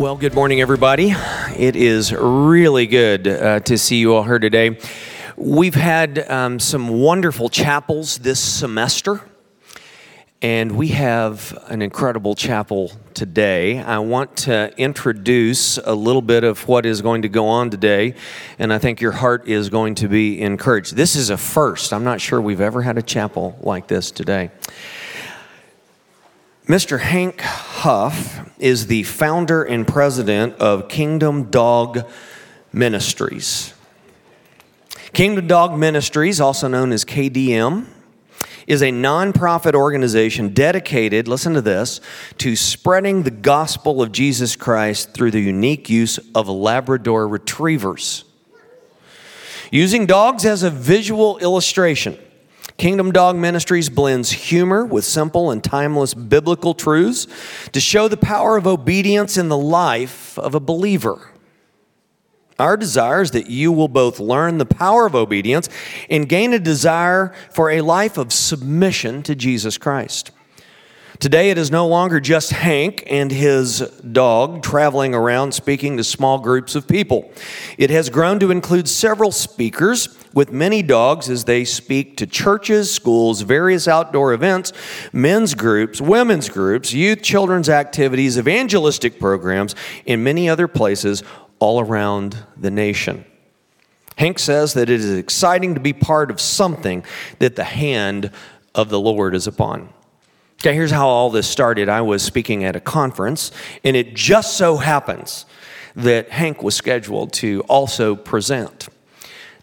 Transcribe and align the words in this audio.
Well, 0.00 0.16
good 0.16 0.32
morning, 0.32 0.62
everybody. 0.62 1.14
It 1.58 1.76
is 1.76 2.10
really 2.10 2.86
good 2.86 3.28
uh, 3.28 3.60
to 3.60 3.76
see 3.76 3.98
you 3.98 4.14
all 4.14 4.22
here 4.22 4.38
today. 4.38 4.78
We've 5.36 5.74
had 5.74 6.26
um, 6.30 6.58
some 6.58 6.88
wonderful 6.88 7.50
chapels 7.50 8.16
this 8.16 8.40
semester, 8.40 9.20
and 10.40 10.72
we 10.72 10.88
have 10.88 11.52
an 11.68 11.82
incredible 11.82 12.34
chapel 12.34 12.92
today. 13.12 13.78
I 13.78 13.98
want 13.98 14.38
to 14.38 14.72
introduce 14.78 15.76
a 15.76 15.94
little 15.94 16.22
bit 16.22 16.44
of 16.44 16.66
what 16.66 16.86
is 16.86 17.02
going 17.02 17.20
to 17.20 17.28
go 17.28 17.46
on 17.48 17.68
today, 17.68 18.14
and 18.58 18.72
I 18.72 18.78
think 18.78 19.02
your 19.02 19.12
heart 19.12 19.48
is 19.48 19.68
going 19.68 19.96
to 19.96 20.08
be 20.08 20.40
encouraged. 20.40 20.96
This 20.96 21.14
is 21.14 21.28
a 21.28 21.36
first. 21.36 21.92
I'm 21.92 22.04
not 22.04 22.22
sure 22.22 22.40
we've 22.40 22.62
ever 22.62 22.80
had 22.80 22.96
a 22.96 23.02
chapel 23.02 23.58
like 23.60 23.86
this 23.86 24.10
today. 24.10 24.50
Mr. 26.66 27.00
Hank 27.00 27.40
Huff 27.40 28.48
is 28.58 28.86
the 28.86 29.02
founder 29.04 29.62
and 29.62 29.88
president 29.88 30.54
of 30.58 30.88
Kingdom 30.88 31.50
Dog 31.50 32.08
Ministries. 32.72 33.74
Kingdom 35.12 35.46
Dog 35.46 35.78
Ministries, 35.78 36.40
also 36.40 36.68
known 36.68 36.92
as 36.92 37.04
KDM, 37.04 37.86
is 38.66 38.82
a 38.82 38.90
nonprofit 38.90 39.74
organization 39.74 40.50
dedicated, 40.50 41.26
listen 41.26 41.54
to 41.54 41.62
this, 41.62 42.00
to 42.38 42.54
spreading 42.54 43.24
the 43.24 43.30
gospel 43.30 44.00
of 44.00 44.12
Jesus 44.12 44.54
Christ 44.54 45.12
through 45.12 45.32
the 45.32 45.40
unique 45.40 45.88
use 45.90 46.18
of 46.34 46.48
Labrador 46.48 47.26
retrievers. 47.26 48.24
Using 49.72 50.06
dogs 50.06 50.44
as 50.44 50.62
a 50.62 50.70
visual 50.70 51.38
illustration, 51.38 52.18
Kingdom 52.80 53.12
Dog 53.12 53.36
Ministries 53.36 53.90
blends 53.90 54.30
humor 54.30 54.86
with 54.86 55.04
simple 55.04 55.50
and 55.50 55.62
timeless 55.62 56.14
biblical 56.14 56.72
truths 56.72 57.26
to 57.72 57.78
show 57.78 58.08
the 58.08 58.16
power 58.16 58.56
of 58.56 58.66
obedience 58.66 59.36
in 59.36 59.50
the 59.50 59.58
life 59.58 60.38
of 60.38 60.54
a 60.54 60.60
believer. 60.60 61.30
Our 62.58 62.78
desire 62.78 63.20
is 63.20 63.32
that 63.32 63.50
you 63.50 63.70
will 63.70 63.88
both 63.88 64.18
learn 64.18 64.56
the 64.56 64.64
power 64.64 65.04
of 65.04 65.14
obedience 65.14 65.68
and 66.08 66.26
gain 66.26 66.54
a 66.54 66.58
desire 66.58 67.34
for 67.50 67.70
a 67.70 67.82
life 67.82 68.16
of 68.16 68.32
submission 68.32 69.22
to 69.24 69.34
Jesus 69.34 69.76
Christ. 69.76 70.30
Today, 71.20 71.50
it 71.50 71.58
is 71.58 71.70
no 71.70 71.86
longer 71.86 72.18
just 72.18 72.50
Hank 72.50 73.04
and 73.06 73.30
his 73.30 73.80
dog 74.10 74.62
traveling 74.62 75.14
around 75.14 75.52
speaking 75.52 75.98
to 75.98 76.04
small 76.04 76.38
groups 76.38 76.74
of 76.74 76.88
people. 76.88 77.30
It 77.76 77.90
has 77.90 78.08
grown 78.08 78.40
to 78.40 78.50
include 78.50 78.88
several 78.88 79.30
speakers 79.30 80.16
with 80.32 80.50
many 80.50 80.82
dogs 80.82 81.28
as 81.28 81.44
they 81.44 81.66
speak 81.66 82.16
to 82.16 82.26
churches, 82.26 82.90
schools, 82.90 83.42
various 83.42 83.86
outdoor 83.86 84.32
events, 84.32 84.72
men's 85.12 85.52
groups, 85.52 86.00
women's 86.00 86.48
groups, 86.48 86.94
youth, 86.94 87.20
children's 87.20 87.68
activities, 87.68 88.38
evangelistic 88.38 89.20
programs, 89.20 89.74
and 90.06 90.24
many 90.24 90.48
other 90.48 90.68
places 90.68 91.22
all 91.58 91.80
around 91.80 92.38
the 92.56 92.70
nation. 92.70 93.26
Hank 94.16 94.38
says 94.38 94.72
that 94.72 94.88
it 94.88 95.00
is 95.00 95.12
exciting 95.18 95.74
to 95.74 95.80
be 95.80 95.92
part 95.92 96.30
of 96.30 96.40
something 96.40 97.04
that 97.40 97.56
the 97.56 97.64
hand 97.64 98.30
of 98.74 98.88
the 98.88 98.98
Lord 98.98 99.34
is 99.34 99.46
upon. 99.46 99.92
Okay, 100.62 100.74
here's 100.74 100.90
how 100.90 101.08
all 101.08 101.30
this 101.30 101.48
started. 101.48 101.88
I 101.88 102.02
was 102.02 102.22
speaking 102.22 102.64
at 102.64 102.76
a 102.76 102.80
conference, 102.80 103.50
and 103.82 103.96
it 103.96 104.12
just 104.14 104.58
so 104.58 104.76
happens 104.76 105.46
that 105.96 106.28
Hank 106.28 106.62
was 106.62 106.74
scheduled 106.74 107.32
to 107.34 107.62
also 107.62 108.14
present. 108.14 108.90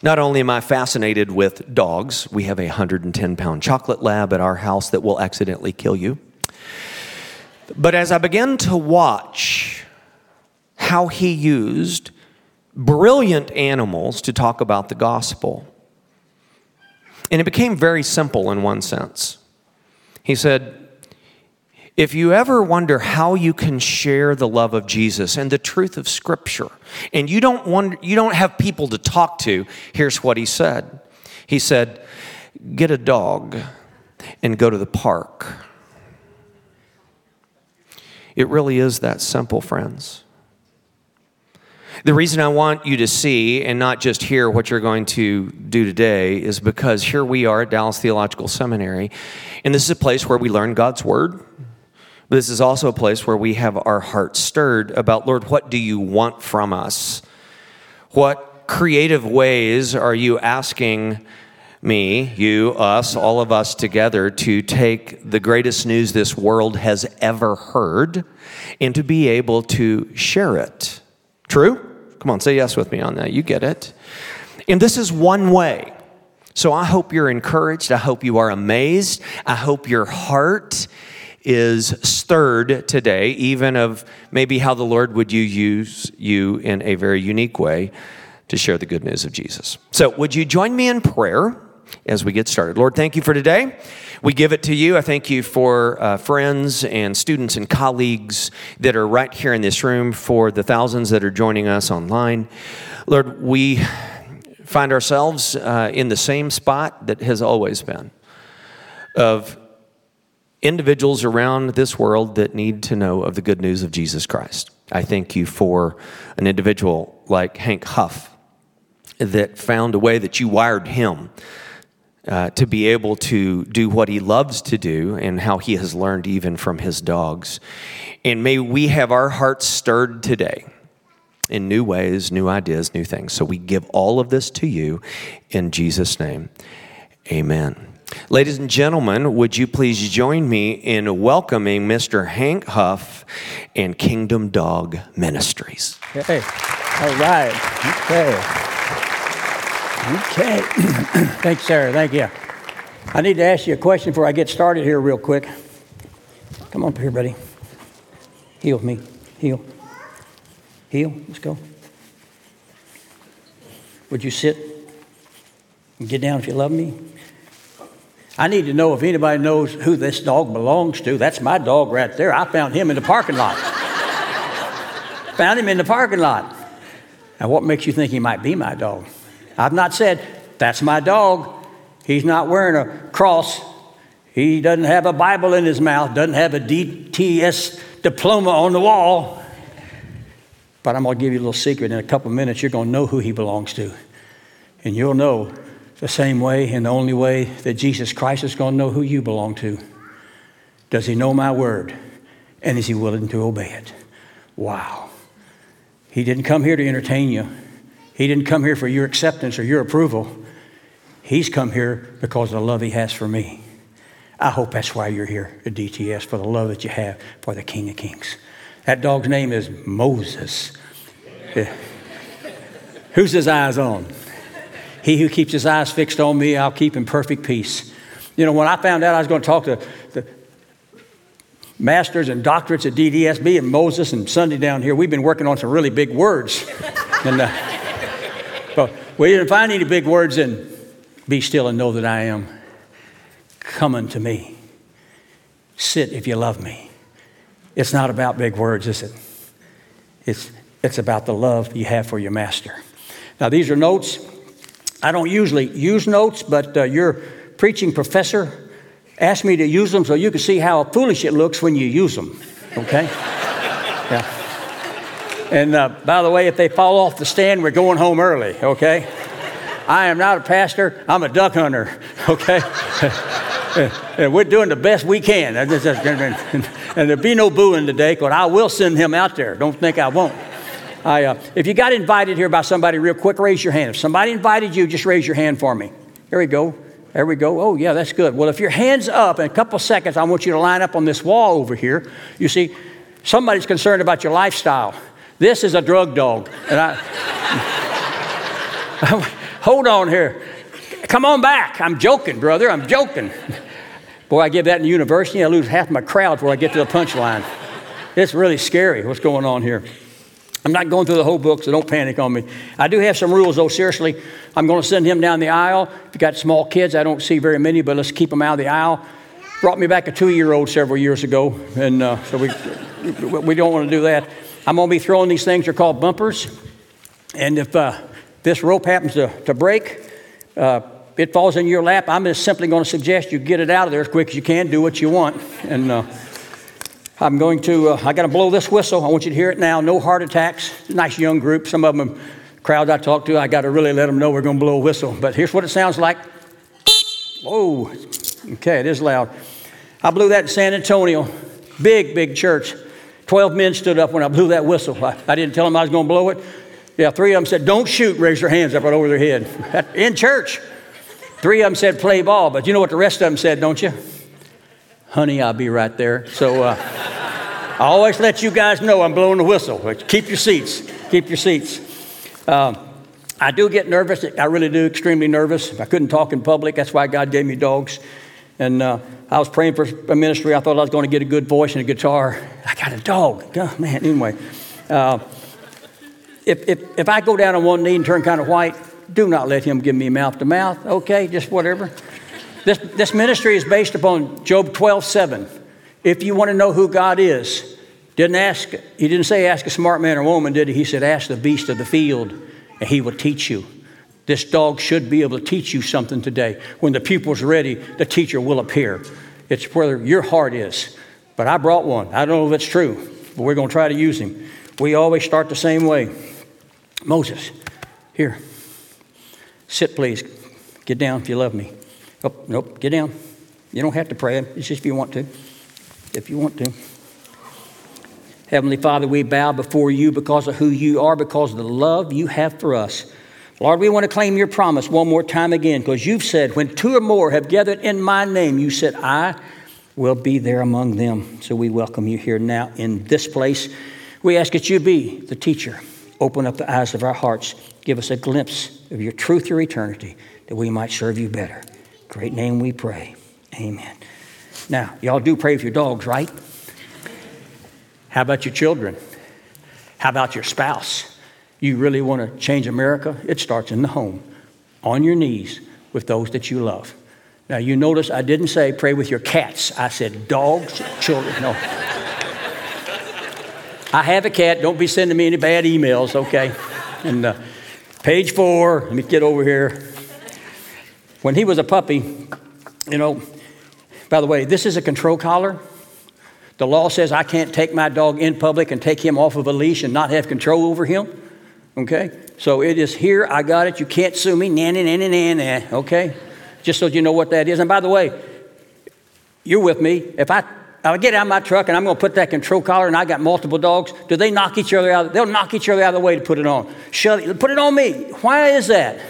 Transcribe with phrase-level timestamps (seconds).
[0.02, 4.40] Not only am I fascinated with dogs, we have a 110 pound chocolate lab at
[4.40, 6.18] our house that will accidentally kill you.
[7.76, 9.84] But as I began to watch
[10.78, 12.10] how he used
[12.74, 15.64] brilliant animals to talk about the gospel,
[17.30, 19.38] and it became very simple in one sense.
[20.24, 20.86] He said,
[21.98, 25.96] if you ever wonder how you can share the love of Jesus and the truth
[25.96, 26.68] of Scripture,
[27.12, 31.00] and you don't, wonder, you don't have people to talk to, here's what he said.
[31.48, 32.00] He said,
[32.76, 33.56] Get a dog
[34.44, 35.56] and go to the park.
[38.36, 40.22] It really is that simple, friends.
[42.04, 45.50] The reason I want you to see and not just hear what you're going to
[45.50, 49.10] do today is because here we are at Dallas Theological Seminary,
[49.64, 51.44] and this is a place where we learn God's Word
[52.28, 55.78] this is also a place where we have our hearts stirred about, Lord, what do
[55.78, 57.22] you want from us?
[58.10, 61.24] What creative ways are you asking
[61.80, 67.06] me, you, us, all of us together to take the greatest news this world has
[67.20, 68.24] ever heard
[68.80, 71.00] and to be able to share it?
[71.48, 71.76] True?
[72.18, 73.32] Come on, say yes with me on that.
[73.32, 73.94] You get it.
[74.66, 75.94] And this is one way.
[76.52, 77.92] So I hope you're encouraged.
[77.92, 79.22] I hope you are amazed.
[79.46, 80.88] I hope your heart
[81.48, 86.94] is stirred today, even of maybe how the Lord would you use you in a
[86.94, 87.90] very unique way
[88.48, 89.78] to share the good news of Jesus.
[89.90, 91.58] So, would you join me in prayer
[92.04, 92.76] as we get started?
[92.76, 93.78] Lord, thank you for today.
[94.22, 94.98] We give it to you.
[94.98, 98.50] I thank you for uh, friends and students and colleagues
[98.80, 102.46] that are right here in this room, for the thousands that are joining us online.
[103.06, 103.82] Lord, we
[104.66, 108.10] find ourselves uh, in the same spot that has always been
[109.16, 109.56] of
[110.62, 114.70] individuals around this world that need to know of the good news of Jesus Christ.
[114.90, 115.96] I thank you for
[116.36, 118.34] an individual like Hank Huff
[119.18, 121.30] that found a way that you wired him
[122.26, 125.94] uh, to be able to do what he loves to do and how he has
[125.94, 127.60] learned even from his dogs.
[128.24, 130.66] And may we have our hearts stirred today
[131.48, 133.32] in new ways, new ideas, new things.
[133.32, 135.00] So we give all of this to you
[135.50, 136.50] in Jesus' name.
[137.32, 137.87] Amen.
[138.30, 142.28] Ladies and gentlemen, would you please join me in welcoming Mr.
[142.28, 143.24] Hank Huff
[143.76, 145.98] and Kingdom Dog Ministries?
[146.16, 146.36] Okay.
[146.38, 147.52] All right.
[148.04, 148.34] Okay.
[150.14, 150.60] Okay.
[151.42, 151.92] Thanks, Sarah.
[151.92, 152.28] Thank you.
[153.14, 155.48] I need to ask you a question before I get started here, real quick.
[156.70, 157.34] Come on up here, buddy.
[158.60, 158.98] Heel me.
[159.38, 159.60] Heel.
[160.90, 161.12] Heel.
[161.26, 161.56] Let's go.
[164.10, 164.56] Would you sit
[165.98, 166.94] and get down if you love me?
[168.38, 171.18] I need to know if anybody knows who this dog belongs to.
[171.18, 172.32] That's my dog right there.
[172.32, 173.56] I found him in the parking lot.
[175.36, 176.54] found him in the parking lot.
[177.40, 179.06] Now, what makes you think he might be my dog?
[179.58, 180.24] I've not said,
[180.58, 181.52] that's my dog.
[182.04, 183.60] He's not wearing a cross.
[184.32, 188.80] He doesn't have a Bible in his mouth, doesn't have a DTS diploma on the
[188.80, 189.42] wall.
[190.84, 191.90] But I'm going to give you a little secret.
[191.90, 193.92] In a couple minutes, you're going to know who he belongs to.
[194.84, 195.52] And you'll know
[195.98, 199.02] the same way and the only way that Jesus Christ is going to know who
[199.02, 199.78] you belong to.
[200.90, 201.94] Does he know my word?
[202.62, 203.92] And is he willing to obey it?
[204.56, 205.10] Wow.
[206.10, 207.48] He didn't come here to entertain you.
[208.14, 210.28] He didn't come here for your acceptance or your approval.
[211.22, 213.62] He's come here because of the love he has for me.
[214.40, 217.54] I hope that's why you're here at DTS, for the love that you have for
[217.54, 218.36] the King of Kings.
[218.86, 220.72] That dog's name is Moses.
[223.12, 224.06] Who's his eyes on?
[225.02, 227.92] He who keeps his eyes fixed on me, I'll keep in perfect peace.
[228.36, 229.80] You know, when I found out I was going to talk to
[230.12, 230.26] the
[231.78, 235.56] masters and doctorates at DDSB and Moses and Sunday down here, we've been working on
[235.56, 236.64] some really big words.
[237.24, 237.50] and, uh,
[238.76, 240.72] but we didn't find any big words in
[241.28, 242.48] be still and know that I am
[243.60, 244.56] coming to me.
[245.76, 246.90] Sit if you love me.
[247.76, 249.12] It's not about big words, is it?
[250.24, 250.50] It's,
[250.82, 252.74] it's about the love you have for your master.
[253.40, 254.18] Now, these are notes.
[255.02, 257.14] I don't usually use notes, but uh, your
[257.56, 258.68] preaching professor
[259.18, 261.86] asked me to use them so you can see how foolish it looks when you
[261.86, 262.40] use them.
[262.76, 263.04] Okay?
[264.10, 264.34] yeah.
[265.50, 268.56] And uh, by the way, if they fall off the stand, we're going home early,
[268.60, 269.08] okay?
[269.86, 271.98] I am not a pastor, I'm a duck hunter,
[272.28, 272.60] okay?
[274.18, 275.56] and we're doing the best we can.
[275.56, 275.70] And
[277.08, 279.54] there'll be no booing today because I will send him out there.
[279.54, 280.34] Don't think I won't.
[281.04, 283.90] I, uh, if you got invited here by somebody real quick, raise your hand.
[283.90, 285.92] If somebody invited you, just raise your hand for me.
[286.30, 286.74] There we go.
[287.12, 287.60] There we go.
[287.60, 288.36] Oh, yeah, that's good.
[288.36, 290.94] Well, if your hand's up in a couple seconds, I want you to line up
[290.94, 292.10] on this wall over here.
[292.38, 292.74] You see,
[293.22, 294.94] somebody's concerned about your lifestyle.
[295.38, 296.50] This is a drug dog.
[296.68, 296.94] And I,
[299.62, 300.42] hold on here.
[301.04, 301.80] Come on back.
[301.80, 302.70] I'm joking, brother.
[302.70, 303.30] I'm joking.
[304.28, 306.78] Boy, I give that in university, I lose half my crowd before I get to
[306.78, 307.42] the punchline.
[308.14, 309.82] It's really scary what's going on here.
[310.64, 312.44] I'm not going through the whole book, so don't panic on me.
[312.78, 313.68] I do have some rules, though.
[313.68, 314.20] Seriously,
[314.56, 315.88] I'm going to send him down the aisle.
[316.06, 318.54] If you got small kids, I don't see very many, but let's keep them out
[318.54, 319.04] of the aisle.
[319.60, 322.48] Brought me back a two-year-old several years ago, and uh, so we
[323.40, 324.28] we don't want to do that.
[324.66, 325.64] I'm going to be throwing these things.
[325.64, 326.46] They're called bumpers,
[327.34, 327.98] and if uh,
[328.42, 330.10] this rope happens to, to break,
[330.56, 330.80] uh,
[331.16, 333.88] it falls in your lap, I'm just simply going to suggest you get it out
[333.88, 335.42] of there as quick as you can, do what you want.
[335.64, 336.02] And uh,
[337.20, 339.04] I'm going to, uh, I got to blow this whistle.
[339.04, 339.80] I want you to hear it now.
[339.80, 340.88] No heart attacks.
[340.88, 341.66] Nice young group.
[341.66, 342.20] Some of them,
[342.62, 344.76] crowds I talk to, I got to really let them know we're going to blow
[344.76, 345.16] a whistle.
[345.20, 346.16] But here's what it sounds like.
[347.42, 347.90] Whoa.
[348.52, 349.30] Okay, it is loud.
[350.00, 351.28] I blew that in San Antonio.
[351.82, 352.74] Big, big church.
[353.26, 355.04] Twelve men stood up when I blew that whistle.
[355.04, 356.38] I, I didn't tell them I was going to blow it.
[356.96, 359.86] Yeah, three of them said, Don't shoot, raise their hands up right over their head.
[359.94, 360.60] in church.
[361.38, 363.60] Three of them said play ball, but you know what the rest of them said,
[363.60, 363.92] don't you?
[365.10, 366.26] Honey, I'll be right there.
[366.26, 369.78] So uh, I always let you guys know I'm blowing the whistle.
[369.94, 370.82] Keep your seats.
[371.10, 371.80] Keep your seats.
[372.46, 372.76] Um,
[373.40, 374.22] I do get nervous.
[374.38, 375.80] I really do, extremely nervous.
[375.80, 376.74] I couldn't talk in public.
[376.74, 378.00] That's why God gave me dogs.
[378.58, 378.98] And uh,
[379.30, 380.54] I was praying for a ministry.
[380.54, 382.38] I thought I was going to get a good voice and a guitar.
[382.66, 383.56] I got a dog.
[383.56, 384.36] Oh, man, anyway.
[384.90, 385.20] Uh,
[386.44, 388.76] if, if, if I go down on one knee and turn kind of white,
[389.10, 390.84] do not let him give me mouth to mouth.
[390.84, 391.90] Okay, just whatever.
[392.68, 395.48] This, this ministry is based upon Job 12 7.
[396.04, 397.78] If you want to know who God is,
[398.14, 398.68] didn't ask,
[398.98, 400.74] he didn't say ask a smart man or woman, did he?
[400.74, 403.64] He said ask the beast of the field and he will teach you.
[404.26, 406.60] This dog should be able to teach you something today.
[406.80, 409.02] When the pupil's ready, the teacher will appear.
[409.48, 410.94] It's where your heart is.
[411.36, 412.08] But I brought one.
[412.08, 412.96] I don't know if it's true,
[413.34, 414.46] but we're going to try to use him.
[414.78, 416.14] We always start the same way.
[417.02, 417.50] Moses,
[418.12, 418.36] here.
[419.68, 420.22] Sit, please.
[420.84, 421.77] Get down if you love me.
[422.24, 423.12] Oh, nope, get down.
[423.72, 424.38] You don't have to pray.
[424.38, 425.26] It's just if you want to.
[426.14, 426.72] If you want to.
[428.48, 432.12] Heavenly Father, we bow before you because of who you are, because of the love
[432.12, 433.12] you have for us.
[433.60, 436.74] Lord, we want to claim your promise one more time again because you've said, when
[436.74, 439.38] two or more have gathered in my name, you said, I
[439.96, 441.42] will be there among them.
[441.42, 443.68] So we welcome you here now in this place.
[444.22, 445.80] We ask that you be the teacher.
[446.20, 447.54] Open up the eyes of our hearts.
[447.82, 451.62] Give us a glimpse of your truth, your eternity, that we might serve you better.
[452.08, 453.14] Great name we pray.
[453.54, 453.96] Amen.
[454.68, 456.30] Now, y'all do pray for your dogs, right?
[458.08, 458.96] How about your children?
[459.98, 461.16] How about your spouse?
[461.60, 463.16] You really want to change America?
[463.26, 464.22] It starts in the home,
[464.82, 465.60] on your knees
[465.92, 466.94] with those that you love.
[467.48, 469.76] Now, you notice I didn't say pray with your cats.
[469.78, 471.34] I said dogs, children.
[471.42, 471.50] No.
[473.90, 474.60] I have a cat.
[474.60, 476.54] Don't be sending me any bad emails, okay?
[477.04, 477.34] And uh,
[478.02, 479.82] Page four, let me get over here.
[481.22, 482.28] When he was a puppy,
[482.88, 483.20] you know,
[484.08, 485.58] by the way, this is a control collar.
[486.58, 489.46] The law says I can't take my dog in public and take him off of
[489.46, 491.08] a leash and not have control over him.
[491.76, 492.18] Okay?
[492.38, 493.26] So it is here.
[493.30, 493.80] I got it.
[493.80, 494.48] You can't sue me.
[494.48, 495.66] Nanny, nanny, nanny.
[495.72, 496.16] Okay?
[496.62, 497.60] Just so you know what that is.
[497.60, 498.20] And by the way,
[499.44, 499.98] you're with me.
[499.98, 500.42] If I
[500.84, 502.96] I get out of my truck and I'm going to put that control collar and
[502.96, 503.92] I got multiple dogs.
[504.08, 505.12] Do they knock each other out?
[505.12, 506.72] They'll knock each other out of the way to put it on.
[506.92, 507.92] Shut it, put it on me.
[508.20, 509.00] Why is that?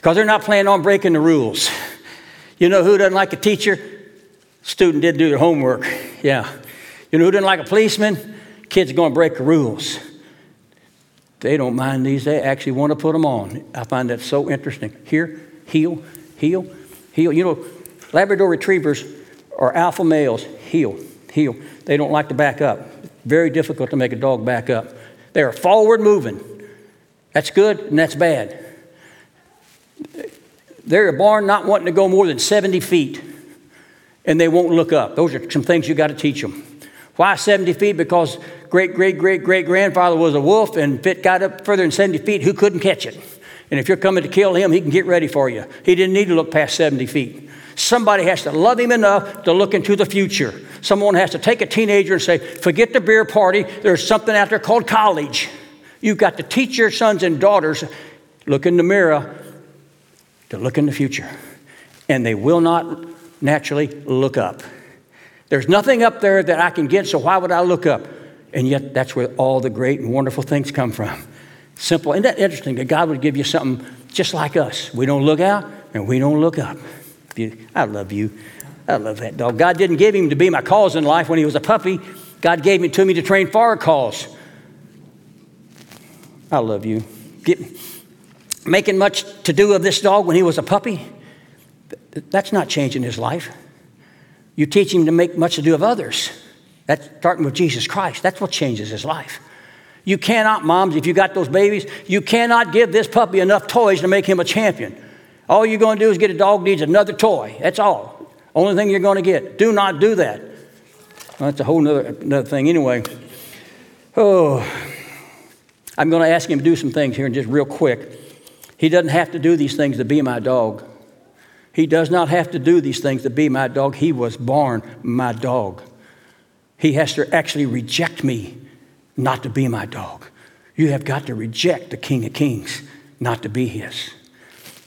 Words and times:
Because 0.00 0.16
they're 0.16 0.24
not 0.24 0.40
planning 0.40 0.66
on 0.66 0.80
breaking 0.80 1.12
the 1.12 1.20
rules. 1.20 1.68
You 2.56 2.70
know 2.70 2.82
who 2.82 2.96
doesn't 2.96 3.12
like 3.12 3.34
a 3.34 3.36
teacher? 3.36 3.78
Student 4.62 5.02
didn't 5.02 5.18
do 5.18 5.28
their 5.28 5.36
homework. 5.36 5.86
Yeah. 6.22 6.50
You 7.12 7.18
know 7.18 7.26
who 7.26 7.30
doesn't 7.30 7.44
like 7.44 7.60
a 7.60 7.64
policeman? 7.64 8.40
Kids 8.70 8.90
are 8.90 8.94
going 8.94 9.10
to 9.10 9.14
break 9.14 9.36
the 9.36 9.42
rules. 9.42 9.98
They 11.40 11.58
don't 11.58 11.76
mind 11.76 12.06
these. 12.06 12.24
They 12.24 12.40
actually 12.40 12.72
want 12.72 12.92
to 12.92 12.96
put 12.96 13.12
them 13.12 13.26
on. 13.26 13.62
I 13.74 13.84
find 13.84 14.08
that 14.08 14.22
so 14.22 14.50
interesting. 14.50 14.96
Here, 15.04 15.38
heel, 15.66 16.02
heel, 16.38 16.66
heel. 17.12 17.32
You 17.32 17.44
know, 17.44 17.64
Labrador 18.14 18.48
retrievers 18.48 19.04
are 19.58 19.74
alpha 19.74 20.02
males. 20.02 20.44
Heel, 20.60 20.98
heel. 21.30 21.56
They 21.84 21.98
don't 21.98 22.10
like 22.10 22.30
to 22.30 22.34
back 22.34 22.62
up. 22.62 22.80
Very 23.26 23.50
difficult 23.50 23.90
to 23.90 23.96
make 23.96 24.12
a 24.12 24.16
dog 24.16 24.46
back 24.46 24.70
up. 24.70 24.94
They 25.34 25.42
are 25.42 25.52
forward 25.52 26.00
moving. 26.00 26.40
That's 27.34 27.50
good 27.50 27.80
and 27.80 27.98
that's 27.98 28.14
bad. 28.14 28.69
They're 30.90 31.08
a 31.08 31.12
barn 31.16 31.46
not 31.46 31.66
wanting 31.66 31.86
to 31.86 31.92
go 31.92 32.08
more 32.08 32.26
than 32.26 32.40
70 32.40 32.80
feet 32.80 33.22
and 34.24 34.40
they 34.40 34.48
won't 34.48 34.70
look 34.70 34.92
up. 34.92 35.14
Those 35.14 35.34
are 35.34 35.50
some 35.50 35.62
things 35.62 35.88
you 35.88 35.94
got 35.94 36.08
to 36.08 36.14
teach 36.14 36.42
them. 36.42 36.66
Why 37.14 37.36
70 37.36 37.72
feet? 37.74 37.96
Because 37.96 38.38
great, 38.70 38.94
great, 38.94 39.16
great, 39.18 39.44
great 39.44 39.66
grandfather 39.66 40.16
was 40.16 40.34
a 40.34 40.40
wolf, 40.40 40.76
and 40.76 40.98
if 40.98 41.06
it 41.06 41.22
got 41.22 41.42
up 41.42 41.64
further 41.64 41.82
than 41.82 41.92
70 41.92 42.18
feet, 42.18 42.42
who 42.42 42.52
couldn't 42.52 42.80
catch 42.80 43.06
it? 43.06 43.16
And 43.70 43.78
if 43.78 43.88
you're 43.88 43.96
coming 43.96 44.24
to 44.24 44.28
kill 44.28 44.54
him, 44.54 44.72
he 44.72 44.80
can 44.80 44.90
get 44.90 45.06
ready 45.06 45.28
for 45.28 45.48
you. 45.48 45.64
He 45.84 45.94
didn't 45.94 46.12
need 46.12 46.26
to 46.26 46.34
look 46.34 46.50
past 46.50 46.74
70 46.74 47.06
feet. 47.06 47.48
Somebody 47.76 48.24
has 48.24 48.42
to 48.42 48.52
love 48.52 48.80
him 48.80 48.90
enough 48.90 49.44
to 49.44 49.52
look 49.52 49.74
into 49.74 49.94
the 49.94 50.06
future. 50.06 50.60
Someone 50.80 51.14
has 51.14 51.30
to 51.30 51.38
take 51.38 51.60
a 51.60 51.66
teenager 51.66 52.14
and 52.14 52.22
say, 52.22 52.38
forget 52.38 52.92
the 52.92 53.00
beer 53.00 53.24
party, 53.24 53.62
there's 53.62 54.06
something 54.06 54.34
out 54.34 54.50
there 54.50 54.58
called 54.58 54.88
college. 54.88 55.48
You've 56.00 56.18
got 56.18 56.36
to 56.38 56.42
teach 56.42 56.76
your 56.76 56.90
sons 56.90 57.22
and 57.22 57.40
daughters, 57.40 57.84
look 58.46 58.66
in 58.66 58.76
the 58.76 58.82
mirror, 58.82 59.39
to 60.50 60.58
look 60.58 60.78
in 60.78 60.86
the 60.86 60.92
future. 60.92 61.28
And 62.08 62.24
they 62.24 62.34
will 62.34 62.60
not 62.60 63.08
naturally 63.40 63.88
look 63.88 64.36
up. 64.36 64.62
There's 65.48 65.68
nothing 65.68 66.02
up 66.02 66.20
there 66.20 66.42
that 66.42 66.60
I 66.60 66.70
can 66.70 66.86
get, 66.86 67.08
so 67.08 67.18
why 67.18 67.36
would 67.36 67.50
I 67.50 67.60
look 67.62 67.86
up? 67.86 68.06
And 68.52 68.68
yet, 68.68 68.94
that's 68.94 69.16
where 69.16 69.28
all 69.34 69.60
the 69.60 69.70
great 69.70 70.00
and 70.00 70.12
wonderful 70.12 70.42
things 70.42 70.70
come 70.70 70.92
from. 70.92 71.22
Simple. 71.76 72.12
Isn't 72.12 72.24
that 72.24 72.38
interesting 72.38 72.74
that 72.76 72.86
God 72.86 73.08
would 73.08 73.20
give 73.20 73.36
you 73.36 73.44
something 73.44 73.86
just 74.08 74.34
like 74.34 74.56
us? 74.56 74.92
We 74.92 75.06
don't 75.06 75.24
look 75.24 75.40
out 75.40 75.64
and 75.94 76.06
we 76.06 76.18
don't 76.18 76.40
look 76.40 76.58
up. 76.58 76.76
I 77.74 77.84
love 77.84 78.12
you. 78.12 78.36
I 78.86 78.96
love 78.96 79.18
that 79.18 79.36
dog. 79.36 79.56
God 79.56 79.78
didn't 79.78 79.96
give 79.96 80.14
him 80.14 80.30
to 80.30 80.36
be 80.36 80.50
my 80.50 80.62
cause 80.62 80.96
in 80.96 81.04
life 81.04 81.28
when 81.28 81.38
he 81.38 81.44
was 81.44 81.54
a 81.54 81.60
puppy. 81.60 82.00
God 82.40 82.62
gave 82.62 82.82
him 82.82 82.90
to 82.90 83.04
me 83.04 83.14
to 83.14 83.22
train 83.22 83.50
for 83.50 83.72
a 83.72 83.78
cause. 83.78 84.26
I 86.50 86.58
love 86.58 86.84
you. 86.84 87.04
Get, 87.44 87.58
making 88.70 88.96
much 88.96 89.24
to 89.42 89.52
do 89.52 89.74
of 89.74 89.82
this 89.82 90.00
dog 90.00 90.26
when 90.26 90.36
he 90.36 90.42
was 90.42 90.56
a 90.56 90.62
puppy, 90.62 91.04
that's 92.12 92.52
not 92.52 92.68
changing 92.68 93.02
his 93.02 93.18
life. 93.18 93.50
You 94.54 94.66
teach 94.66 94.94
him 94.94 95.06
to 95.06 95.12
make 95.12 95.36
much 95.36 95.56
to 95.56 95.62
do 95.62 95.74
of 95.74 95.82
others. 95.82 96.30
That's 96.86 97.08
starting 97.18 97.44
with 97.44 97.54
Jesus 97.54 97.86
Christ. 97.86 98.22
That's 98.22 98.40
what 98.40 98.52
changes 98.52 98.90
his 98.90 99.04
life. 99.04 99.40
You 100.04 100.18
cannot, 100.18 100.64
moms, 100.64 100.96
if 100.96 101.04
you 101.04 101.12
got 101.12 101.34
those 101.34 101.48
babies, 101.48 101.84
you 102.06 102.20
cannot 102.20 102.72
give 102.72 102.92
this 102.92 103.08
puppy 103.08 103.40
enough 103.40 103.66
toys 103.66 104.00
to 104.02 104.08
make 104.08 104.24
him 104.24 104.38
a 104.40 104.44
champion. 104.44 104.96
All 105.48 105.66
you're 105.66 105.80
going 105.80 105.98
to 105.98 106.04
do 106.04 106.10
is 106.10 106.18
get 106.18 106.30
a 106.30 106.38
dog 106.38 106.62
needs 106.62 106.80
another 106.80 107.12
toy. 107.12 107.56
That's 107.60 107.80
all. 107.80 108.32
Only 108.54 108.76
thing 108.76 108.88
you're 108.88 109.00
going 109.00 109.16
to 109.16 109.22
get. 109.22 109.58
Do 109.58 109.72
not 109.72 110.00
do 110.00 110.14
that. 110.14 110.40
Well, 110.40 111.50
that's 111.50 111.60
a 111.60 111.64
whole 111.64 111.86
other, 111.86 112.16
another 112.20 112.48
thing 112.48 112.68
anyway. 112.68 113.02
Oh, 114.16 114.60
I'm 115.98 116.08
going 116.08 116.22
to 116.22 116.28
ask 116.28 116.48
him 116.48 116.58
to 116.58 116.64
do 116.64 116.76
some 116.76 116.92
things 116.92 117.16
here 117.16 117.26
and 117.26 117.34
just 117.34 117.48
real 117.48 117.64
quick. 117.64 118.19
He 118.80 118.88
doesn't 118.88 119.10
have 119.10 119.32
to 119.32 119.38
do 119.38 119.56
these 119.56 119.76
things 119.76 119.98
to 119.98 120.06
be 120.06 120.22
my 120.22 120.38
dog. 120.38 120.82
He 121.70 121.86
does 121.86 122.08
not 122.08 122.30
have 122.30 122.52
to 122.52 122.58
do 122.58 122.80
these 122.80 123.00
things 123.00 123.24
to 123.24 123.28
be 123.28 123.50
my 123.50 123.68
dog. 123.68 123.96
He 123.96 124.10
was 124.10 124.38
born 124.38 124.82
my 125.02 125.34
dog. 125.34 125.82
He 126.78 126.94
has 126.94 127.12
to 127.16 127.30
actually 127.30 127.66
reject 127.66 128.24
me 128.24 128.56
not 129.18 129.42
to 129.42 129.50
be 129.50 129.68
my 129.68 129.84
dog. 129.84 130.24
You 130.76 130.92
have 130.92 131.04
got 131.04 131.26
to 131.26 131.34
reject 131.34 131.90
the 131.90 131.98
King 131.98 132.24
of 132.24 132.32
Kings 132.32 132.80
not 133.20 133.42
to 133.42 133.50
be 133.50 133.66
his. 133.66 134.14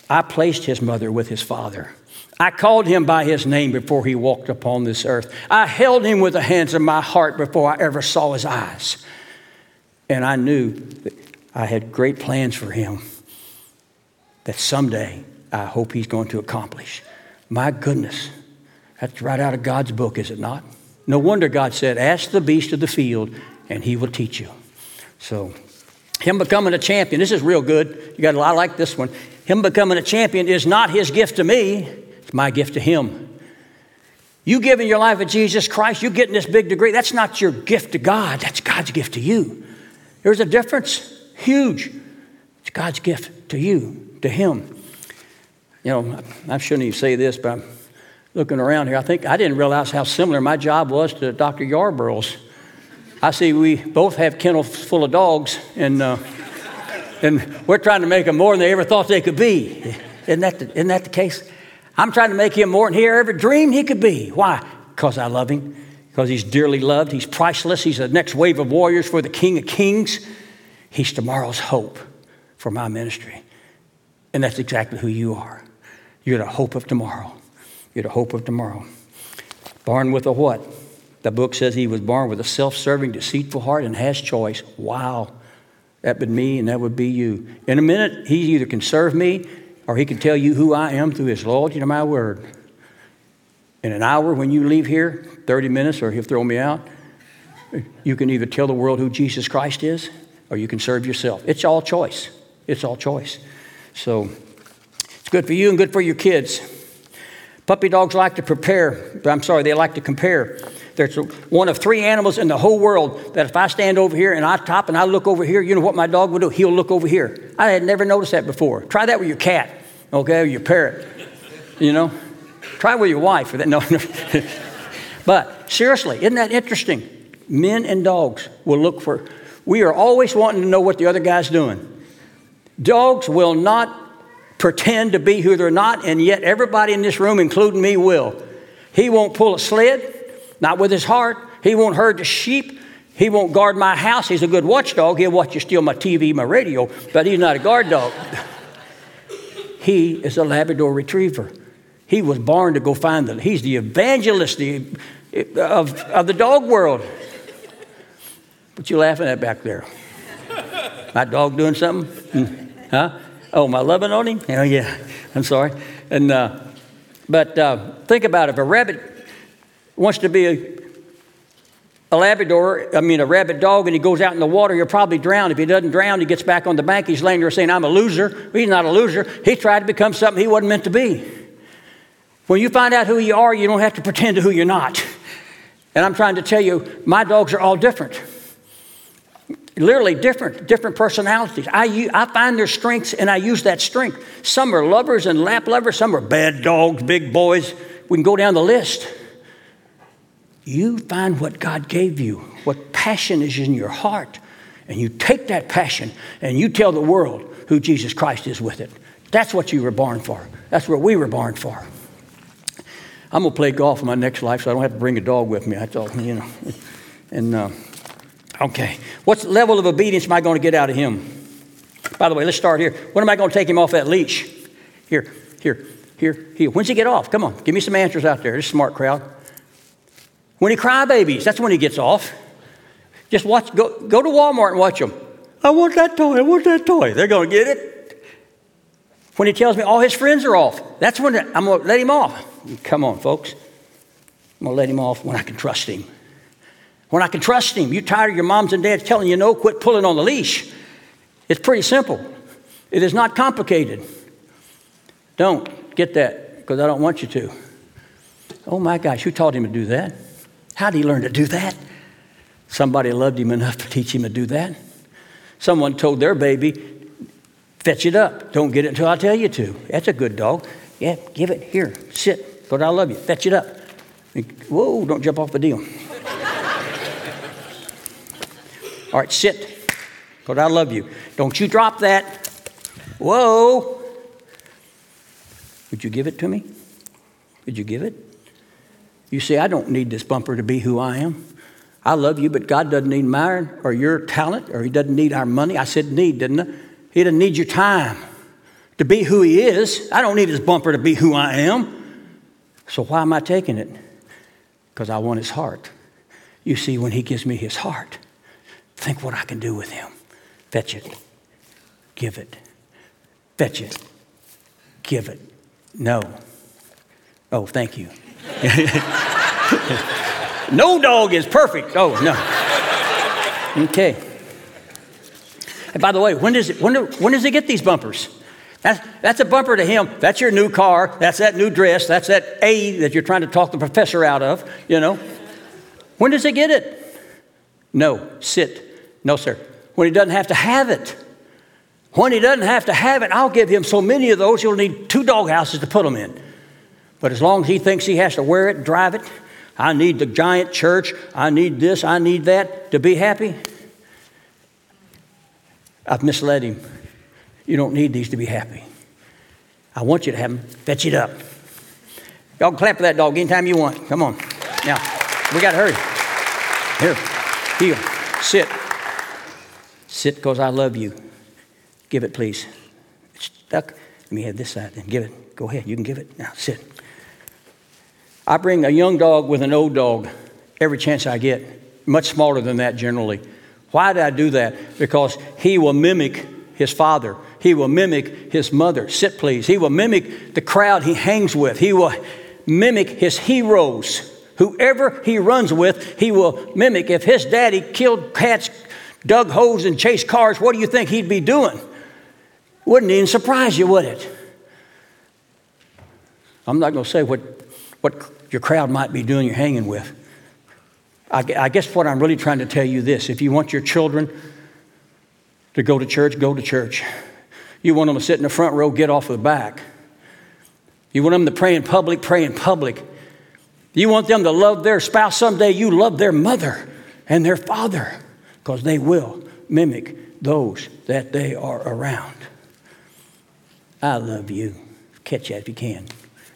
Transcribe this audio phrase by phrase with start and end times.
[0.09, 1.91] I placed his mother with his father.
[2.39, 5.31] I called him by his name before he walked upon this earth.
[5.51, 9.05] I held him with the hands of my heart before I ever saw his eyes.
[10.09, 11.13] And I knew that
[11.53, 13.03] I had great plans for him
[14.45, 17.01] that someday I hope he's going to accomplish.
[17.49, 18.29] My goodness,
[18.99, 20.63] that's right out of God's book, is it not?
[21.05, 23.33] No wonder God said, Ask the beast of the field,
[23.69, 24.49] and he will teach you.
[25.19, 25.53] So,
[26.21, 28.15] him becoming a champion, this is real good.
[28.17, 29.09] You got, a lot, I like this one.
[29.45, 33.29] Him becoming a champion is not his gift to me, it's my gift to him.
[34.45, 37.51] You giving your life to Jesus Christ, you getting this big degree, that's not your
[37.51, 39.63] gift to God, that's God's gift to you.
[40.21, 41.91] There's a difference, huge.
[42.61, 44.75] It's God's gift to you, to him.
[45.83, 47.63] You know, I shouldn't even say this, but I'm
[48.33, 51.65] looking around here, I think I didn't realize how similar my job was to Dr.
[51.65, 52.37] Yarbrough's.
[53.21, 56.17] I see we both have kennels full of dogs, and, uh,
[57.21, 59.95] and we're trying to make them more than they ever thought they could be.
[60.25, 61.49] Isn't that, the, isn't that the case?
[61.97, 64.29] I'm trying to make him more than he ever dreamed he could be.
[64.29, 64.65] Why?
[64.95, 65.75] Because I love him,
[66.09, 69.57] because he's dearly loved, he's priceless, he's the next wave of warriors for the King
[69.57, 70.25] of Kings.
[70.89, 71.99] He's tomorrow's hope
[72.55, 73.42] for my ministry.
[74.33, 75.63] And that's exactly who you are.
[76.23, 77.33] You're the hope of tomorrow.
[77.93, 78.85] You're the hope of tomorrow.
[79.85, 80.65] Born with a what?
[81.21, 84.63] The book says he was born with a self serving, deceitful heart and has choice.
[84.77, 85.31] Wow.
[86.01, 87.47] That would be me and that would be you.
[87.67, 89.45] In a minute, he either can serve me
[89.87, 92.45] or he can tell you who I am through his loyalty to my word.
[93.83, 96.87] In an hour when you leave here, 30 minutes, or he'll throw me out,
[98.03, 100.09] you can either tell the world who Jesus Christ is
[100.49, 101.43] or you can serve yourself.
[101.47, 102.29] It's all choice.
[102.67, 103.39] It's all choice.
[103.93, 104.29] So
[105.03, 106.61] it's good for you and good for your kids.
[107.65, 110.59] Puppy dogs like to prepare, I'm sorry, they like to compare.
[110.95, 111.15] There's
[111.49, 114.45] one of three animals in the whole world that if I stand over here and
[114.45, 116.49] I top and I look over here, you know what my dog will do?
[116.49, 117.51] He'll look over here.
[117.57, 118.83] I had never noticed that before.
[118.83, 119.69] Try that with your cat,
[120.11, 121.07] okay, or your parrot.
[121.79, 122.11] You know,
[122.61, 123.53] try with your wife.
[123.53, 123.99] No, no.
[125.25, 127.09] but seriously, isn't that interesting?
[127.47, 129.25] Men and dogs will look for.
[129.65, 131.92] We are always wanting to know what the other guy's doing.
[132.81, 133.99] Dogs will not
[134.57, 138.41] pretend to be who they're not, and yet everybody in this room, including me, will.
[138.93, 140.01] He won't pull a sled,
[140.61, 141.37] not with his heart.
[141.61, 142.79] He won't herd the sheep.
[143.15, 144.27] He won't guard my house.
[144.27, 145.19] He's a good watchdog.
[145.19, 148.11] He'll watch you steal my TV, my radio, but he's not a guard dog.
[149.81, 151.51] he is a Labrador retriever.
[152.07, 153.39] He was born to go find them.
[153.39, 157.01] He's the evangelist of, of the dog world.
[158.75, 159.85] What you laughing at back there?
[161.13, 162.45] My dog doing something?
[162.45, 162.62] Hmm.
[162.93, 163.17] Huh?
[163.51, 164.39] Oh, my him?
[164.49, 164.97] Oh, yeah.
[165.33, 165.71] I'm sorry.
[166.11, 166.59] And, uh,
[167.27, 168.51] but uh, think about it.
[168.51, 169.25] If a rabbit
[169.95, 170.77] wants to be a,
[172.11, 174.85] a Labrador, I mean, a rabbit dog, and he goes out in the water, he'll
[174.85, 175.49] probably drown.
[175.49, 177.07] If he doesn't drown, he gets back on the bank.
[177.07, 178.51] He's laying there saying, I'm a loser.
[178.53, 179.23] He's not a loser.
[179.43, 181.27] He tried to become something he wasn't meant to be.
[182.45, 184.65] When you find out who you are, you don't have to pretend to who you're
[184.65, 185.03] not.
[185.95, 188.21] And I'm trying to tell you, my dogs are all different.
[189.75, 191.67] Literally different, different personalities.
[191.71, 194.23] I, I find their strengths and I use that strength.
[194.45, 197.73] Some are lovers and lap lovers, some are bad dogs, big boys.
[198.07, 199.07] We can go down the list.
[200.63, 204.39] You find what God gave you, what passion is in your heart,
[204.87, 206.11] and you take that passion
[206.41, 208.91] and you tell the world who Jesus Christ is with it.
[209.31, 210.47] That's what you were born for.
[210.69, 211.83] That's what we were born for.
[213.31, 215.21] I'm gonna play golf in my next life, so I don't have to bring a
[215.21, 215.75] dog with me.
[215.75, 216.45] I thought, you know.
[217.31, 217.69] And uh,
[218.61, 221.27] okay, what level of obedience am I going to get out of him?
[222.17, 222.91] By the way, let's start here.
[223.13, 224.49] When am I going to take him off that leash?
[225.09, 225.31] Here,
[225.61, 225.85] here,
[226.17, 226.69] here, here.
[226.69, 227.31] When's he get off?
[227.31, 228.55] Come on, give me some answers out there.
[228.55, 229.21] This smart crowd.
[230.59, 232.31] When he cry babies, that's when he gets off.
[233.29, 233.73] Just watch.
[233.73, 235.13] Go, go to Walmart and watch them.
[235.63, 236.37] I want that toy.
[236.37, 237.13] I want that toy.
[237.13, 238.23] They're going to get it.
[239.35, 241.99] When he tells me all his friends are off, that's when I'm going to let
[241.99, 242.45] him off.
[242.83, 243.53] Come on, folks.
[243.53, 246.03] I'm going to let him off when I can trust him.
[247.13, 247.93] When I can trust him.
[247.93, 250.73] You tired of your moms and dads telling you no, quit pulling on the leash.
[251.47, 252.19] It's pretty simple.
[252.89, 254.03] It is not complicated.
[255.37, 257.51] Don't get that because I don't want you to.
[258.65, 260.15] Oh my gosh, who taught him to do that?
[260.73, 261.77] How did he learn to do that?
[262.67, 264.75] Somebody loved him enough to teach him to do that.
[265.59, 266.71] Someone told their baby,
[267.77, 268.53] fetch it up.
[268.53, 269.75] Don't get it until I tell you to.
[269.87, 270.65] That's a good dog.
[270.99, 271.93] Yeah, give it here.
[272.11, 272.71] Sit.
[272.71, 273.17] Lord, I love you.
[273.17, 273.67] Fetch it up.
[274.67, 275.79] Whoa, don't jump off the deal.
[279.13, 279.95] All right, sit.
[280.47, 281.07] Lord, I love you.
[281.37, 282.47] Don't you drop that.
[283.19, 284.01] Whoa.
[285.91, 286.65] Would you give it to me?
[287.65, 288.15] Would you give it?
[289.29, 291.45] You see, I don't need this bumper to be who I am.
[292.03, 295.31] I love you, but God doesn't need mine or your talent, or He doesn't need
[295.31, 295.77] our money.
[295.77, 296.67] I said need, didn't I?
[297.11, 298.17] He doesn't need your time
[298.97, 300.09] to be who He is.
[300.11, 302.03] I don't need His bumper to be who I am.
[302.87, 303.89] So why am I taking it?
[304.93, 305.89] Because I want his heart.
[306.63, 308.19] You see, when he gives me his heart,
[309.03, 310.09] think what I can do with him.
[310.71, 311.13] Fetch it.
[312.15, 312.55] Give it.
[313.57, 313.97] Fetch it.
[315.03, 315.41] Give it.
[315.93, 316.21] No.
[317.51, 318.07] Oh, thank you.
[320.71, 321.97] no dog is perfect.
[321.97, 322.31] Oh, no.
[323.85, 324.15] Okay.
[325.93, 328.29] And by the way, when does it, when, when does it get these bumpers?
[328.81, 330.09] That's, that's a bumper to him.
[330.19, 331.15] That's your new car.
[331.19, 332.07] That's that new dress.
[332.07, 335.19] That's that A that you're trying to talk the professor out of, you know.
[336.17, 337.01] When does he get it?
[337.91, 338.92] No, sit.
[339.23, 339.57] No, sir.
[339.95, 341.15] When he doesn't have to have it.
[342.13, 344.75] When he doesn't have to have it, I'll give him so many of those, he'll
[344.75, 346.39] need two dog houses to put them in.
[347.19, 349.21] But as long as he thinks he has to wear it, drive it,
[349.77, 353.55] I need the giant church, I need this, I need that to be happy,
[356.05, 356.81] I've misled him.
[357.65, 358.83] You don't need these to be happy.
[359.95, 360.59] I want you to have them.
[360.59, 361.31] Fetch it up.
[362.59, 364.07] Y'all clap for that dog anytime you want.
[364.07, 364.37] Come on.
[364.85, 364.97] Now,
[365.53, 365.93] we got to hurry.
[366.99, 367.15] Here,
[367.79, 367.95] heel,
[368.41, 368.67] sit.
[370.23, 371.13] Sit because I love you.
[372.07, 372.65] Give it, please.
[373.35, 373.87] It's stuck.
[373.87, 375.05] Let me have this side then.
[375.05, 375.53] Give it.
[375.57, 375.85] Go ahead.
[375.85, 376.39] You can give it.
[376.39, 376.79] Now, sit.
[378.47, 380.29] I bring a young dog with an old dog
[380.79, 383.41] every chance I get, much smaller than that generally.
[383.91, 384.97] Why do I do that?
[384.97, 387.35] Because he will mimic his father.
[387.59, 389.09] He will mimic his mother.
[389.09, 389.67] Sit, please.
[389.67, 391.79] He will mimic the crowd he hangs with.
[391.79, 392.13] He will
[392.65, 394.31] mimic his heroes.
[394.57, 397.09] Whoever he runs with, he will mimic.
[397.09, 398.69] If his daddy killed cats,
[399.25, 401.79] dug holes, and chased cars, what do you think he'd be doing?
[402.85, 404.29] Wouldn't even surprise you, would it?
[406.67, 407.41] I'm not going to say what,
[408.01, 410.11] what your crowd might be doing you're hanging with.
[411.31, 413.81] I, I guess what I'm really trying to tell you this if you want your
[413.81, 414.29] children
[415.73, 417.03] to go to church, go to church.
[417.81, 419.81] You want them to sit in the front row, get off of the back.
[421.11, 423.03] You want them to pray in public, pray in public.
[423.93, 426.89] You want them to love their spouse someday, you love their mother
[427.27, 428.22] and their father
[428.63, 432.35] because they will mimic those that they are around.
[434.01, 434.75] I love you.
[435.25, 436.05] Catch that if you can.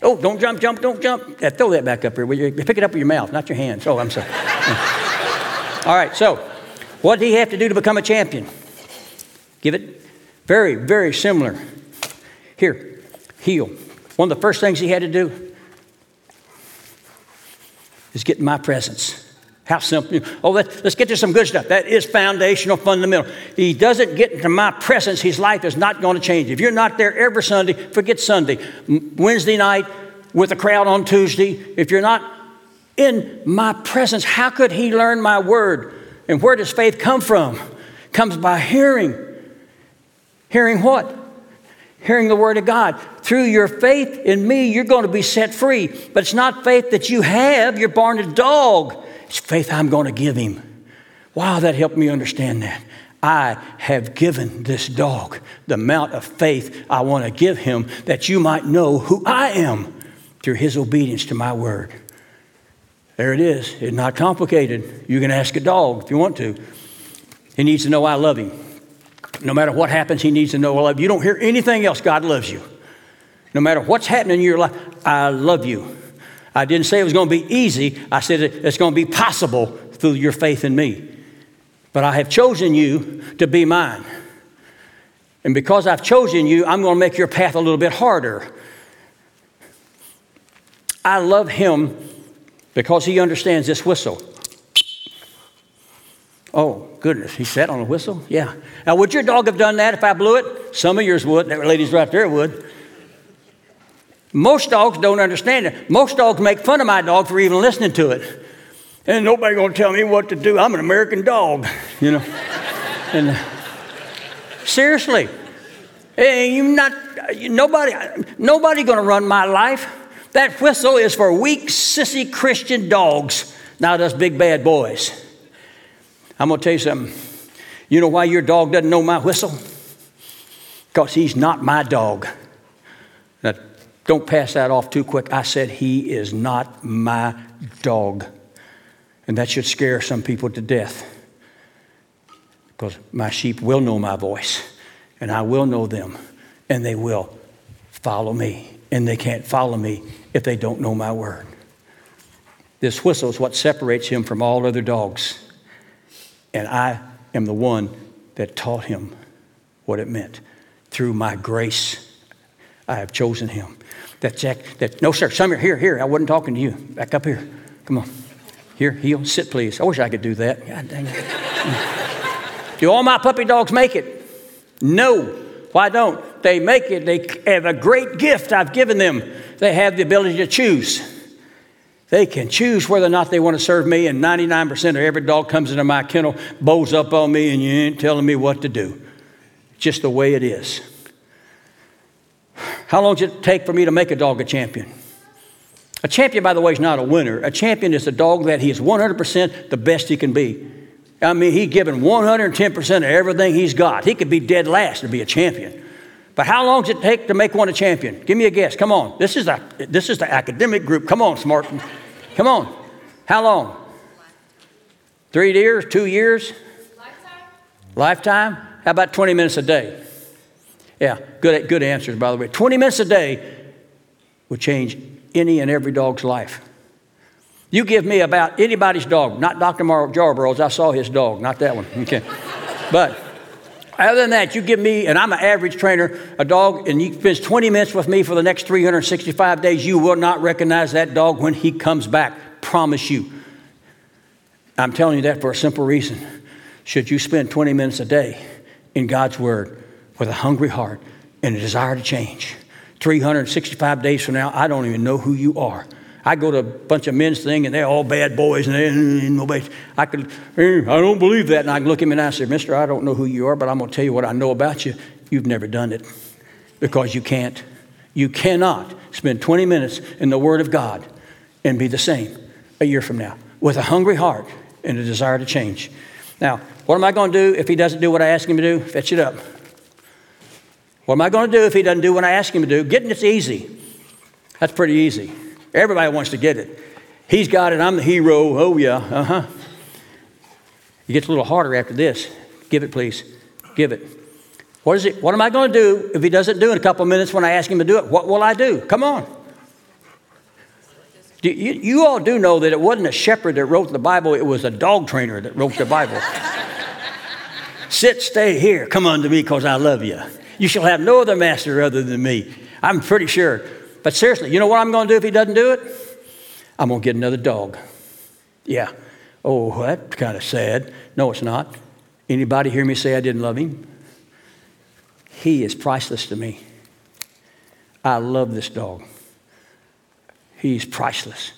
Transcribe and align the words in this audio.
Oh, 0.01 0.15
don't 0.15 0.39
jump, 0.39 0.61
jump, 0.61 0.79
don't 0.79 1.01
jump. 1.01 1.41
Yeah, 1.41 1.49
throw 1.49 1.71
that 1.71 1.83
back 1.83 2.05
up 2.05 2.15
here. 2.15 2.51
Pick 2.51 2.77
it 2.77 2.83
up 2.83 2.91
with 2.91 2.99
your 2.99 3.07
mouth, 3.07 3.33
not 3.33 3.49
your 3.49 3.57
hands. 3.57 3.85
Oh, 3.87 3.97
I'm 3.99 4.09
sorry. 4.09 4.27
All 5.85 5.95
right, 5.95 6.15
so 6.15 6.35
what 7.01 7.19
did 7.19 7.25
he 7.25 7.33
have 7.33 7.49
to 7.49 7.57
do 7.57 7.67
to 7.67 7.75
become 7.75 7.97
a 7.97 8.01
champion? 8.01 8.47
Give 9.59 9.73
it 9.73 10.01
very, 10.45 10.75
very 10.75 11.13
similar. 11.13 11.59
Here, 12.55 13.01
heel. 13.41 13.67
One 14.15 14.31
of 14.31 14.37
the 14.37 14.41
first 14.41 14.61
things 14.61 14.79
he 14.79 14.87
had 14.87 15.01
to 15.01 15.09
do 15.09 15.53
is 18.13 18.23
get 18.23 18.37
in 18.37 18.45
my 18.45 18.57
presence. 18.57 19.26
How 19.67 19.79
simple. 19.79 20.21
Oh, 20.43 20.51
let, 20.51 20.85
us 20.85 20.95
get 20.95 21.09
to 21.09 21.17
some 21.17 21.33
good 21.33 21.47
stuff. 21.47 21.67
That 21.67 21.87
is 21.87 22.05
foundational, 22.05 22.77
fundamental. 22.77 23.31
He 23.55 23.73
doesn't 23.73 24.15
get 24.15 24.31
into 24.31 24.49
my 24.49 24.71
presence, 24.71 25.21
his 25.21 25.39
life 25.39 25.65
is 25.65 25.75
not 25.75 26.01
going 26.01 26.15
to 26.15 26.21
change. 26.21 26.49
If 26.49 26.59
you're 26.59 26.71
not 26.71 26.97
there 26.97 27.15
every 27.17 27.43
Sunday, 27.43 27.73
forget 27.73 28.19
Sunday. 28.19 28.59
Wednesday 28.87 29.57
night 29.57 29.85
with 30.33 30.51
a 30.51 30.55
crowd 30.55 30.87
on 30.87 31.03
Tuesday, 31.03 31.51
if 31.77 31.91
you're 31.91 32.01
not 32.01 32.23
in 32.95 33.41
my 33.45 33.73
presence, 33.73 34.23
how 34.23 34.49
could 34.49 34.71
he 34.71 34.95
learn 34.95 35.21
my 35.21 35.39
word? 35.39 35.93
And 36.27 36.41
where 36.41 36.55
does 36.55 36.71
faith 36.71 36.97
come 36.97 37.21
from? 37.21 37.59
comes 38.17 38.35
by 38.35 38.59
hearing. 38.59 39.15
Hearing 40.49 40.81
what? 40.81 41.15
Hearing 42.01 42.29
the 42.29 42.35
word 42.35 42.57
of 42.57 42.65
God. 42.65 42.99
Through 43.21 43.43
your 43.43 43.67
faith 43.67 44.17
in 44.25 44.47
me, 44.47 44.71
you're 44.71 44.85
going 44.85 45.03
to 45.03 45.11
be 45.11 45.21
set 45.21 45.53
free. 45.53 45.87
But 45.87 46.23
it's 46.23 46.33
not 46.33 46.63
faith 46.63 46.89
that 46.89 47.11
you 47.11 47.21
have, 47.21 47.77
you're 47.77 47.89
born 47.89 48.17
a 48.17 48.25
dog. 48.25 49.03
Faith 49.29 49.71
I'm 49.71 49.89
going 49.89 50.05
to 50.05 50.11
give 50.11 50.35
him. 50.35 50.85
Wow, 51.35 51.59
that 51.59 51.75
helped 51.75 51.97
me 51.97 52.09
understand 52.09 52.63
that. 52.63 52.81
I 53.21 53.57
have 53.77 54.15
given 54.15 54.63
this 54.63 54.87
dog 54.87 55.39
the 55.65 55.73
amount 55.73 56.13
of 56.13 56.23
faith 56.23 56.85
I 56.89 57.01
want 57.01 57.25
to 57.25 57.31
give 57.31 57.57
him 57.57 57.87
that 58.05 58.29
you 58.29 58.39
might 58.39 58.65
know 58.65 58.99
who 58.99 59.23
I 59.25 59.49
am 59.49 59.93
through 60.41 60.55
his 60.55 60.77
obedience 60.77 61.25
to 61.25 61.35
my 61.35 61.53
word. 61.53 61.91
There 63.15 63.33
it 63.33 63.39
is. 63.39 63.73
It's 63.81 63.95
not 63.95 64.15
complicated. 64.15 65.05
You 65.07 65.19
can 65.19 65.31
ask 65.31 65.55
a 65.55 65.59
dog 65.59 66.03
if 66.03 66.11
you 66.11 66.17
want 66.17 66.37
to. 66.37 66.55
He 67.55 67.63
needs 67.63 67.83
to 67.83 67.89
know 67.89 68.05
I 68.05 68.13
love 68.13 68.37
him. 68.37 68.51
No 69.41 69.53
matter 69.53 69.71
what 69.71 69.89
happens, 69.89 70.21
he 70.21 70.31
needs 70.31 70.51
to 70.51 70.59
know 70.59 70.77
I 70.77 70.81
love 70.81 70.99
you. 70.99 71.03
You 71.03 71.09
don't 71.09 71.23
hear 71.23 71.37
anything 71.41 71.85
else, 71.85 72.01
God 72.01 72.23
loves 72.23 72.51
you. 72.51 72.61
No 73.53 73.61
matter 73.61 73.81
what's 73.81 74.05
happening 74.05 74.39
in 74.39 74.45
your 74.45 74.59
life, 74.59 74.73
I 75.05 75.29
love 75.29 75.65
you. 75.65 75.97
I 76.57 76.65
didn't 76.65 76.87
say 76.87 76.99
it 76.99 77.03
was 77.03 77.13
going 77.13 77.29
to 77.29 77.39
be 77.39 77.45
easy. 77.53 78.01
I 78.11 78.19
said 78.19 78.41
it's 78.41 78.79
going 78.79 78.91
to 78.91 78.95
be 78.95 79.05
possible 79.05 79.67
through 79.67 80.13
your 80.13 80.31
faith 80.31 80.65
in 80.65 80.75
me. 80.75 81.07
But 81.93 82.03
I 82.03 82.15
have 82.15 82.29
chosen 82.29 82.73
you 82.73 83.21
to 83.37 83.45
be 83.45 83.63
mine. 83.63 84.03
And 85.43 85.53
because 85.53 85.85
I've 85.85 86.01
chosen 86.01 86.47
you, 86.47 86.65
I'm 86.65 86.81
going 86.81 86.95
to 86.95 86.99
make 86.99 87.15
your 87.15 87.27
path 87.27 87.53
a 87.53 87.59
little 87.59 87.77
bit 87.77 87.93
harder. 87.93 88.51
I 91.05 91.19
love 91.19 91.47
him 91.47 91.95
because 92.73 93.05
he 93.05 93.19
understands 93.19 93.67
this 93.67 93.85
whistle. 93.85 94.19
Oh, 96.55 96.89
goodness, 97.01 97.35
he 97.35 97.43
sat 97.43 97.69
on 97.69 97.81
a 97.81 97.83
whistle? 97.83 98.23
Yeah. 98.29 98.55
Now, 98.83 98.95
would 98.95 99.13
your 99.13 99.21
dog 99.21 99.45
have 99.45 99.59
done 99.59 99.75
that 99.75 99.93
if 99.93 100.03
I 100.03 100.13
blew 100.13 100.37
it? 100.37 100.75
Some 100.75 100.97
of 100.97 101.05
yours 101.05 101.23
would. 101.23 101.49
That 101.49 101.63
lady's 101.67 101.93
right 101.93 102.11
there 102.11 102.27
would. 102.27 102.67
Most 104.37 104.69
dogs 104.69 104.99
don't 104.99 105.19
understand 105.19 105.65
it. 105.65 105.89
Most 105.89 106.15
dogs 106.15 106.39
make 106.39 106.59
fun 106.59 106.79
of 106.79 106.85
my 106.85 107.01
dog 107.01 107.27
for 107.27 107.39
even 107.39 107.59
listening 107.59 107.91
to 107.93 108.11
it. 108.11 108.45
And 109.07 109.25
nobody 109.25 109.55
gonna 109.55 109.73
tell 109.73 109.91
me 109.91 110.03
what 110.03 110.29
to 110.29 110.35
do. 110.35 110.59
I'm 110.59 110.75
an 110.75 110.79
American 110.79 111.25
dog, 111.25 111.65
you 111.99 112.11
know. 112.11 112.19
and 113.13 113.29
uh, 113.29 113.35
seriously, 114.63 115.27
hey, 116.15 116.53
you 116.53 116.61
not 116.61 116.91
nobody 117.49 117.93
nobody 118.37 118.83
gonna 118.83 119.01
run 119.01 119.27
my 119.27 119.45
life. 119.45 119.91
That 120.33 120.61
whistle 120.61 120.97
is 120.97 121.15
for 121.15 121.33
weak, 121.33 121.69
sissy 121.69 122.31
Christian 122.31 122.89
dogs, 122.89 123.57
not 123.79 124.01
us 124.01 124.13
big 124.13 124.37
bad 124.37 124.63
boys. 124.63 125.19
I'm 126.37 126.49
to 126.49 126.57
tell 126.57 126.73
you 126.73 126.77
something. 126.77 127.11
You 127.89 128.01
know 128.01 128.07
why 128.07 128.25
your 128.25 128.43
dog 128.43 128.71
doesn't 128.71 128.87
know 128.87 129.01
my 129.01 129.17
whistle? 129.17 129.57
Because 130.89 131.15
he's 131.15 131.35
not 131.35 131.63
my 131.63 131.81
dog. 131.81 132.27
Now, 133.41 133.53
don't 134.07 134.25
pass 134.25 134.53
that 134.53 134.71
off 134.71 134.89
too 134.89 135.03
quick. 135.03 135.31
I 135.31 135.43
said 135.43 135.69
he 135.69 136.11
is 136.11 136.33
not 136.33 136.83
my 136.83 137.35
dog. 137.81 138.25
And 139.27 139.37
that 139.37 139.49
should 139.49 139.65
scare 139.65 140.01
some 140.01 140.23
people 140.23 140.49
to 140.49 140.61
death. 140.61 141.05
Because 142.69 142.97
my 143.11 143.29
sheep 143.29 143.61
will 143.61 143.81
know 143.81 143.99
my 143.99 144.15
voice, 144.15 144.63
and 145.19 145.31
I 145.31 145.41
will 145.41 145.65
know 145.65 145.87
them, 145.87 146.17
and 146.69 146.85
they 146.85 146.95
will 146.95 147.37
follow 147.91 148.33
me 148.33 148.77
and 148.91 149.07
they 149.07 149.17
can't 149.17 149.45
follow 149.45 149.77
me 149.77 150.03
if 150.33 150.43
they 150.43 150.55
don't 150.55 150.79
know 150.79 150.95
my 150.95 151.11
word. 151.11 151.45
This 152.79 153.03
whistle 153.03 153.29
is 153.29 153.39
what 153.39 153.55
separates 153.55 154.07
him 154.07 154.23
from 154.23 154.41
all 154.41 154.65
other 154.65 154.81
dogs. 154.81 155.43
And 156.53 156.67
I 156.67 156.99
am 157.33 157.45
the 157.45 157.53
one 157.53 157.89
that 158.35 158.55
taught 158.55 158.85
him 158.85 159.15
what 159.85 159.99
it 159.99 160.07
meant. 160.07 160.41
Through 160.89 161.13
my 161.13 161.35
grace, 161.35 162.17
I 162.87 162.95
have 162.95 163.11
chosen 163.11 163.49
him. 163.49 163.76
That 164.19 164.37
Jack, 164.37 164.57
that, 164.79 165.01
no, 165.01 165.11
sir, 165.11 165.29
some 165.29 165.55
here, 165.57 165.77
here, 165.77 165.99
I 165.99 166.05
wasn't 166.05 166.27
talking 166.27 166.55
to 166.55 166.59
you. 166.59 166.71
Back 166.71 167.13
up 167.13 167.25
here. 167.25 167.47
Come 167.85 167.99
on. 167.99 168.09
Here, 168.75 168.91
heel, 168.91 169.25
sit, 169.25 169.49
please. 169.49 169.79
I 169.79 169.83
wish 169.83 169.99
I 169.99 170.09
could 170.09 170.21
do 170.21 170.35
that. 170.35 170.67
God 170.67 170.87
dang 170.87 171.07
it. 171.07 171.25
do 172.79 172.91
all 172.91 173.03
my 173.03 173.17
puppy 173.17 173.45
dogs 173.45 173.71
make 173.71 173.95
it? 173.95 174.23
No. 174.81 175.23
Why 175.71 175.89
don't 175.89 176.43
they 176.43 176.59
make 176.59 176.83
it? 176.89 177.05
They 177.05 177.51
have 177.51 177.65
a 177.65 177.73
great 177.73 178.17
gift 178.17 178.51
I've 178.51 178.73
given 178.73 178.97
them. 178.97 179.23
They 179.57 179.73
have 179.73 179.97
the 179.97 180.03
ability 180.03 180.37
to 180.37 180.47
choose. 180.47 181.15
They 182.09 182.25
can 182.25 182.49
choose 182.49 182.87
whether 182.87 183.07
or 183.07 183.09
not 183.09 183.31
they 183.31 183.39
want 183.39 183.57
to 183.57 183.63
serve 183.63 183.85
me, 183.85 184.07
and 184.07 184.23
99% 184.23 184.89
of 184.91 184.95
every 184.95 185.21
dog 185.21 185.49
comes 185.49 185.71
into 185.71 185.83
my 185.83 186.03
kennel, 186.03 186.35
bows 186.61 186.93
up 186.93 187.13
on 187.13 187.31
me, 187.31 187.53
and 187.53 187.61
you 187.61 187.71
ain't 187.71 187.99
telling 187.99 188.25
me 188.25 188.35
what 188.35 188.61
to 188.61 188.69
do. 188.69 189.01
Just 189.77 190.03
the 190.03 190.09
way 190.09 190.33
it 190.33 190.43
is. 190.43 190.81
How 192.87 193.01
long 193.01 193.15
does 193.15 193.29
it 193.29 193.43
take 193.43 193.65
for 193.65 193.73
me 193.73 193.85
to 193.85 193.91
make 193.91 194.11
a 194.11 194.15
dog 194.15 194.39
a 194.41 194.45
champion? 194.45 194.91
A 196.03 196.07
champion, 196.07 196.43
by 196.43 196.53
the 196.53 196.61
way, 196.61 196.71
is 196.71 196.79
not 196.79 196.99
a 196.99 197.03
winner. 197.03 197.39
A 197.39 197.51
champion 197.51 197.93
is 197.93 198.07
a 198.07 198.11
dog 198.11 198.45
that 198.45 198.61
he 198.61 198.69
is 198.69 198.79
100% 198.79 199.69
the 199.69 199.77
best 199.77 200.07
he 200.07 200.15
can 200.15 200.31
be. 200.31 200.71
I 201.21 201.33
mean, 201.33 201.51
he's 201.51 201.69
given 201.69 202.01
110% 202.01 202.97
of 202.97 203.03
everything 203.03 203.53
he's 203.53 203.73
got. 203.73 204.05
He 204.05 204.15
could 204.15 204.29
be 204.29 204.39
dead 204.39 204.67
last 204.67 205.01
to 205.01 205.07
be 205.07 205.21
a 205.21 205.25
champion. 205.25 205.83
But 206.35 206.45
how 206.45 206.65
long 206.65 206.83
does 206.83 206.91
it 206.91 207.01
take 207.01 207.27
to 207.27 207.33
make 207.33 207.55
one 207.55 207.67
a 207.67 207.73
champion? 207.73 208.21
Give 208.21 208.37
me 208.37 208.45
a 208.45 208.51
guess. 208.51 208.75
Come 208.75 208.91
on. 208.91 209.17
This 209.17 209.35
is 209.35 209.45
the, 209.45 209.59
this 209.79 210.09
is 210.09 210.19
the 210.19 210.31
academic 210.31 210.85
group. 210.85 211.07
Come 211.07 211.21
on, 211.21 211.35
smart. 211.37 211.67
Come 212.35 212.47
on. 212.47 212.73
How 213.25 213.43
long? 213.43 213.75
Three 215.31 215.53
years? 215.53 215.85
Two 215.89 216.05
years? 216.05 216.53
Lifetime. 216.95 217.41
Lifetime? 217.95 218.55
How 218.85 218.91
about 218.91 219.13
20 219.13 219.33
minutes 219.33 219.57
a 219.57 219.63
day? 219.63 220.06
Yeah, 220.99 221.19
good, 221.41 221.69
good 221.69 221.83
answers, 221.83 222.17
by 222.17 222.31
the 222.31 222.37
way. 222.37 222.47
20 222.47 222.77
minutes 222.77 222.99
a 222.99 223.05
day 223.05 223.55
would 224.49 224.59
change 224.59 224.97
any 225.35 225.59
and 225.59 225.69
every 225.69 225.91
dog's 225.91 226.23
life. 226.23 226.61
You 227.69 227.83
give 227.83 228.05
me 228.05 228.21
about 228.21 228.59
anybody's 228.59 229.05
dog, 229.05 229.39
not 229.39 229.59
Dr. 229.59 229.83
Mark 229.83 230.13
Yarbrough's. 230.13 230.59
I 230.59 230.69
saw 230.69 230.91
his 230.91 231.09
dog, 231.09 231.41
not 231.41 231.59
that 231.59 231.75
one. 231.75 231.85
Okay. 231.97 232.23
but 232.91 233.19
other 233.99 234.21
than 234.21 234.29
that, 234.29 234.55
you 234.55 234.61
give 234.61 234.79
me, 234.79 235.07
and 235.07 235.17
I'm 235.17 235.33
an 235.33 235.39
average 235.39 235.75
trainer, 235.75 236.17
a 236.39 236.45
dog, 236.45 236.87
and 236.87 237.01
he 237.01 237.13
spends 237.13 237.39
20 237.39 237.69
minutes 237.69 237.93
with 237.93 238.07
me 238.07 238.23
for 238.23 238.35
the 238.35 238.43
next 238.43 238.67
365 238.67 239.61
days, 239.61 239.85
you 239.85 239.99
will 239.99 240.15
not 240.15 240.41
recognize 240.41 240.93
that 240.93 241.13
dog 241.13 241.39
when 241.39 241.53
he 241.53 241.71
comes 241.71 242.07
back. 242.07 242.61
Promise 242.61 243.09
you. 243.09 243.31
I'm 244.77 244.93
telling 244.93 245.17
you 245.17 245.23
that 245.23 245.41
for 245.41 245.51
a 245.51 245.55
simple 245.55 245.83
reason. 245.83 246.19
Should 246.83 247.09
you 247.09 247.19
spend 247.19 247.51
20 247.51 247.73
minutes 247.73 247.99
a 247.99 248.05
day 248.05 248.45
in 248.95 249.07
God's 249.07 249.37
Word 249.37 249.83
with 250.19 250.29
a 250.29 250.33
hungry 250.33 250.69
heart 250.69 251.01
and 251.43 251.55
a 251.55 251.59
desire 251.59 251.95
to 251.95 252.01
change, 252.01 252.55
365 252.99 254.01
days 254.01 254.23
from 254.25 254.33
now, 254.33 254.51
I 254.53 254.67
don't 254.67 254.85
even 254.85 255.03
know 255.03 255.17
who 255.17 255.33
you 255.33 255.59
are. 255.59 255.85
I 256.25 256.35
go 256.35 256.51
to 256.51 256.57
a 256.57 256.63
bunch 256.63 257.07
of 257.07 257.15
men's 257.15 257.41
thing 257.41 257.65
and 257.65 257.73
they're 257.73 257.85
all 257.85 258.03
bad 258.03 258.35
boys 258.35 258.67
and 258.67 258.75
they, 258.75 259.29
nobody. 259.29 259.65
I 259.97 260.05
could, 260.05 260.29
eh, 260.57 260.81
I 260.81 260.99
don't 260.99 261.19
believe 261.19 261.47
that. 261.47 261.61
And 261.61 261.71
I 261.71 261.79
look 261.79 261.99
at 261.99 262.03
him 262.03 262.11
and 262.11 262.19
I 262.19 262.31
say, 262.31 262.45
Mister, 262.45 262.75
I 262.75 262.85
don't 262.85 263.05
know 263.05 263.13
who 263.13 263.25
you 263.25 263.47
are, 263.47 263.55
but 263.55 263.69
I'm 263.69 263.77
going 263.77 263.89
to 263.89 263.95
tell 263.95 264.03
you 264.03 264.11
what 264.11 264.25
I 264.25 264.33
know 264.33 264.51
about 264.51 264.85
you. 264.85 264.95
You've 265.29 265.45
never 265.45 265.67
done 265.67 265.93
it 265.93 266.05
because 266.81 267.15
you 267.15 267.21
can't. 267.21 267.63
You 268.13 268.27
cannot 268.27 268.93
spend 269.11 269.41
20 269.41 269.65
minutes 269.65 269.99
in 270.19 270.29
the 270.29 270.37
Word 270.37 270.59
of 270.59 270.69
God 270.69 271.05
and 271.63 271.79
be 271.79 271.87
the 271.87 271.97
same 271.97 272.37
a 272.81 272.85
year 272.85 273.01
from 273.01 273.17
now 273.17 273.37
with 273.61 273.77
a 273.77 273.83
hungry 273.83 274.15
heart 274.15 274.47
and 274.83 274.97
a 274.97 275.03
desire 275.03 275.37
to 275.37 275.45
change. 275.45 275.89
Now, 276.41 276.57
what 276.85 276.95
am 276.95 277.03
I 277.03 277.11
going 277.11 277.31
to 277.31 277.51
do 277.51 277.57
if 277.57 277.67
he 277.67 277.75
doesn't 277.75 278.01
do 278.01 278.11
what 278.11 278.21
I 278.21 278.27
ask 278.27 278.49
him 278.49 278.57
to 278.57 278.63
do? 278.63 278.79
Fetch 278.79 279.13
it 279.13 279.19
up. 279.19 279.35
What 281.07 281.13
am 281.13 281.21
I 281.21 281.29
going 281.29 281.49
to 281.49 281.57
do 281.57 281.63
if 281.63 281.71
he 281.71 281.83
doesn't 281.83 282.01
do 282.01 282.11
what 282.11 282.25
I 282.25 282.31
ask 282.31 282.53
him 282.53 282.63
to 282.63 282.67
do? 282.67 282.83
Getting 282.83 283.09
it's 283.09 283.23
easy. 283.23 283.79
That's 284.59 284.73
pretty 284.73 284.95
easy. 284.95 285.31
Everybody 285.73 286.13
wants 286.13 286.31
to 286.31 286.37
get 286.37 286.57
it. 286.57 286.77
He's 287.29 287.47
got 287.47 287.71
it. 287.71 287.79
I'm 287.79 287.95
the 287.95 288.03
hero. 288.03 288.57
Oh, 288.59 288.75
yeah. 288.75 288.97
Uh 288.97 289.23
huh. 289.23 289.47
It 291.07 291.13
gets 291.13 291.27
a 291.27 291.29
little 291.29 291.45
harder 291.45 291.75
after 291.75 291.93
this. 291.93 292.29
Give 292.69 292.83
it, 292.83 292.91
please. 292.91 293.23
Give 293.73 293.93
it. 293.93 294.05
What 294.83 294.97
is 294.97 295.05
it? 295.05 295.23
What 295.23 295.33
am 295.33 295.39
I 295.39 295.49
going 295.49 295.71
to 295.71 295.79
do 295.79 296.11
if 296.13 296.21
he 296.21 296.29
doesn't 296.29 296.59
do 296.59 296.71
it 296.71 296.71
in 296.73 296.77
a 296.77 296.81
couple 296.81 297.03
of 297.03 297.07
minutes 297.07 297.33
when 297.33 297.45
I 297.45 297.51
ask 297.51 297.71
him 297.71 297.79
to 297.79 297.85
do 297.85 297.99
it? 297.99 298.07
What 298.07 298.27
will 298.27 298.43
I 298.43 298.53
do? 298.53 298.81
Come 298.81 299.01
on. 299.01 299.25
You, 301.41 301.51
you, 301.51 302.05
all 302.05 302.19
do 302.19 302.37
know 302.37 302.59
that 302.59 302.73
it 302.73 302.81
wasn't 302.81 303.07
a 303.07 303.13
shepherd 303.13 303.55
that 303.55 303.65
wrote 303.67 303.93
the 303.93 303.99
Bible, 303.99 304.33
it 304.33 304.45
was 304.45 304.65
a 304.65 304.71
dog 304.71 305.07
trainer 305.07 305.39
that 305.39 305.55
wrote 305.55 305.77
the 305.77 305.85
Bible. 305.85 306.19
Sit, 307.89 308.21
stay 308.21 308.59
here, 308.59 308.87
come 308.87 309.05
unto 309.05 309.29
me 309.29 309.41
because 309.41 309.63
I 309.63 309.75
love 309.75 310.03
you. 310.03 310.19
You 310.57 310.67
shall 310.67 310.83
have 310.83 310.99
no 310.99 311.21
other 311.21 311.35
master 311.35 311.81
other 311.81 312.03
than 312.03 312.21
me. 312.21 312.53
I'm 312.81 313.01
pretty 313.01 313.27
sure. 313.27 313.61
But 314.03 314.13
seriously, 314.13 314.51
you 314.51 314.59
know 314.59 314.67
what 314.67 314.79
I'm 314.79 314.91
going 314.91 315.07
to 315.07 315.13
do 315.13 315.17
if 315.17 315.23
he 315.23 315.31
doesn't 315.31 315.53
do 315.53 315.73
it? 315.73 315.81
I'm 316.79 316.89
going 316.89 317.01
to 317.01 317.03
get 317.03 317.15
another 317.15 317.37
dog. 317.37 317.77
Yeah. 318.65 318.91
Oh, 319.43 319.81
that's 319.81 320.15
kind 320.15 320.37
of 320.37 320.43
sad. 320.43 320.93
No, 321.15 321.31
it's 321.31 321.41
not. 321.41 321.75
Anybody 322.29 322.69
hear 322.69 322.85
me 322.85 322.95
say 322.95 323.15
I 323.15 323.21
didn't 323.21 323.41
love 323.41 323.57
him? 323.57 323.87
He 325.29 325.63
is 325.63 325.75
priceless 325.75 326.27
to 326.27 326.35
me. 326.35 326.59
I 328.03 328.17
love 328.17 328.53
this 328.53 328.69
dog. 328.69 329.03
He's 330.57 330.85
priceless. 330.85 331.53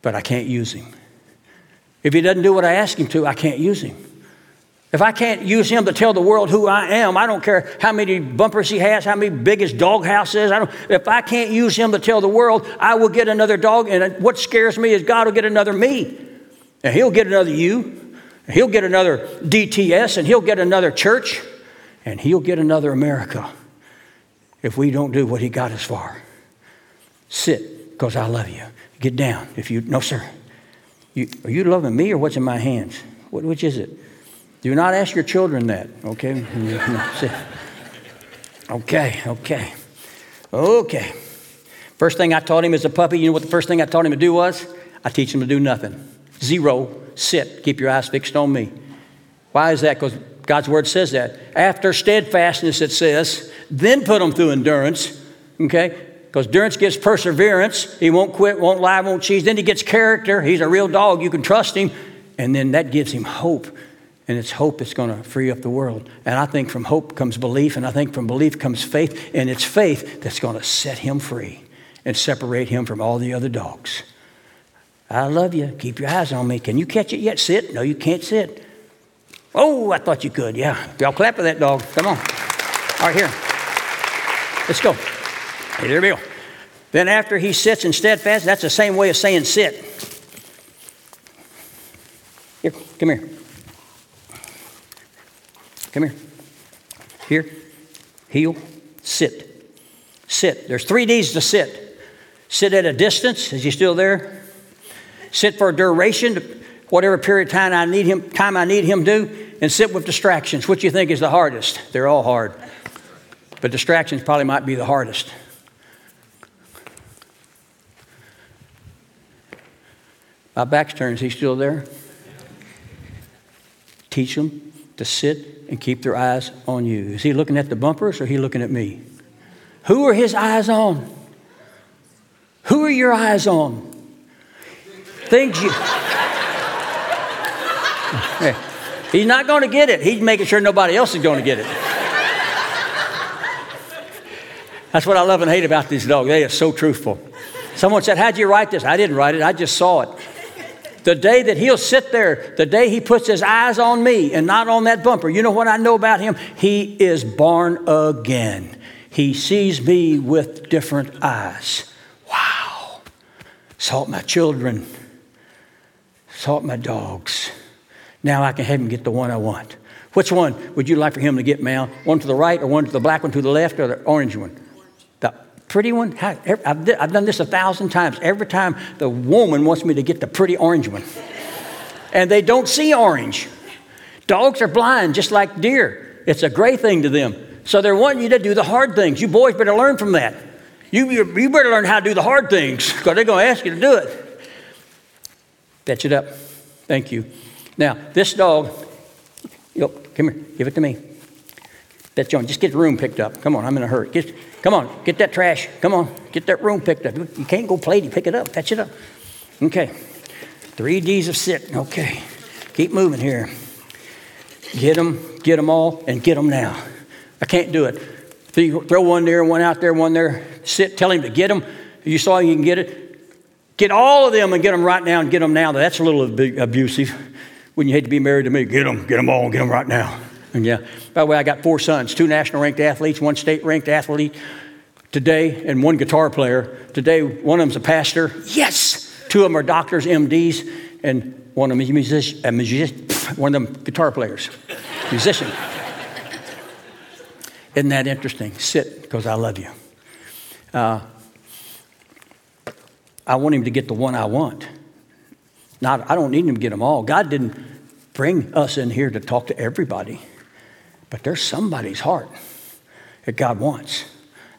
But 0.00 0.14
I 0.14 0.20
can't 0.20 0.46
use 0.46 0.72
him. 0.72 0.86
If 2.02 2.14
he 2.14 2.20
doesn't 2.20 2.42
do 2.42 2.52
what 2.52 2.64
I 2.64 2.74
ask 2.74 2.98
him 2.98 3.06
to, 3.08 3.26
I 3.26 3.34
can't 3.34 3.58
use 3.58 3.82
him. 3.82 4.11
If 4.92 5.00
I 5.00 5.10
can't 5.10 5.42
use 5.42 5.70
him 5.70 5.86
to 5.86 5.92
tell 5.92 6.12
the 6.12 6.20
world 6.20 6.50
who 6.50 6.66
I 6.66 6.86
am, 6.96 7.16
I 7.16 7.26
don't 7.26 7.42
care 7.42 7.74
how 7.80 7.92
many 7.92 8.18
bumpers 8.18 8.68
he 8.68 8.78
has, 8.78 9.06
how 9.06 9.16
many 9.16 9.34
big 9.34 9.60
his 9.60 9.72
doghouse 9.72 10.34
is. 10.34 10.52
I 10.52 10.58
don't, 10.58 10.70
if 10.90 11.08
I 11.08 11.22
can't 11.22 11.50
use 11.50 11.74
him 11.74 11.92
to 11.92 11.98
tell 11.98 12.20
the 12.20 12.28
world, 12.28 12.68
I 12.78 12.96
will 12.96 13.08
get 13.08 13.26
another 13.26 13.56
dog. 13.56 13.88
And 13.88 14.22
what 14.22 14.38
scares 14.38 14.76
me 14.76 14.90
is 14.90 15.02
God 15.02 15.26
will 15.26 15.32
get 15.32 15.46
another 15.46 15.72
me. 15.72 16.18
And 16.84 16.94
he'll 16.94 17.10
get 17.10 17.26
another 17.26 17.50
you. 17.50 18.18
And 18.46 18.54
he'll 18.54 18.68
get 18.68 18.84
another 18.84 19.26
DTS. 19.42 20.18
And 20.18 20.26
he'll 20.26 20.42
get 20.42 20.58
another 20.58 20.90
church. 20.90 21.40
And 22.04 22.20
he'll 22.20 22.40
get 22.40 22.58
another 22.58 22.92
America 22.92 23.50
if 24.62 24.76
we 24.76 24.90
don't 24.90 25.12
do 25.12 25.24
what 25.24 25.40
he 25.40 25.48
got 25.48 25.72
us 25.72 25.82
for. 25.82 26.18
Sit, 27.30 27.92
because 27.92 28.14
I 28.14 28.26
love 28.26 28.50
you. 28.50 28.64
Get 29.00 29.16
down. 29.16 29.48
If 29.56 29.70
you, 29.70 29.80
no, 29.80 30.00
sir. 30.00 30.22
You, 31.14 31.28
are 31.44 31.50
you 31.50 31.64
loving 31.64 31.96
me 31.96 32.12
or 32.12 32.18
what's 32.18 32.36
in 32.36 32.42
my 32.42 32.58
hands? 32.58 32.98
What, 33.30 33.42
which 33.42 33.64
is 33.64 33.78
it? 33.78 33.90
Do 34.62 34.72
not 34.76 34.94
ask 34.94 35.16
your 35.16 35.24
children 35.24 35.66
that, 35.66 35.88
okay? 36.04 36.46
okay, 38.70 39.20
okay, 39.26 39.72
okay. 40.52 41.12
First 41.96 42.16
thing 42.16 42.32
I 42.32 42.38
taught 42.38 42.64
him 42.64 42.72
as 42.72 42.84
a 42.84 42.90
puppy, 42.90 43.18
you 43.18 43.26
know 43.26 43.32
what 43.32 43.42
the 43.42 43.48
first 43.48 43.66
thing 43.66 43.82
I 43.82 43.86
taught 43.86 44.06
him 44.06 44.12
to 44.12 44.16
do 44.16 44.32
was? 44.32 44.64
I 45.04 45.10
teach 45.10 45.34
him 45.34 45.40
to 45.40 45.46
do 45.46 45.58
nothing. 45.58 46.08
Zero, 46.40 46.94
sit, 47.16 47.64
keep 47.64 47.80
your 47.80 47.90
eyes 47.90 48.08
fixed 48.08 48.36
on 48.36 48.52
me. 48.52 48.70
Why 49.50 49.72
is 49.72 49.80
that? 49.80 49.94
Because 49.94 50.14
God's 50.46 50.68
word 50.68 50.86
says 50.86 51.10
that. 51.10 51.40
After 51.56 51.92
steadfastness, 51.92 52.80
it 52.80 52.92
says, 52.92 53.52
then 53.68 54.04
put 54.04 54.20
them 54.20 54.30
through 54.30 54.52
endurance, 54.52 55.20
okay? 55.60 56.10
Because 56.26 56.46
endurance 56.46 56.76
gives 56.76 56.96
perseverance. 56.96 57.98
He 57.98 58.10
won't 58.10 58.32
quit, 58.32 58.60
won't 58.60 58.80
lie, 58.80 59.00
won't 59.00 59.24
cheat. 59.24 59.44
Then 59.44 59.56
he 59.56 59.64
gets 59.64 59.82
character. 59.82 60.40
He's 60.40 60.60
a 60.60 60.68
real 60.68 60.86
dog. 60.86 61.20
You 61.20 61.30
can 61.30 61.42
trust 61.42 61.76
him. 61.76 61.90
And 62.38 62.54
then 62.54 62.70
that 62.72 62.92
gives 62.92 63.10
him 63.10 63.24
hope 63.24 63.66
and 64.28 64.38
it's 64.38 64.52
hope 64.52 64.78
that's 64.78 64.94
going 64.94 65.16
to 65.16 65.22
free 65.22 65.50
up 65.50 65.62
the 65.62 65.70
world. 65.70 66.08
And 66.24 66.36
I 66.36 66.46
think 66.46 66.70
from 66.70 66.84
hope 66.84 67.16
comes 67.16 67.36
belief, 67.36 67.76
and 67.76 67.86
I 67.86 67.90
think 67.90 68.14
from 68.14 68.26
belief 68.26 68.58
comes 68.58 68.82
faith, 68.82 69.30
and 69.34 69.50
it's 69.50 69.64
faith 69.64 70.22
that's 70.22 70.40
going 70.40 70.56
to 70.56 70.62
set 70.62 70.98
him 70.98 71.18
free 71.18 71.62
and 72.04 72.16
separate 72.16 72.68
him 72.68 72.86
from 72.86 73.00
all 73.00 73.18
the 73.18 73.34
other 73.34 73.48
dogs. 73.48 74.02
I 75.10 75.26
love 75.26 75.54
you. 75.54 75.68
Keep 75.78 76.00
your 76.00 76.08
eyes 76.08 76.32
on 76.32 76.46
me. 76.46 76.58
Can 76.58 76.78
you 76.78 76.86
catch 76.86 77.12
it 77.12 77.18
yet? 77.18 77.38
Sit. 77.38 77.74
No, 77.74 77.82
you 77.82 77.94
can't 77.94 78.24
sit. 78.24 78.64
Oh, 79.54 79.92
I 79.92 79.98
thought 79.98 80.24
you 80.24 80.30
could. 80.30 80.56
Yeah. 80.56 80.90
Y'all 80.98 81.12
clap 81.12 81.36
for 81.36 81.42
that 81.42 81.60
dog. 81.60 81.82
Come 81.92 82.06
on. 82.06 82.16
All 82.16 83.08
right, 83.08 83.14
here. 83.14 83.30
Let's 84.68 84.80
go. 84.80 84.92
Hey, 84.92 85.88
there 85.88 86.00
we 86.00 86.08
go. 86.08 86.18
Then 86.92 87.08
after 87.08 87.36
he 87.36 87.52
sits 87.52 87.84
and 87.84 87.94
steadfast, 87.94 88.44
that's 88.44 88.62
the 88.62 88.70
same 88.70 88.96
way 88.96 89.10
of 89.10 89.16
saying 89.16 89.44
sit. 89.44 89.74
Here, 92.62 92.70
come 92.70 93.08
here. 93.08 93.28
Come 95.92 96.04
here. 96.04 96.14
Here. 97.28 97.46
Heel. 98.28 98.56
Sit. 99.02 99.76
Sit. 100.26 100.68
There's 100.68 100.84
three 100.84 101.06
D's 101.06 101.32
to 101.32 101.40
sit. 101.40 102.00
Sit 102.48 102.72
at 102.72 102.84
a 102.84 102.92
distance. 102.92 103.52
Is 103.52 103.62
he 103.62 103.70
still 103.70 103.94
there? 103.94 104.42
Sit 105.30 105.56
for 105.56 105.70
a 105.70 105.76
duration, 105.76 106.62
whatever 106.88 107.16
period 107.16 107.48
of 107.48 107.52
time 107.52 107.72
I 107.72 107.84
need 107.84 108.06
him, 108.06 108.28
time 108.30 108.56
I 108.56 108.64
need 108.64 108.84
him 108.84 109.04
to, 109.06 109.56
and 109.62 109.72
sit 109.72 109.94
with 109.94 110.04
distractions. 110.04 110.68
What 110.68 110.82
you 110.82 110.90
think 110.90 111.10
is 111.10 111.20
the 111.20 111.30
hardest? 111.30 111.80
They're 111.92 112.08
all 112.08 112.22
hard. 112.22 112.54
But 113.60 113.70
distractions 113.70 114.22
probably 114.22 114.44
might 114.44 114.66
be 114.66 114.74
the 114.74 114.84
hardest. 114.84 115.32
My 120.54 120.64
back's 120.64 120.92
turned. 120.92 121.14
Is 121.14 121.20
he 121.20 121.30
still 121.30 121.56
there? 121.56 121.86
Teach 124.10 124.34
them 124.34 124.72
to 124.98 125.04
sit 125.04 125.61
and 125.72 125.80
keep 125.80 126.02
their 126.02 126.14
eyes 126.14 126.52
on 126.68 126.84
you. 126.84 127.14
Is 127.14 127.22
he 127.22 127.32
looking 127.32 127.56
at 127.56 127.70
the 127.70 127.76
bumpers 127.76 128.20
or 128.20 128.26
he 128.26 128.36
looking 128.36 128.60
at 128.60 128.70
me? 128.70 129.00
Who 129.86 130.06
are 130.06 130.12
his 130.12 130.34
eyes 130.34 130.68
on? 130.68 131.10
Who 132.64 132.84
are 132.84 132.90
your 132.90 133.10
eyes 133.10 133.46
on? 133.46 133.90
Things 135.24 135.62
you. 135.62 135.70
He's 139.12 139.24
not 139.24 139.46
going 139.46 139.62
to 139.62 139.68
get 139.68 139.88
it. 139.88 140.02
He's 140.02 140.20
making 140.20 140.44
sure 140.44 140.60
nobody 140.60 140.94
else 140.94 141.14
is 141.14 141.22
going 141.22 141.38
to 141.38 141.44
get 141.44 141.58
it. 141.58 141.64
That's 144.92 145.06
what 145.06 145.16
I 145.16 145.22
love 145.22 145.40
and 145.40 145.50
hate 145.50 145.64
about 145.64 145.88
these 145.88 146.06
dogs. 146.06 146.28
They 146.28 146.44
are 146.44 146.50
so 146.50 146.72
truthful. 146.72 147.18
Someone 147.76 148.02
said, 148.02 148.18
How'd 148.18 148.36
you 148.36 148.46
write 148.46 148.70
this? 148.70 148.84
I 148.84 148.98
didn't 148.98 149.16
write 149.16 149.36
it, 149.36 149.40
I 149.40 149.54
just 149.54 149.78
saw 149.78 150.02
it. 150.02 150.10
The 151.04 151.14
day 151.14 151.42
that 151.42 151.56
he'll 151.56 151.78
sit 151.78 152.12
there, 152.12 152.54
the 152.56 152.66
day 152.66 152.88
he 152.88 153.00
puts 153.00 153.26
his 153.26 153.42
eyes 153.42 153.78
on 153.78 154.02
me 154.04 154.32
and 154.32 154.46
not 154.46 154.68
on 154.68 154.84
that 154.84 155.02
bumper, 155.02 155.28
you 155.28 155.42
know 155.42 155.50
what 155.50 155.68
I 155.68 155.76
know 155.76 155.94
about 155.94 156.20
him? 156.20 156.36
He 156.56 156.94
is 156.94 157.24
born 157.24 157.88
again. 157.88 158.76
He 159.10 159.34
sees 159.34 159.84
me 159.84 160.18
with 160.18 160.68
different 160.68 161.22
eyes. 161.22 161.92
Wow. 162.30 163.00
Salt 163.78 164.08
my 164.08 164.22
children, 164.22 164.86
salt 166.30 166.64
my 166.64 166.76
dogs. 166.76 167.50
Now 168.22 168.42
I 168.42 168.52
can 168.52 168.64
have 168.64 168.80
him 168.80 168.88
get 168.88 169.04
the 169.04 169.10
one 169.10 169.30
I 169.30 169.36
want. 169.36 169.76
Which 170.12 170.30
one 170.30 170.74
would 170.74 170.88
you 170.88 170.96
like 170.96 171.14
for 171.14 171.20
him 171.20 171.36
to 171.36 171.42
get, 171.42 171.62
Mal? 171.62 171.86
One 172.04 172.20
to 172.20 172.26
the 172.26 172.34
right 172.34 172.60
or 172.62 172.66
one 172.66 172.84
to 172.84 172.90
the 172.90 173.00
black 173.00 173.22
one 173.22 173.32
to 173.32 173.42
the 173.42 173.50
left 173.50 173.80
or 173.80 173.88
the 173.88 174.02
orange 174.02 174.36
one? 174.36 174.56
Pretty 175.72 175.90
one. 175.90 176.14
I've 176.18 176.84
done 177.12 177.24
this 177.24 177.40
a 177.40 177.46
thousand 177.46 177.88
times. 177.88 178.18
Every 178.20 178.46
time 178.46 178.76
the 178.98 179.08
woman 179.08 179.64
wants 179.64 179.86
me 179.86 179.94
to 179.94 180.02
get 180.02 180.20
the 180.20 180.26
pretty 180.26 180.54
orange 180.54 180.86
one. 180.86 181.02
And 182.12 182.30
they 182.30 182.42
don't 182.42 182.68
see 182.68 182.92
orange. 182.92 183.48
Dogs 184.26 184.60
are 184.60 184.68
blind 184.68 185.14
just 185.14 185.30
like 185.30 185.62
deer. 185.62 186.22
It's 186.26 186.42
a 186.42 186.50
gray 186.50 186.76
thing 186.76 187.02
to 187.02 187.08
them. 187.08 187.34
So 187.64 187.80
they're 187.80 187.96
wanting 187.96 188.22
you 188.22 188.28
to 188.28 188.38
do 188.38 188.52
the 188.52 188.62
hard 188.62 188.94
things. 188.94 189.22
You 189.22 189.28
boys 189.28 189.54
better 189.54 189.74
learn 189.74 189.96
from 189.96 190.12
that. 190.12 190.34
You, 190.90 191.10
you, 191.10 191.24
you 191.40 191.48
better 191.48 191.70
learn 191.70 191.86
how 191.86 192.00
to 192.00 192.04
do 192.04 192.12
the 192.12 192.22
hard 192.22 192.50
things 192.50 192.92
because 192.92 193.14
they're 193.14 193.24
going 193.24 193.42
to 193.42 193.50
ask 193.50 193.64
you 193.64 193.74
to 193.74 193.80
do 193.80 193.96
it. 193.96 194.40
Fetch 195.86 196.04
it 196.04 196.12
up. 196.12 196.28
Thank 196.86 197.10
you. 197.10 197.24
Now, 197.78 197.96
this 198.12 198.34
dog, 198.34 198.70
yo, 199.74 199.88
come 199.88 200.28
here, 200.28 200.44
give 200.58 200.68
it 200.68 200.74
to 200.74 200.82
me. 200.82 200.98
That's 202.14 202.28
John. 202.28 202.46
Just 202.46 202.60
get 202.60 202.72
the 202.72 202.78
room 202.78 202.98
picked 202.98 203.20
up. 203.20 203.40
Come 203.40 203.56
on, 203.56 203.64
I'm 203.64 203.74
in 203.78 203.82
a 203.82 203.86
hurry. 203.86 204.10
Get, 204.10 204.34
come 204.62 204.74
on, 204.74 205.04
get 205.04 205.18
that 205.18 205.32
trash. 205.32 205.68
Come 205.80 205.92
on, 205.92 206.14
get 206.32 206.46
that 206.46 206.62
room 206.62 206.80
picked 206.80 207.04
up. 207.04 207.16
You 207.16 207.44
can't 207.44 207.68
go 207.68 207.76
play. 207.76 207.98
You 207.98 208.10
pick 208.10 208.26
it 208.26 208.34
up. 208.34 208.48
Fetch 208.48 208.72
it 208.72 208.78
up. 208.78 208.88
Okay. 209.60 209.88
Three 209.88 211.00
D's 211.00 211.28
of 211.28 211.36
sit. 211.36 211.76
Okay. 211.76 212.22
Keep 212.74 212.92
moving 212.92 213.20
here. 213.20 213.50
Get 214.72 214.96
them, 214.96 215.38
get 215.42 215.56
them 215.56 215.68
all, 215.68 216.02
and 216.08 216.22
get 216.22 216.36
them 216.36 216.48
now. 216.48 216.82
I 217.42 217.44
can't 217.44 217.70
do 217.72 217.84
it. 217.84 217.98
Throw 218.52 219.02
one 219.02 219.24
there, 219.24 219.44
one 219.44 219.60
out 219.60 219.80
there, 219.80 219.92
one 219.92 220.14
there. 220.14 220.46
Sit. 220.64 220.96
Tell 220.96 221.10
him 221.10 221.22
to 221.22 221.28
get 221.28 221.48
them. 221.48 221.64
You 222.04 222.18
saw 222.18 222.38
you 222.38 222.54
can 222.54 222.64
get 222.64 222.78
it. 222.78 222.98
Get 223.76 223.90
all 223.90 224.26
of 224.26 224.32
them 224.32 224.52
and 224.52 224.62
get 224.62 224.70
them 224.72 224.84
right 224.84 225.02
now 225.02 225.20
and 225.20 225.30
get 225.30 225.40
them 225.40 225.52
now. 225.52 225.72
That's 225.72 225.98
a 225.98 226.04
little 226.04 226.24
abusive. 226.62 227.10
When 227.74 227.88
you 227.88 227.94
hate 227.94 228.04
to 228.04 228.10
be 228.10 228.18
married 228.18 228.44
to 228.44 228.50
me, 228.50 228.64
get 228.64 228.84
them, 228.84 229.06
get 229.06 229.16
them 229.16 229.28
all, 229.28 229.50
get 229.50 229.58
them 229.58 229.70
right 229.70 229.86
now. 229.86 230.20
Yeah, 230.54 230.78
by 231.14 231.22
the 231.22 231.26
way, 231.26 231.36
I 231.36 231.42
got 231.42 231.62
four 231.62 231.78
sons 231.78 232.14
two 232.14 232.26
national 232.26 232.62
ranked 232.62 232.80
athletes, 232.80 233.20
one 233.20 233.36
state 233.36 233.64
ranked 233.64 233.88
athlete 233.88 234.34
today, 235.10 235.64
and 235.64 235.82
one 235.82 235.96
guitar 235.96 236.30
player. 236.30 236.78
Today, 236.92 237.22
one 237.22 237.60
of 237.60 237.64
them's 237.64 237.76
a 237.76 237.80
pastor. 237.80 238.32
Yes! 238.46 239.10
Two 239.28 239.40
of 239.40 239.44
them 239.44 239.56
are 239.56 239.62
doctors, 239.62 240.04
MDs, 240.04 241.00
and 241.02 241.50
one 241.54 241.70
of 241.70 241.78
them 241.78 241.80
is 241.80 241.90
a 241.90 241.92
musician, 241.92 242.40
a 242.44 242.52
musician 242.52 243.08
one 243.36 243.54
of 243.54 243.64
them 243.64 243.82
guitar 243.84 244.12
players, 244.12 244.50
musician. 245.10 245.48
Isn't 247.74 247.88
that 247.90 248.06
interesting? 248.06 248.52
Sit, 248.54 249.02
because 249.02 249.26
I 249.26 249.34
love 249.34 249.58
you. 249.58 249.70
Uh, 250.74 251.00
I 253.26 253.36
want 253.36 253.54
him 253.54 253.64
to 253.64 253.70
get 253.70 253.88
the 253.88 253.94
one 253.94 254.14
I 254.14 254.26
want. 254.26 254.68
Not, 255.80 256.10
I 256.10 256.14
don't 256.14 256.30
need 256.30 256.46
him 256.46 256.54
to 256.54 256.60
get 256.60 256.70
them 256.70 256.82
all. 256.82 257.02
God 257.02 257.30
didn't 257.30 257.56
bring 258.12 258.54
us 258.54 258.76
in 258.76 258.90
here 258.90 259.10
to 259.10 259.20
talk 259.20 259.46
to 259.46 259.58
everybody. 259.58 260.20
But 261.12 261.24
there's 261.24 261.42
somebody's 261.42 262.00
heart 262.00 262.30
that 263.26 263.36
God 263.36 263.60
wants. 263.60 264.06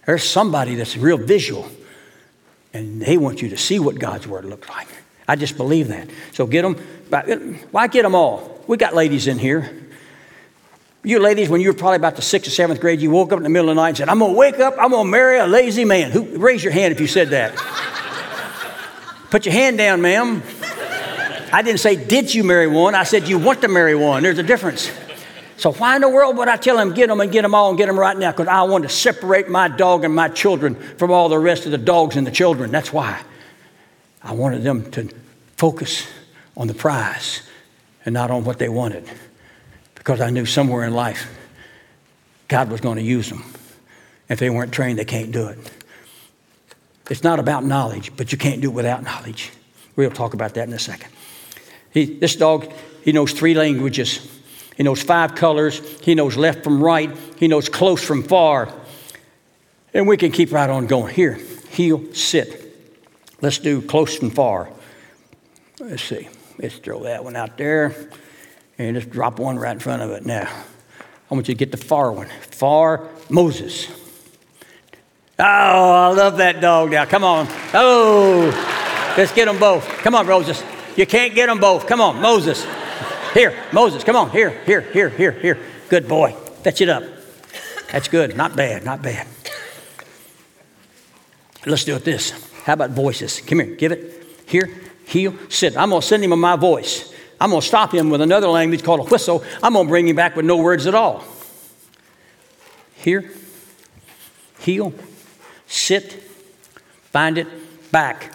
There's 0.05 0.23
somebody 0.23 0.75
that's 0.75 0.95
real 0.95 1.17
visual. 1.17 1.67
And 2.75 3.01
they 3.01 3.17
want 3.17 3.41
you 3.41 3.49
to 3.49 3.57
see 3.57 3.79
what 3.79 3.97
God's 3.97 4.27
Word 4.27 4.45
looks 4.45 4.69
like. 4.69 4.87
I 5.27 5.35
just 5.35 5.57
believe 5.57 5.87
that. 5.87 6.11
So 6.31 6.45
get 6.45 6.61
them. 6.61 6.77
Uh, 7.11 7.21
why 7.71 7.87
get 7.87 8.03
them 8.03 8.13
all? 8.13 8.63
We 8.67 8.77
got 8.77 8.93
ladies 8.93 9.25
in 9.25 9.39
here. 9.39 9.67
You 11.03 11.17
ladies, 11.17 11.49
when 11.49 11.59
you 11.59 11.69
were 11.69 11.73
probably 11.73 11.95
about 11.95 12.17
the 12.17 12.21
sixth 12.21 12.47
or 12.47 12.51
seventh 12.51 12.79
grade, 12.79 13.01
you 13.01 13.09
woke 13.09 13.31
up 13.31 13.37
in 13.37 13.43
the 13.43 13.49
middle 13.49 13.69
of 13.69 13.75
the 13.75 13.81
night 13.81 13.89
and 13.89 13.97
said, 13.97 14.09
I'm 14.09 14.19
going 14.19 14.33
to 14.33 14.37
wake 14.37 14.59
up, 14.59 14.75
I'm 14.79 14.91
going 14.91 15.07
to 15.07 15.11
marry 15.11 15.39
a 15.39 15.47
lazy 15.47 15.85
man. 15.85 16.11
Who, 16.11 16.37
raise 16.37 16.63
your 16.63 16.71
hand 16.71 16.91
if 16.91 17.01
you 17.01 17.07
said 17.07 17.29
that. 17.29 17.55
Put 19.31 19.47
your 19.47 19.53
hand 19.53 19.79
down, 19.79 20.03
ma'am. 20.03 20.43
I 21.51 21.63
didn't 21.63 21.79
say, 21.79 21.95
Did 21.95 22.31
you 22.31 22.43
marry 22.43 22.67
one? 22.67 22.93
I 22.93 23.05
said, 23.05 23.27
You 23.27 23.39
want 23.39 23.61
to 23.61 23.69
marry 23.69 23.95
one. 23.95 24.21
There's 24.21 24.37
a 24.37 24.43
difference. 24.43 24.91
So 25.57 25.71
why 25.73 25.95
in 25.95 26.01
the 26.01 26.09
world 26.09 26.37
would 26.37 26.47
I 26.47 26.57
tell 26.57 26.77
him, 26.77 26.93
get 26.93 27.07
them 27.07 27.21
and 27.21 27.31
get 27.31 27.43
them 27.43 27.53
all 27.53 27.69
and 27.69 27.77
get 27.77 27.87
them 27.87 27.99
right 27.99 28.17
now? 28.17 28.31
Because 28.31 28.47
I 28.47 28.63
want 28.63 28.83
to 28.83 28.89
separate 28.89 29.49
my 29.49 29.67
dog 29.67 30.03
and 30.03 30.13
my 30.13 30.29
children 30.29 30.75
from 30.97 31.11
all 31.11 31.29
the 31.29 31.39
rest 31.39 31.65
of 31.65 31.71
the 31.71 31.77
dogs 31.77 32.15
and 32.15 32.25
the 32.25 32.31
children. 32.31 32.71
That's 32.71 32.91
why. 32.91 33.21
I 34.21 34.33
wanted 34.33 34.63
them 34.63 34.89
to 34.91 35.09
focus 35.57 36.07
on 36.57 36.67
the 36.67 36.73
prize 36.73 37.41
and 38.05 38.13
not 38.13 38.31
on 38.31 38.43
what 38.43 38.57
they 38.57 38.69
wanted. 38.69 39.07
Because 39.95 40.21
I 40.21 40.29
knew 40.29 40.45
somewhere 40.45 40.83
in 40.83 40.93
life 40.93 41.29
God 42.47 42.69
was 42.69 42.81
going 42.81 42.97
to 42.97 43.03
use 43.03 43.29
them. 43.29 43.43
If 44.29 44.39
they 44.39 44.49
weren't 44.49 44.71
trained, 44.71 44.99
they 44.99 45.05
can't 45.05 45.31
do 45.31 45.47
it. 45.47 45.57
It's 47.09 47.23
not 47.23 47.39
about 47.39 47.65
knowledge, 47.65 48.15
but 48.15 48.31
you 48.31 48.37
can't 48.37 48.61
do 48.61 48.69
it 48.69 48.73
without 48.73 49.03
knowledge. 49.03 49.51
We'll 49.95 50.11
talk 50.11 50.33
about 50.33 50.53
that 50.55 50.67
in 50.67 50.73
a 50.73 50.79
second. 50.79 51.11
He, 51.91 52.05
this 52.05 52.35
dog, 52.35 52.71
he 53.03 53.11
knows 53.11 53.33
three 53.33 53.53
languages. 53.53 54.32
He 54.75 54.83
knows 54.83 55.01
five 55.01 55.35
colors. 55.35 55.79
He 56.01 56.15
knows 56.15 56.35
left 56.35 56.63
from 56.63 56.83
right. 56.83 57.15
He 57.37 57.47
knows 57.47 57.69
close 57.69 58.03
from 58.03 58.23
far. 58.23 58.73
And 59.93 60.07
we 60.07 60.17
can 60.17 60.31
keep 60.31 60.51
right 60.51 60.69
on 60.69 60.87
going. 60.87 61.13
Here, 61.13 61.39
heel, 61.69 62.13
sit. 62.13 62.59
Let's 63.41 63.59
do 63.59 63.81
close 63.81 64.21
and 64.21 64.33
far. 64.33 64.69
Let's 65.79 66.03
see. 66.03 66.29
Let's 66.57 66.77
throw 66.77 67.03
that 67.03 67.23
one 67.23 67.35
out 67.35 67.57
there 67.57 67.95
and 68.77 68.95
just 68.95 69.09
drop 69.09 69.39
one 69.39 69.57
right 69.59 69.73
in 69.73 69.79
front 69.79 70.01
of 70.01 70.11
it. 70.11 70.25
Now, 70.25 70.49
I 71.29 71.33
want 71.33 71.47
you 71.47 71.53
to 71.53 71.57
get 71.57 71.71
the 71.71 71.77
far 71.77 72.11
one. 72.11 72.27
Far 72.41 73.07
Moses. 73.29 73.87
Oh, 75.39 75.43
I 75.43 76.07
love 76.13 76.37
that 76.37 76.61
dog 76.61 76.91
now. 76.91 77.05
Come 77.05 77.23
on. 77.23 77.47
Oh, 77.73 79.13
let's 79.17 79.33
get 79.33 79.45
them 79.45 79.59
both. 79.59 79.85
Come 79.99 80.15
on, 80.15 80.27
Moses. 80.27 80.63
You 80.95 81.05
can't 81.05 81.33
get 81.33 81.47
them 81.47 81.59
both. 81.59 81.87
Come 81.87 82.01
on, 82.01 82.21
Moses. 82.21 82.65
Here, 83.33 83.57
Moses, 83.71 84.03
come 84.03 84.15
on. 84.15 84.29
Here, 84.29 84.51
here, 84.65 84.81
here, 84.81 85.09
here, 85.09 85.31
here. 85.31 85.57
Good 85.89 86.07
boy. 86.07 86.33
Fetch 86.63 86.81
it 86.81 86.89
up. 86.89 87.03
That's 87.91 88.07
good. 88.07 88.37
Not 88.37 88.55
bad, 88.55 88.85
not 88.85 89.01
bad. 89.01 89.27
Let's 91.65 91.83
do 91.83 91.95
it 91.95 92.03
this. 92.03 92.31
How 92.63 92.73
about 92.73 92.91
voices? 92.91 93.41
Come 93.41 93.59
here, 93.59 93.75
give 93.75 93.91
it. 93.91 94.25
Here, 94.45 94.69
heel, 95.05 95.35
sit. 95.49 95.75
I'm 95.77 95.89
going 95.89 96.01
to 96.01 96.07
send 96.07 96.23
him 96.23 96.37
my 96.39 96.55
voice. 96.55 97.13
I'm 97.39 97.49
going 97.49 97.61
to 97.61 97.67
stop 97.67 97.93
him 97.93 98.09
with 98.09 98.21
another 98.21 98.47
language 98.47 98.83
called 98.83 98.99
a 98.99 99.03
whistle. 99.03 99.43
I'm 99.61 99.73
going 99.73 99.85
to 99.85 99.89
bring 99.89 100.07
him 100.07 100.15
back 100.15 100.35
with 100.35 100.45
no 100.45 100.57
words 100.57 100.85
at 100.85 100.95
all. 100.95 101.23
Here, 102.95 103.31
heel, 104.59 104.93
sit, 105.67 106.23
find 107.11 107.37
it, 107.37 107.47
back. 107.91 108.33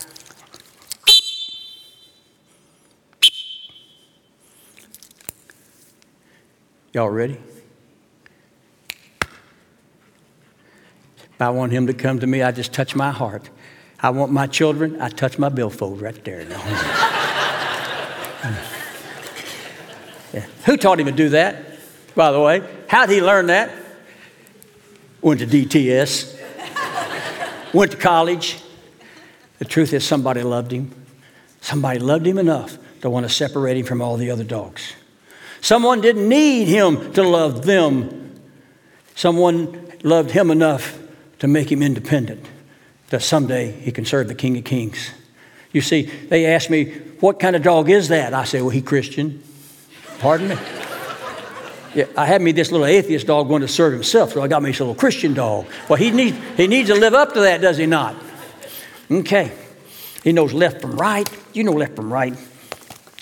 Y'all 6.94 7.10
ready? 7.10 7.36
If 9.20 9.30
I 11.40 11.50
want 11.50 11.72
him 11.72 11.86
to 11.86 11.94
come 11.94 12.18
to 12.20 12.26
me, 12.26 12.42
I 12.42 12.50
just 12.50 12.72
touch 12.72 12.96
my 12.96 13.10
heart. 13.10 13.50
I 14.00 14.10
want 14.10 14.32
my 14.32 14.46
children, 14.46 15.00
I 15.00 15.08
touch 15.08 15.38
my 15.38 15.48
billfold 15.48 16.00
right 16.00 16.24
there. 16.24 16.42
yeah. 20.32 20.46
Who 20.66 20.76
taught 20.76 21.00
him 21.00 21.06
to 21.06 21.12
do 21.12 21.30
that, 21.30 21.56
by 22.14 22.32
the 22.32 22.40
way? 22.40 22.62
How 22.88 23.06
did 23.06 23.14
he 23.14 23.22
learn 23.22 23.46
that? 23.46 23.70
Went 25.20 25.40
to 25.40 25.46
DTS, 25.46 26.38
went 27.74 27.90
to 27.90 27.98
college. 27.98 28.62
The 29.58 29.64
truth 29.64 29.92
is, 29.92 30.04
somebody 30.04 30.42
loved 30.42 30.72
him. 30.72 30.92
Somebody 31.60 31.98
loved 31.98 32.26
him 32.26 32.38
enough 32.38 32.78
to 33.00 33.10
want 33.10 33.26
to 33.26 33.30
separate 33.30 33.76
him 33.76 33.84
from 33.84 34.00
all 34.00 34.16
the 34.16 34.30
other 34.30 34.44
dogs. 34.44 34.94
Someone 35.60 36.00
didn't 36.00 36.28
need 36.28 36.66
him 36.66 37.12
to 37.14 37.22
love 37.22 37.64
them. 37.64 38.40
Someone 39.14 39.92
loved 40.02 40.30
him 40.30 40.50
enough 40.50 40.98
to 41.40 41.48
make 41.48 41.70
him 41.70 41.82
independent, 41.82 42.44
that 43.08 43.22
someday 43.22 43.72
he 43.72 43.92
can 43.92 44.04
serve 44.04 44.28
the 44.28 44.34
King 44.34 44.56
of 44.56 44.64
Kings. 44.64 45.10
You 45.72 45.80
see, 45.80 46.02
they 46.02 46.46
asked 46.46 46.70
me, 46.70 46.92
What 47.20 47.38
kind 47.40 47.56
of 47.56 47.62
dog 47.62 47.90
is 47.90 48.08
that? 48.08 48.34
I 48.34 48.44
said, 48.44 48.62
Well, 48.62 48.70
he 48.70 48.82
Christian. 48.82 49.42
Pardon 50.18 50.48
me? 50.48 50.56
Yeah, 51.94 52.04
I 52.16 52.26
had 52.26 52.42
me 52.42 52.52
this 52.52 52.70
little 52.70 52.86
atheist 52.86 53.26
dog 53.26 53.48
going 53.48 53.62
to 53.62 53.68
serve 53.68 53.92
himself, 53.92 54.32
so 54.32 54.42
I 54.42 54.48
got 54.48 54.62
me 54.62 54.70
this 54.70 54.80
little 54.80 54.94
Christian 54.94 55.34
dog. 55.34 55.66
Well, 55.88 55.96
he 55.96 56.10
needs, 56.10 56.36
he 56.56 56.66
needs 56.66 56.88
to 56.90 56.94
live 56.94 57.14
up 57.14 57.32
to 57.34 57.40
that, 57.40 57.60
does 57.60 57.76
he 57.76 57.86
not? 57.86 58.14
Okay. 59.10 59.52
He 60.22 60.32
knows 60.32 60.52
left 60.52 60.82
from 60.82 60.96
right. 60.96 61.28
You 61.54 61.64
know 61.64 61.72
left 61.72 61.96
from 61.96 62.12
right. 62.12 62.34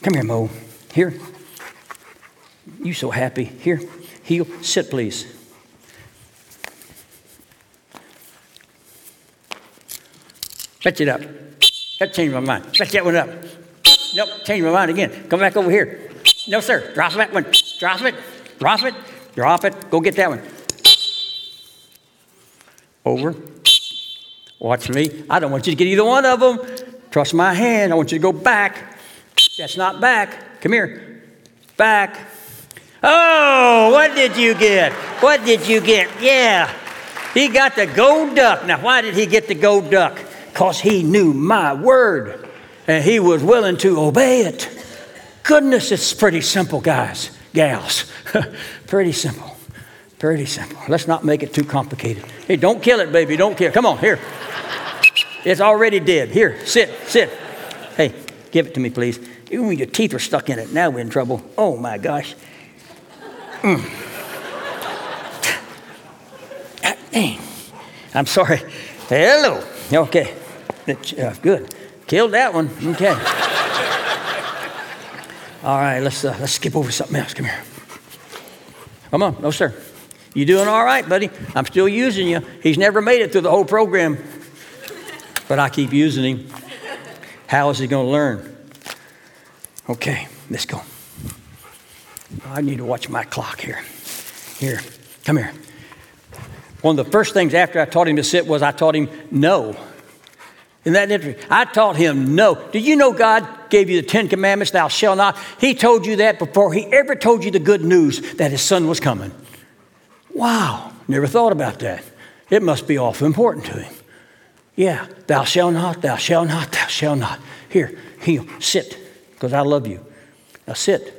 Come 0.02 0.14
here, 0.14 0.24
Mo. 0.24 0.50
Here. 0.92 1.14
You 2.82 2.92
so 2.92 3.10
happy. 3.10 3.44
Here, 3.44 3.80
heel, 4.22 4.46
sit, 4.62 4.90
please. 4.90 5.32
Fetch 10.80 11.00
it 11.00 11.08
up. 11.08 11.20
That 11.98 12.14
changed 12.14 12.34
my 12.34 12.40
mind. 12.40 12.76
Fetch 12.76 12.92
that 12.92 13.04
one 13.04 13.16
up. 13.16 13.28
Nope, 14.14 14.28
change 14.44 14.62
my 14.62 14.70
mind 14.70 14.90
again. 14.90 15.28
Come 15.28 15.40
back 15.40 15.56
over 15.56 15.70
here. 15.70 16.10
No, 16.48 16.60
sir. 16.60 16.92
Drop 16.94 17.12
that 17.14 17.32
one. 17.32 17.46
Drop 17.80 18.02
it. 18.02 18.14
Drop 18.58 18.82
it. 18.84 18.94
Drop 19.34 19.64
it. 19.64 19.90
Go 19.90 20.00
get 20.00 20.16
that 20.16 20.28
one. 20.30 20.42
Over. 23.04 23.34
Watch 24.58 24.88
me. 24.88 25.24
I 25.28 25.38
don't 25.38 25.50
want 25.50 25.66
you 25.66 25.72
to 25.72 25.76
get 25.76 25.88
either 25.88 26.04
one 26.04 26.24
of 26.24 26.40
them. 26.40 26.58
Trust 27.10 27.34
my 27.34 27.52
hand. 27.52 27.92
I 27.92 27.96
want 27.96 28.12
you 28.12 28.18
to 28.18 28.22
go 28.22 28.32
back. 28.32 28.96
That's 29.58 29.76
not 29.76 30.00
back. 30.00 30.60
Come 30.60 30.72
here. 30.72 31.22
Back. 31.76 32.16
Oh, 33.08 33.90
what 33.92 34.16
did 34.16 34.36
you 34.36 34.54
get? 34.54 34.92
What 35.22 35.44
did 35.44 35.68
you 35.68 35.80
get? 35.80 36.10
Yeah. 36.20 36.74
He 37.34 37.46
got 37.48 37.76
the 37.76 37.86
gold 37.86 38.34
duck. 38.34 38.66
Now, 38.66 38.82
why 38.82 39.00
did 39.00 39.14
he 39.14 39.26
get 39.26 39.46
the 39.46 39.54
gold 39.54 39.92
duck? 39.92 40.18
Because 40.52 40.80
he 40.80 41.04
knew 41.04 41.32
my 41.32 41.72
word 41.72 42.48
and 42.88 43.04
he 43.04 43.20
was 43.20 43.44
willing 43.44 43.76
to 43.78 44.00
obey 44.00 44.40
it. 44.40 44.68
Goodness, 45.44 45.92
it's 45.92 46.12
pretty 46.12 46.40
simple, 46.40 46.80
guys, 46.80 47.30
gals. 47.54 48.10
pretty 48.88 49.12
simple. 49.12 49.56
Pretty 50.18 50.46
simple. 50.46 50.80
Let's 50.88 51.06
not 51.06 51.24
make 51.24 51.44
it 51.44 51.54
too 51.54 51.64
complicated. 51.64 52.24
Hey, 52.48 52.56
don't 52.56 52.82
kill 52.82 52.98
it, 52.98 53.12
baby. 53.12 53.36
Don't 53.36 53.56
kill. 53.56 53.70
Come 53.70 53.86
on, 53.86 53.98
here. 53.98 54.18
It's 55.44 55.60
already 55.60 56.00
dead. 56.00 56.30
Here, 56.30 56.66
sit, 56.66 56.90
sit. 57.06 57.30
Hey, 57.96 58.12
give 58.50 58.66
it 58.66 58.74
to 58.74 58.80
me, 58.80 58.90
please. 58.90 59.20
Even 59.52 59.70
your 59.78 59.86
teeth 59.86 60.12
are 60.12 60.18
stuck 60.18 60.50
in 60.50 60.58
it, 60.58 60.72
now 60.72 60.90
we're 60.90 61.00
in 61.00 61.10
trouble. 61.10 61.40
Oh 61.56 61.76
my 61.76 61.98
gosh. 61.98 62.34
Mm. 63.62 63.96
I'm 68.16 68.24
sorry. 68.24 68.62
Hello. 69.10 69.62
Okay. 69.92 70.34
Uh, 70.88 71.34
good. 71.42 71.74
Killed 72.06 72.32
that 72.32 72.54
one. 72.54 72.70
Okay. 72.82 73.10
all 75.62 75.78
right, 75.78 76.00
let's, 76.00 76.24
uh, 76.24 76.34
let's 76.40 76.52
skip 76.52 76.74
over 76.74 76.90
something 76.90 77.16
else. 77.16 77.34
Come 77.34 77.44
here. 77.44 77.62
Come 79.10 79.22
on. 79.22 79.36
No, 79.42 79.50
sir. 79.50 79.74
You 80.32 80.46
doing 80.46 80.66
all 80.66 80.82
right, 80.82 81.06
buddy? 81.06 81.28
I'm 81.54 81.66
still 81.66 81.86
using 81.86 82.26
you. 82.26 82.40
He's 82.62 82.78
never 82.78 83.02
made 83.02 83.20
it 83.20 83.32
through 83.32 83.42
the 83.42 83.50
whole 83.50 83.66
program, 83.66 84.16
but 85.46 85.58
I 85.58 85.68
keep 85.68 85.92
using 85.92 86.38
him. 86.38 86.48
How 87.46 87.68
is 87.68 87.78
he 87.78 87.86
going 87.86 88.06
to 88.06 88.12
learn? 88.12 88.56
Okay, 89.90 90.26
let's 90.48 90.64
go. 90.64 90.80
I 92.44 92.60
need 92.60 92.78
to 92.78 92.84
watch 92.84 93.08
my 93.08 93.24
clock 93.24 93.60
here. 93.60 93.80
Here, 94.58 94.80
come 95.24 95.36
here. 95.36 95.52
One 96.82 96.98
of 96.98 97.04
the 97.04 97.10
first 97.10 97.34
things 97.34 97.54
after 97.54 97.80
I 97.80 97.84
taught 97.84 98.08
him 98.08 98.16
to 98.16 98.24
sit 98.24 98.46
was 98.46 98.62
I 98.62 98.72
taught 98.72 98.94
him 98.94 99.08
no. 99.30 99.76
Isn't 100.84 100.92
that 100.92 101.10
interesting? 101.10 101.44
I 101.50 101.64
taught 101.64 101.96
him 101.96 102.36
no. 102.36 102.54
Did 102.70 102.84
you 102.84 102.94
know 102.94 103.12
God 103.12 103.46
gave 103.70 103.90
you 103.90 104.00
the 104.00 104.06
Ten 104.06 104.28
Commandments, 104.28 104.70
thou 104.70 104.86
shalt 104.88 105.18
not? 105.18 105.36
He 105.58 105.74
told 105.74 106.06
you 106.06 106.16
that 106.16 106.38
before 106.38 106.72
he 106.72 106.86
ever 106.86 107.16
told 107.16 107.44
you 107.44 107.50
the 107.50 107.58
good 107.58 107.84
news 107.84 108.34
that 108.34 108.52
his 108.52 108.62
son 108.62 108.86
was 108.86 109.00
coming. 109.00 109.32
Wow, 110.32 110.92
never 111.08 111.26
thought 111.26 111.50
about 111.50 111.80
that. 111.80 112.04
It 112.50 112.62
must 112.62 112.86
be 112.86 112.98
awful 112.98 113.26
important 113.26 113.64
to 113.66 113.80
him. 113.80 113.92
Yeah, 114.76 115.08
thou 115.26 115.42
shalt 115.44 115.72
not, 115.74 116.02
thou 116.02 116.16
shalt 116.16 116.48
not, 116.48 116.70
thou 116.70 116.86
shalt 116.86 117.18
not. 117.18 117.40
Here, 117.68 117.98
heel, 118.20 118.46
sit, 118.60 118.96
because 119.32 119.52
I 119.52 119.62
love 119.62 119.86
you. 119.86 120.04
Now 120.68 120.74
sit. 120.74 121.15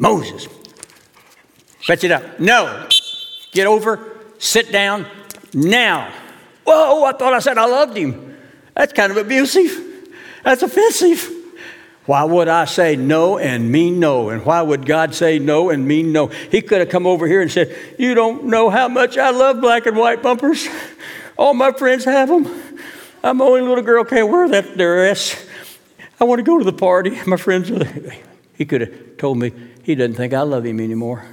Moses. 0.00 0.48
Fetch 1.82 2.04
it 2.04 2.10
up. 2.10 2.40
No. 2.40 2.88
Get 3.52 3.66
over, 3.66 4.18
sit 4.38 4.72
down 4.72 5.06
now. 5.52 6.10
Whoa, 6.64 7.04
I 7.04 7.12
thought 7.12 7.34
I 7.34 7.38
said 7.38 7.58
I 7.58 7.66
loved 7.66 7.96
him. 7.96 8.36
That's 8.74 8.94
kind 8.94 9.12
of 9.12 9.18
abusive. 9.18 9.70
That's 10.42 10.62
offensive. 10.62 11.36
Why 12.06 12.24
would 12.24 12.48
I 12.48 12.64
say 12.64 12.96
no 12.96 13.38
and 13.38 13.70
mean 13.70 14.00
no? 14.00 14.30
And 14.30 14.44
why 14.44 14.62
would 14.62 14.86
God 14.86 15.14
say 15.14 15.38
no 15.38 15.68
and 15.68 15.86
mean 15.86 16.12
no? 16.12 16.28
He 16.28 16.62
could 16.62 16.80
have 16.80 16.88
come 16.88 17.06
over 17.06 17.26
here 17.26 17.42
and 17.42 17.50
said, 17.50 17.76
You 17.98 18.14
don't 18.14 18.44
know 18.44 18.70
how 18.70 18.88
much 18.88 19.18
I 19.18 19.30
love 19.30 19.60
black 19.60 19.84
and 19.84 19.96
white 19.96 20.22
bumpers. 20.22 20.66
All 21.36 21.52
my 21.52 21.72
friends 21.72 22.04
have 22.06 22.28
them. 22.28 22.46
I'm 23.22 23.38
the 23.38 23.44
only 23.44 23.60
little 23.60 23.84
girl 23.84 24.04
can't 24.04 24.30
wear 24.30 24.48
that 24.48 24.78
dress. 24.78 25.46
I 26.18 26.24
want 26.24 26.38
to 26.38 26.42
go 26.42 26.58
to 26.58 26.64
the 26.64 26.72
party. 26.72 27.20
My 27.26 27.36
friends, 27.36 27.70
he 28.54 28.64
could 28.64 28.80
have 28.80 29.16
told 29.18 29.38
me 29.38 29.52
he 29.90 29.96
doesn't 29.96 30.14
think 30.14 30.32
I 30.32 30.42
love 30.42 30.64
him 30.64 30.80
anymore. 30.80 31.26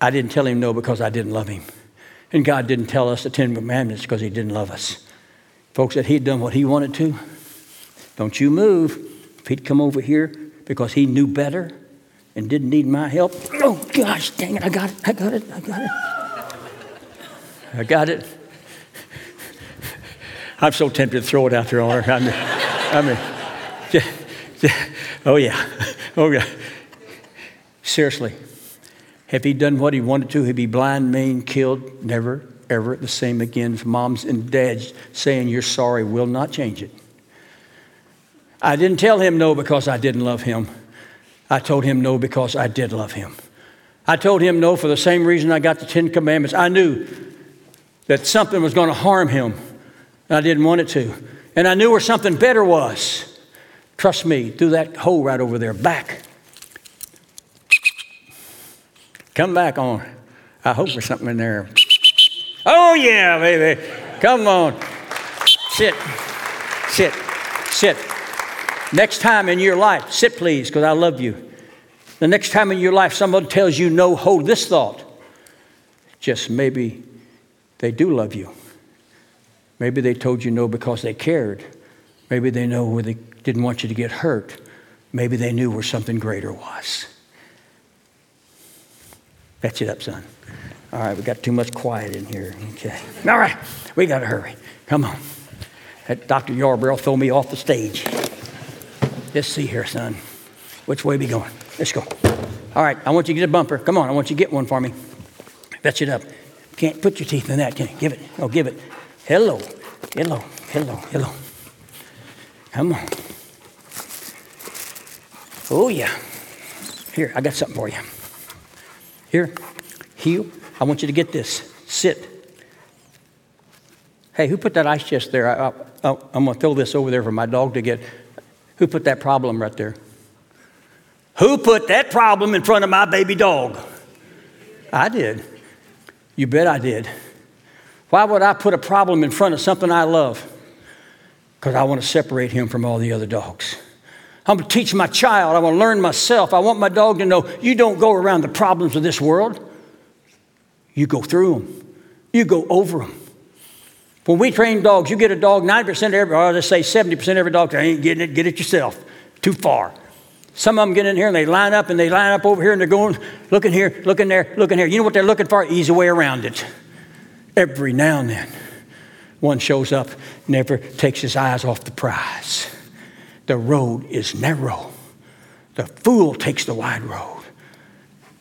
I 0.00 0.10
didn't 0.10 0.32
tell 0.32 0.46
him 0.46 0.60
no 0.60 0.72
because 0.72 1.00
I 1.00 1.10
didn't 1.10 1.32
love 1.32 1.48
him. 1.48 1.62
And 2.32 2.44
God 2.44 2.66
didn't 2.66 2.86
tell 2.86 3.08
us 3.08 3.22
the 3.22 3.30
Ten 3.30 3.54
Commandments 3.54 4.02
because 4.02 4.20
he 4.20 4.28
didn't 4.28 4.52
love 4.52 4.70
us. 4.70 5.04
Folks, 5.74 5.94
that 5.94 6.06
he'd 6.06 6.24
done 6.24 6.40
what 6.40 6.54
he 6.54 6.64
wanted 6.64 6.92
to, 6.94 7.14
don't 8.16 8.38
you 8.40 8.50
move. 8.50 8.98
If 9.38 9.46
he'd 9.46 9.64
come 9.64 9.80
over 9.80 10.00
here 10.00 10.34
because 10.64 10.92
he 10.92 11.06
knew 11.06 11.26
better 11.26 11.70
and 12.34 12.50
didn't 12.50 12.68
need 12.68 12.86
my 12.86 13.08
help, 13.08 13.32
oh 13.54 13.80
gosh, 13.92 14.30
dang 14.30 14.56
it, 14.56 14.64
I 14.64 14.68
got 14.68 14.90
it, 14.90 15.08
I 15.08 15.12
got 15.12 15.32
it, 15.32 15.44
I 15.52 15.60
got 15.60 15.82
it. 15.82 15.90
I 17.74 17.84
got 17.84 18.08
it. 18.08 18.26
I'm 20.60 20.72
so 20.72 20.88
tempted 20.88 21.22
to 21.22 21.26
throw 21.26 21.46
it 21.46 21.52
out 21.52 21.68
there 21.68 21.80
on 21.80 22.02
her. 22.02 22.12
I 22.12 22.18
mean, 22.18 22.34
I 22.34 23.02
mean 23.02 23.18
oh 25.26 25.36
yeah, 25.36 25.64
oh 26.16 26.30
yeah. 26.30 26.44
Seriously, 27.88 28.34
if 29.30 29.44
he'd 29.44 29.58
done 29.58 29.78
what 29.78 29.94
he 29.94 30.02
wanted 30.02 30.28
to, 30.30 30.42
he'd 30.42 30.56
be 30.56 30.66
blind, 30.66 31.10
maimed, 31.10 31.46
killed, 31.46 32.04
never, 32.04 32.44
ever 32.68 32.94
the 32.96 33.08
same 33.08 33.40
again. 33.40 33.72
If 33.72 33.86
Moms 33.86 34.24
and 34.26 34.50
dads 34.50 34.92
saying 35.14 35.48
you're 35.48 35.62
sorry 35.62 36.04
will 36.04 36.26
not 36.26 36.52
change 36.52 36.82
it. 36.82 36.90
I 38.60 38.76
didn't 38.76 38.98
tell 38.98 39.20
him 39.20 39.38
no 39.38 39.54
because 39.54 39.88
I 39.88 39.96
didn't 39.96 40.22
love 40.22 40.42
him. 40.42 40.68
I 41.48 41.60
told 41.60 41.82
him 41.82 42.02
no 42.02 42.18
because 42.18 42.54
I 42.54 42.68
did 42.68 42.92
love 42.92 43.12
him. 43.12 43.34
I 44.06 44.16
told 44.16 44.42
him 44.42 44.60
no 44.60 44.76
for 44.76 44.88
the 44.88 44.96
same 44.96 45.24
reason 45.24 45.50
I 45.50 45.58
got 45.58 45.78
the 45.78 45.86
Ten 45.86 46.10
Commandments. 46.10 46.52
I 46.52 46.68
knew 46.68 47.06
that 48.06 48.26
something 48.26 48.60
was 48.60 48.74
going 48.74 48.88
to 48.88 48.94
harm 48.94 49.28
him, 49.28 49.54
and 50.28 50.36
I 50.36 50.42
didn't 50.42 50.64
want 50.64 50.82
it 50.82 50.88
to. 50.88 51.14
And 51.56 51.66
I 51.66 51.72
knew 51.72 51.90
where 51.90 52.00
something 52.00 52.36
better 52.36 52.62
was. 52.62 53.38
Trust 53.96 54.26
me, 54.26 54.50
through 54.50 54.70
that 54.70 54.94
hole 54.94 55.24
right 55.24 55.40
over 55.40 55.56
there, 55.56 55.72
back. 55.72 56.24
Come 59.38 59.54
back 59.54 59.78
on. 59.78 60.02
I 60.64 60.72
hope 60.72 60.88
there's 60.88 61.04
something 61.04 61.28
in 61.28 61.36
there. 61.36 61.68
Oh, 62.66 62.94
yeah, 62.94 63.38
baby. 63.38 63.80
Come 64.20 64.48
on. 64.48 64.76
Sit. 65.70 65.94
Sit. 66.88 67.14
Sit. 67.70 67.96
Next 68.92 69.20
time 69.20 69.48
in 69.48 69.60
your 69.60 69.76
life, 69.76 70.10
sit 70.10 70.36
please, 70.38 70.70
because 70.70 70.82
I 70.82 70.90
love 70.90 71.20
you. 71.20 71.52
The 72.18 72.26
next 72.26 72.50
time 72.50 72.72
in 72.72 72.78
your 72.78 72.90
life 72.92 73.12
somebody 73.12 73.46
tells 73.46 73.78
you 73.78 73.90
no, 73.90 74.16
hold 74.16 74.44
this 74.44 74.66
thought. 74.66 75.04
Just 76.18 76.50
maybe 76.50 77.04
they 77.78 77.92
do 77.92 78.12
love 78.12 78.34
you. 78.34 78.50
Maybe 79.78 80.00
they 80.00 80.14
told 80.14 80.42
you 80.42 80.50
no 80.50 80.66
because 80.66 81.02
they 81.02 81.14
cared. 81.14 81.64
Maybe 82.28 82.50
they 82.50 82.66
know 82.66 82.86
where 82.86 83.04
they 83.04 83.14
didn't 83.44 83.62
want 83.62 83.84
you 83.84 83.88
to 83.88 83.94
get 83.94 84.10
hurt. 84.10 84.60
Maybe 85.12 85.36
they 85.36 85.52
knew 85.52 85.70
where 85.70 85.84
something 85.84 86.18
greater 86.18 86.52
was. 86.52 87.06
Fetch 89.60 89.82
it 89.82 89.88
up, 89.88 90.02
son. 90.02 90.24
All 90.92 91.00
right, 91.00 91.16
we 91.16 91.22
got 91.22 91.42
too 91.42 91.52
much 91.52 91.72
quiet 91.72 92.16
in 92.16 92.24
here. 92.26 92.54
Okay. 92.74 92.98
All 93.28 93.38
right, 93.38 93.56
we 93.96 94.06
got 94.06 94.20
to 94.20 94.26
hurry. 94.26 94.56
Come 94.86 95.04
on. 95.04 95.18
That 96.06 96.26
Dr. 96.26 96.54
Yarbrough 96.54 97.00
throw 97.00 97.16
me 97.16 97.30
off 97.30 97.50
the 97.50 97.56
stage. 97.56 98.06
Let's 99.34 99.48
see 99.48 99.66
here, 99.66 99.84
son. 99.84 100.16
Which 100.86 101.04
way 101.04 101.18
we 101.18 101.26
going? 101.26 101.50
Let's 101.78 101.92
go. 101.92 102.02
All 102.74 102.82
right, 102.82 102.96
I 103.04 103.10
want 103.10 103.28
you 103.28 103.34
to 103.34 103.40
get 103.40 103.48
a 103.48 103.52
bumper. 103.52 103.78
Come 103.78 103.98
on, 103.98 104.08
I 104.08 104.12
want 104.12 104.30
you 104.30 104.36
to 104.36 104.38
get 104.38 104.52
one 104.52 104.64
for 104.64 104.80
me. 104.80 104.94
Fetch 105.82 106.00
it 106.00 106.08
up. 106.08 106.22
Can't 106.76 107.02
put 107.02 107.20
your 107.20 107.28
teeth 107.28 107.50
in 107.50 107.58
that, 107.58 107.76
can 107.76 107.88
you? 107.88 107.96
Give 107.98 108.12
it. 108.12 108.20
Oh, 108.38 108.48
give 108.48 108.66
it. 108.66 108.78
Hello. 109.26 109.60
Hello. 110.14 110.42
Hello. 110.70 110.94
Hello. 110.94 111.28
Come 112.72 112.92
on. 112.94 113.06
Oh, 115.70 115.88
yeah. 115.88 116.16
Here, 117.14 117.32
I 117.34 117.40
got 117.40 117.52
something 117.52 117.76
for 117.76 117.88
you. 117.88 117.98
Here, 119.30 119.54
heel. 120.16 120.46
I 120.80 120.84
want 120.84 121.02
you 121.02 121.06
to 121.06 121.12
get 121.12 121.32
this. 121.32 121.72
Sit. 121.86 122.28
Hey, 124.34 124.46
who 124.46 124.56
put 124.56 124.74
that 124.74 124.86
ice 124.86 125.02
chest 125.02 125.32
there? 125.32 125.48
I, 125.48 125.66
am 125.68 125.74
oh, 126.04 126.14
going 126.32 126.46
to 126.46 126.54
throw 126.54 126.74
this 126.74 126.94
over 126.94 127.10
there 127.10 127.22
for 127.22 127.32
my 127.32 127.46
dog 127.46 127.74
to 127.74 127.82
get. 127.82 128.00
Who 128.76 128.86
put 128.86 129.04
that 129.04 129.20
problem 129.20 129.60
right 129.60 129.76
there? 129.76 129.96
Who 131.38 131.58
put 131.58 131.88
that 131.88 132.10
problem 132.10 132.54
in 132.54 132.62
front 132.62 132.84
of 132.84 132.90
my 132.90 133.04
baby 133.04 133.34
dog? 133.34 133.78
I 134.92 135.08
did. 135.08 135.44
You 136.36 136.46
bet 136.46 136.66
I 136.66 136.78
did. 136.78 137.08
Why 138.10 138.24
would 138.24 138.42
I 138.42 138.54
put 138.54 138.74
a 138.74 138.78
problem 138.78 139.24
in 139.24 139.30
front 139.30 139.54
of 139.54 139.60
something 139.60 139.90
I 139.90 140.04
love? 140.04 140.50
Because 141.58 141.74
I 141.74 141.82
want 141.82 142.00
to 142.00 142.06
separate 142.06 142.52
him 142.52 142.68
from 142.68 142.84
all 142.84 142.98
the 142.98 143.12
other 143.12 143.26
dogs. 143.26 143.76
I'm 144.48 144.56
going 144.56 144.68
to 144.68 144.74
teach 144.74 144.94
my 144.94 145.06
child. 145.06 145.54
I 145.54 145.58
want 145.58 145.74
to 145.74 145.78
learn 145.78 146.00
myself. 146.00 146.54
I 146.54 146.58
want 146.60 146.78
my 146.78 146.88
dog 146.88 147.18
to 147.18 147.26
know 147.26 147.46
you 147.60 147.74
don't 147.74 147.98
go 147.98 148.12
around 148.12 148.40
the 148.40 148.48
problems 148.48 148.96
of 148.96 149.02
this 149.02 149.20
world. 149.20 149.62
You 150.94 151.06
go 151.06 151.20
through 151.20 151.60
them. 151.60 151.94
You 152.32 152.46
go 152.46 152.66
over 152.70 153.00
them. 153.00 153.14
When 154.24 154.38
we 154.38 154.50
train 154.50 154.82
dogs, 154.82 155.10
you 155.10 155.16
get 155.16 155.30
a 155.30 155.36
dog, 155.36 155.64
90% 155.64 156.08
of 156.08 156.14
every, 156.14 156.34
or 156.34 156.52
let's 156.52 156.66
say 156.66 156.80
70% 156.80 157.12
of 157.12 157.36
every 157.36 157.52
dog, 157.52 157.74
I 157.74 157.80
ain't 157.80 158.02
getting 158.02 158.22
it, 158.22 158.34
get 158.34 158.46
it 158.46 158.58
yourself. 158.58 159.02
Too 159.42 159.52
far. 159.52 159.92
Some 160.54 160.78
of 160.78 160.88
them 160.88 160.94
get 160.94 161.06
in 161.06 161.14
here 161.14 161.28
and 161.28 161.36
they 161.36 161.46
line 161.46 161.74
up 161.74 161.90
and 161.90 162.00
they 162.00 162.10
line 162.10 162.32
up 162.32 162.44
over 162.44 162.62
here 162.62 162.72
and 162.72 162.80
they're 162.80 162.88
going, 162.88 163.18
looking 163.50 163.72
here, 163.72 164.02
looking 164.04 164.28
there, 164.28 164.54
looking 164.56 164.78
here. 164.78 164.86
You 164.86 164.98
know 164.98 165.04
what 165.04 165.12
they're 165.12 165.22
looking 165.22 165.46
for? 165.46 165.64
Easy 165.64 165.92
way 165.92 166.08
around 166.08 166.46
it. 166.46 166.64
Every 167.54 167.92
now 167.92 168.20
and 168.20 168.30
then, 168.30 168.48
one 169.40 169.58
shows 169.58 169.92
up, 169.92 170.08
never 170.46 170.78
takes 170.78 171.20
his 171.20 171.36
eyes 171.36 171.64
off 171.64 171.84
the 171.84 171.90
prize. 171.90 172.74
The 173.48 173.56
road 173.56 174.04
is 174.10 174.34
narrow. 174.34 174.92
The 175.74 175.86
fool 175.86 176.34
takes 176.34 176.66
the 176.66 176.74
wide 176.74 177.02
road. 177.02 177.42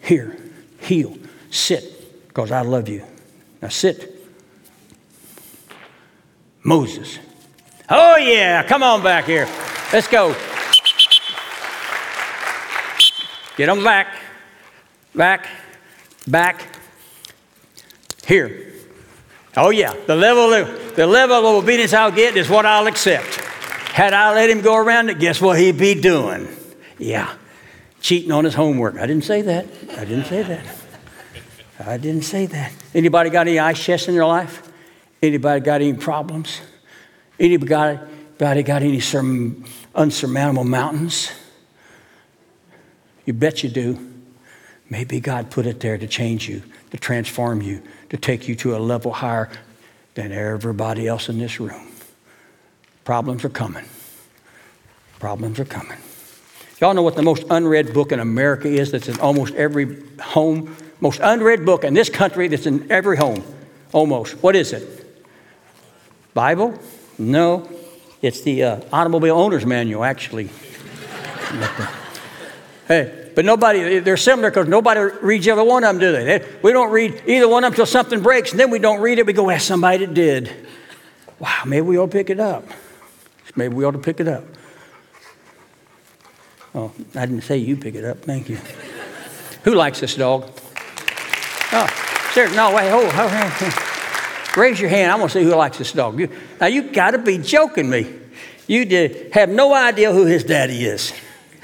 Here, 0.01 0.37
heel, 0.81 1.17
sit, 1.49 2.27
because 2.27 2.51
I 2.51 2.61
love 2.61 2.89
you. 2.89 3.05
Now 3.61 3.69
sit. 3.69 4.13
Moses. 6.61 7.19
Oh, 7.89 8.17
yeah, 8.17 8.63
come 8.63 8.83
on 8.83 9.01
back 9.01 9.23
here. 9.23 9.47
Let's 9.93 10.09
go. 10.09 10.35
Get 13.55 13.67
them 13.67 13.85
back, 13.85 14.13
back, 15.15 15.47
back. 16.27 16.79
Here. 18.25 18.73
Oh, 19.55 19.69
yeah, 19.69 19.93
the 20.05 20.17
level 20.17 20.51
of, 20.51 20.95
the 20.97 21.07
level 21.07 21.37
of 21.37 21.63
obedience 21.63 21.93
I'll 21.93 22.11
get 22.11 22.35
is 22.35 22.49
what 22.49 22.65
I'll 22.65 22.87
accept. 22.87 23.36
Had 23.97 24.13
I 24.13 24.31
let 24.35 24.47
him 24.51 24.61
go 24.61 24.75
around 24.75 25.09
it, 25.09 25.17
guess 25.17 25.41
what 25.41 25.57
he'd 25.57 25.79
be 25.79 25.99
doing? 25.99 26.47
Yeah, 26.99 27.33
cheating 27.99 28.31
on 28.31 28.43
his 28.43 28.53
homework. 28.53 28.93
I 28.93 29.07
didn't 29.07 29.23
say 29.23 29.41
that. 29.41 29.65
I 29.97 30.05
didn't 30.05 30.25
say 30.25 30.43
that. 30.43 30.67
I 31.79 31.97
didn't 31.97 32.21
say 32.21 32.45
that. 32.45 32.71
Anybody 32.93 33.31
got 33.31 33.47
any 33.47 33.57
ice 33.57 33.83
chests 33.83 34.07
in 34.07 34.13
their 34.13 34.27
life? 34.27 34.71
Anybody 35.19 35.61
got 35.61 35.81
any 35.81 35.95
problems? 35.95 36.61
Anybody 37.39 37.97
got, 38.61 38.83
any 38.83 39.01
unsurmountable 39.95 40.63
mountains? 40.63 41.31
You 43.25 43.33
bet 43.33 43.63
you 43.63 43.69
do. 43.71 43.97
Maybe 44.91 45.19
God 45.19 45.49
put 45.49 45.65
it 45.65 45.79
there 45.79 45.97
to 45.97 46.05
change 46.05 46.47
you, 46.47 46.61
to 46.91 46.97
transform 46.97 47.63
you, 47.63 47.81
to 48.11 48.17
take 48.17 48.47
you 48.47 48.53
to 48.57 48.75
a 48.75 48.77
level 48.77 49.11
higher 49.11 49.49
than 50.13 50.31
everybody 50.31 51.07
else 51.07 51.29
in 51.29 51.39
this 51.39 51.59
room. 51.59 51.87
Problems 53.07 53.45
are 53.45 53.49
coming. 53.49 53.85
Problems 55.17 55.61
are 55.61 55.65
coming. 55.65 55.97
Y'all 56.81 56.93
know 56.93 57.03
what 57.03 57.15
the 57.15 57.21
most 57.21 57.45
unread 57.49 57.93
book 57.93 58.11
in 58.11 58.19
America 58.19 58.67
is 58.67 58.91
that's 58.91 59.07
in 59.07 59.17
almost 59.21 59.53
every 59.53 60.03
home? 60.19 60.75
Most 60.99 61.21
unread 61.23 61.65
book 61.65 61.85
in 61.85 61.93
this 61.93 62.09
country 62.09 62.49
that's 62.49 62.65
in 62.65 62.91
every 62.91 63.15
home, 63.15 63.45
almost. 63.93 64.33
What 64.43 64.57
is 64.57 64.73
it? 64.73 65.25
Bible? 66.33 66.77
No. 67.17 67.69
It's 68.21 68.41
the 68.41 68.63
uh, 68.63 68.81
Automobile 68.91 69.37
Owner's 69.37 69.65
Manual, 69.65 70.03
actually. 70.03 70.47
hey, 72.89 73.31
but 73.33 73.45
nobody, 73.45 73.99
they're 73.99 74.17
similar 74.17 74.49
because 74.49 74.67
nobody 74.67 74.99
reads 75.21 75.47
either 75.47 75.63
one 75.63 75.85
of 75.85 75.91
them, 75.91 75.99
do 76.01 76.11
they? 76.11 76.39
they? 76.39 76.45
We 76.61 76.73
don't 76.73 76.91
read 76.91 77.23
either 77.25 77.47
one 77.47 77.63
of 77.63 77.71
them 77.71 77.75
until 77.75 77.85
something 77.85 78.21
breaks, 78.21 78.51
and 78.51 78.59
then 78.59 78.69
we 78.69 78.79
don't 78.79 78.99
read 78.99 79.17
it. 79.17 79.25
We 79.25 79.31
go, 79.31 79.49
ask 79.49 79.65
somebody 79.65 80.05
that 80.05 80.13
did. 80.13 80.51
Wow, 81.39 81.61
maybe 81.65 81.87
we 81.87 81.95
to 81.95 82.05
pick 82.09 82.29
it 82.29 82.41
up. 82.41 82.65
Maybe 83.57 83.73
we 83.73 83.83
ought 83.83 83.91
to 83.91 83.99
pick 83.99 84.19
it 84.19 84.27
up. 84.27 84.43
Oh, 86.75 86.91
I 87.15 87.25
didn't 87.25 87.41
say 87.41 87.57
you 87.57 87.75
pick 87.75 87.95
it 87.95 88.05
up. 88.05 88.19
Thank 88.19 88.49
you. 88.49 88.57
Who 89.63 89.73
likes 89.73 89.99
this 89.99 90.15
dog? 90.15 90.49
Oh, 91.73 92.29
sure. 92.33 92.49
No, 92.55 92.73
wait. 92.73 92.89
hold, 92.89 93.05
oh, 93.07 93.29
oh. 93.61 94.53
Raise 94.55 94.79
your 94.79 94.89
hand. 94.89 95.11
I 95.11 95.15
want 95.15 95.31
to 95.31 95.39
see 95.39 95.43
who 95.43 95.55
likes 95.55 95.79
this 95.79 95.91
dog. 95.91 96.19
You, 96.19 96.29
now, 96.61 96.67
you 96.67 96.83
got 96.83 97.11
to 97.11 97.17
be 97.17 97.39
joking 97.39 97.89
me. 97.89 98.13
You 98.67 98.85
did 98.85 99.33
have 99.33 99.49
no 99.49 99.73
idea 99.73 100.11
who 100.13 100.25
his 100.25 100.43
daddy 100.43 100.85
is 100.85 101.13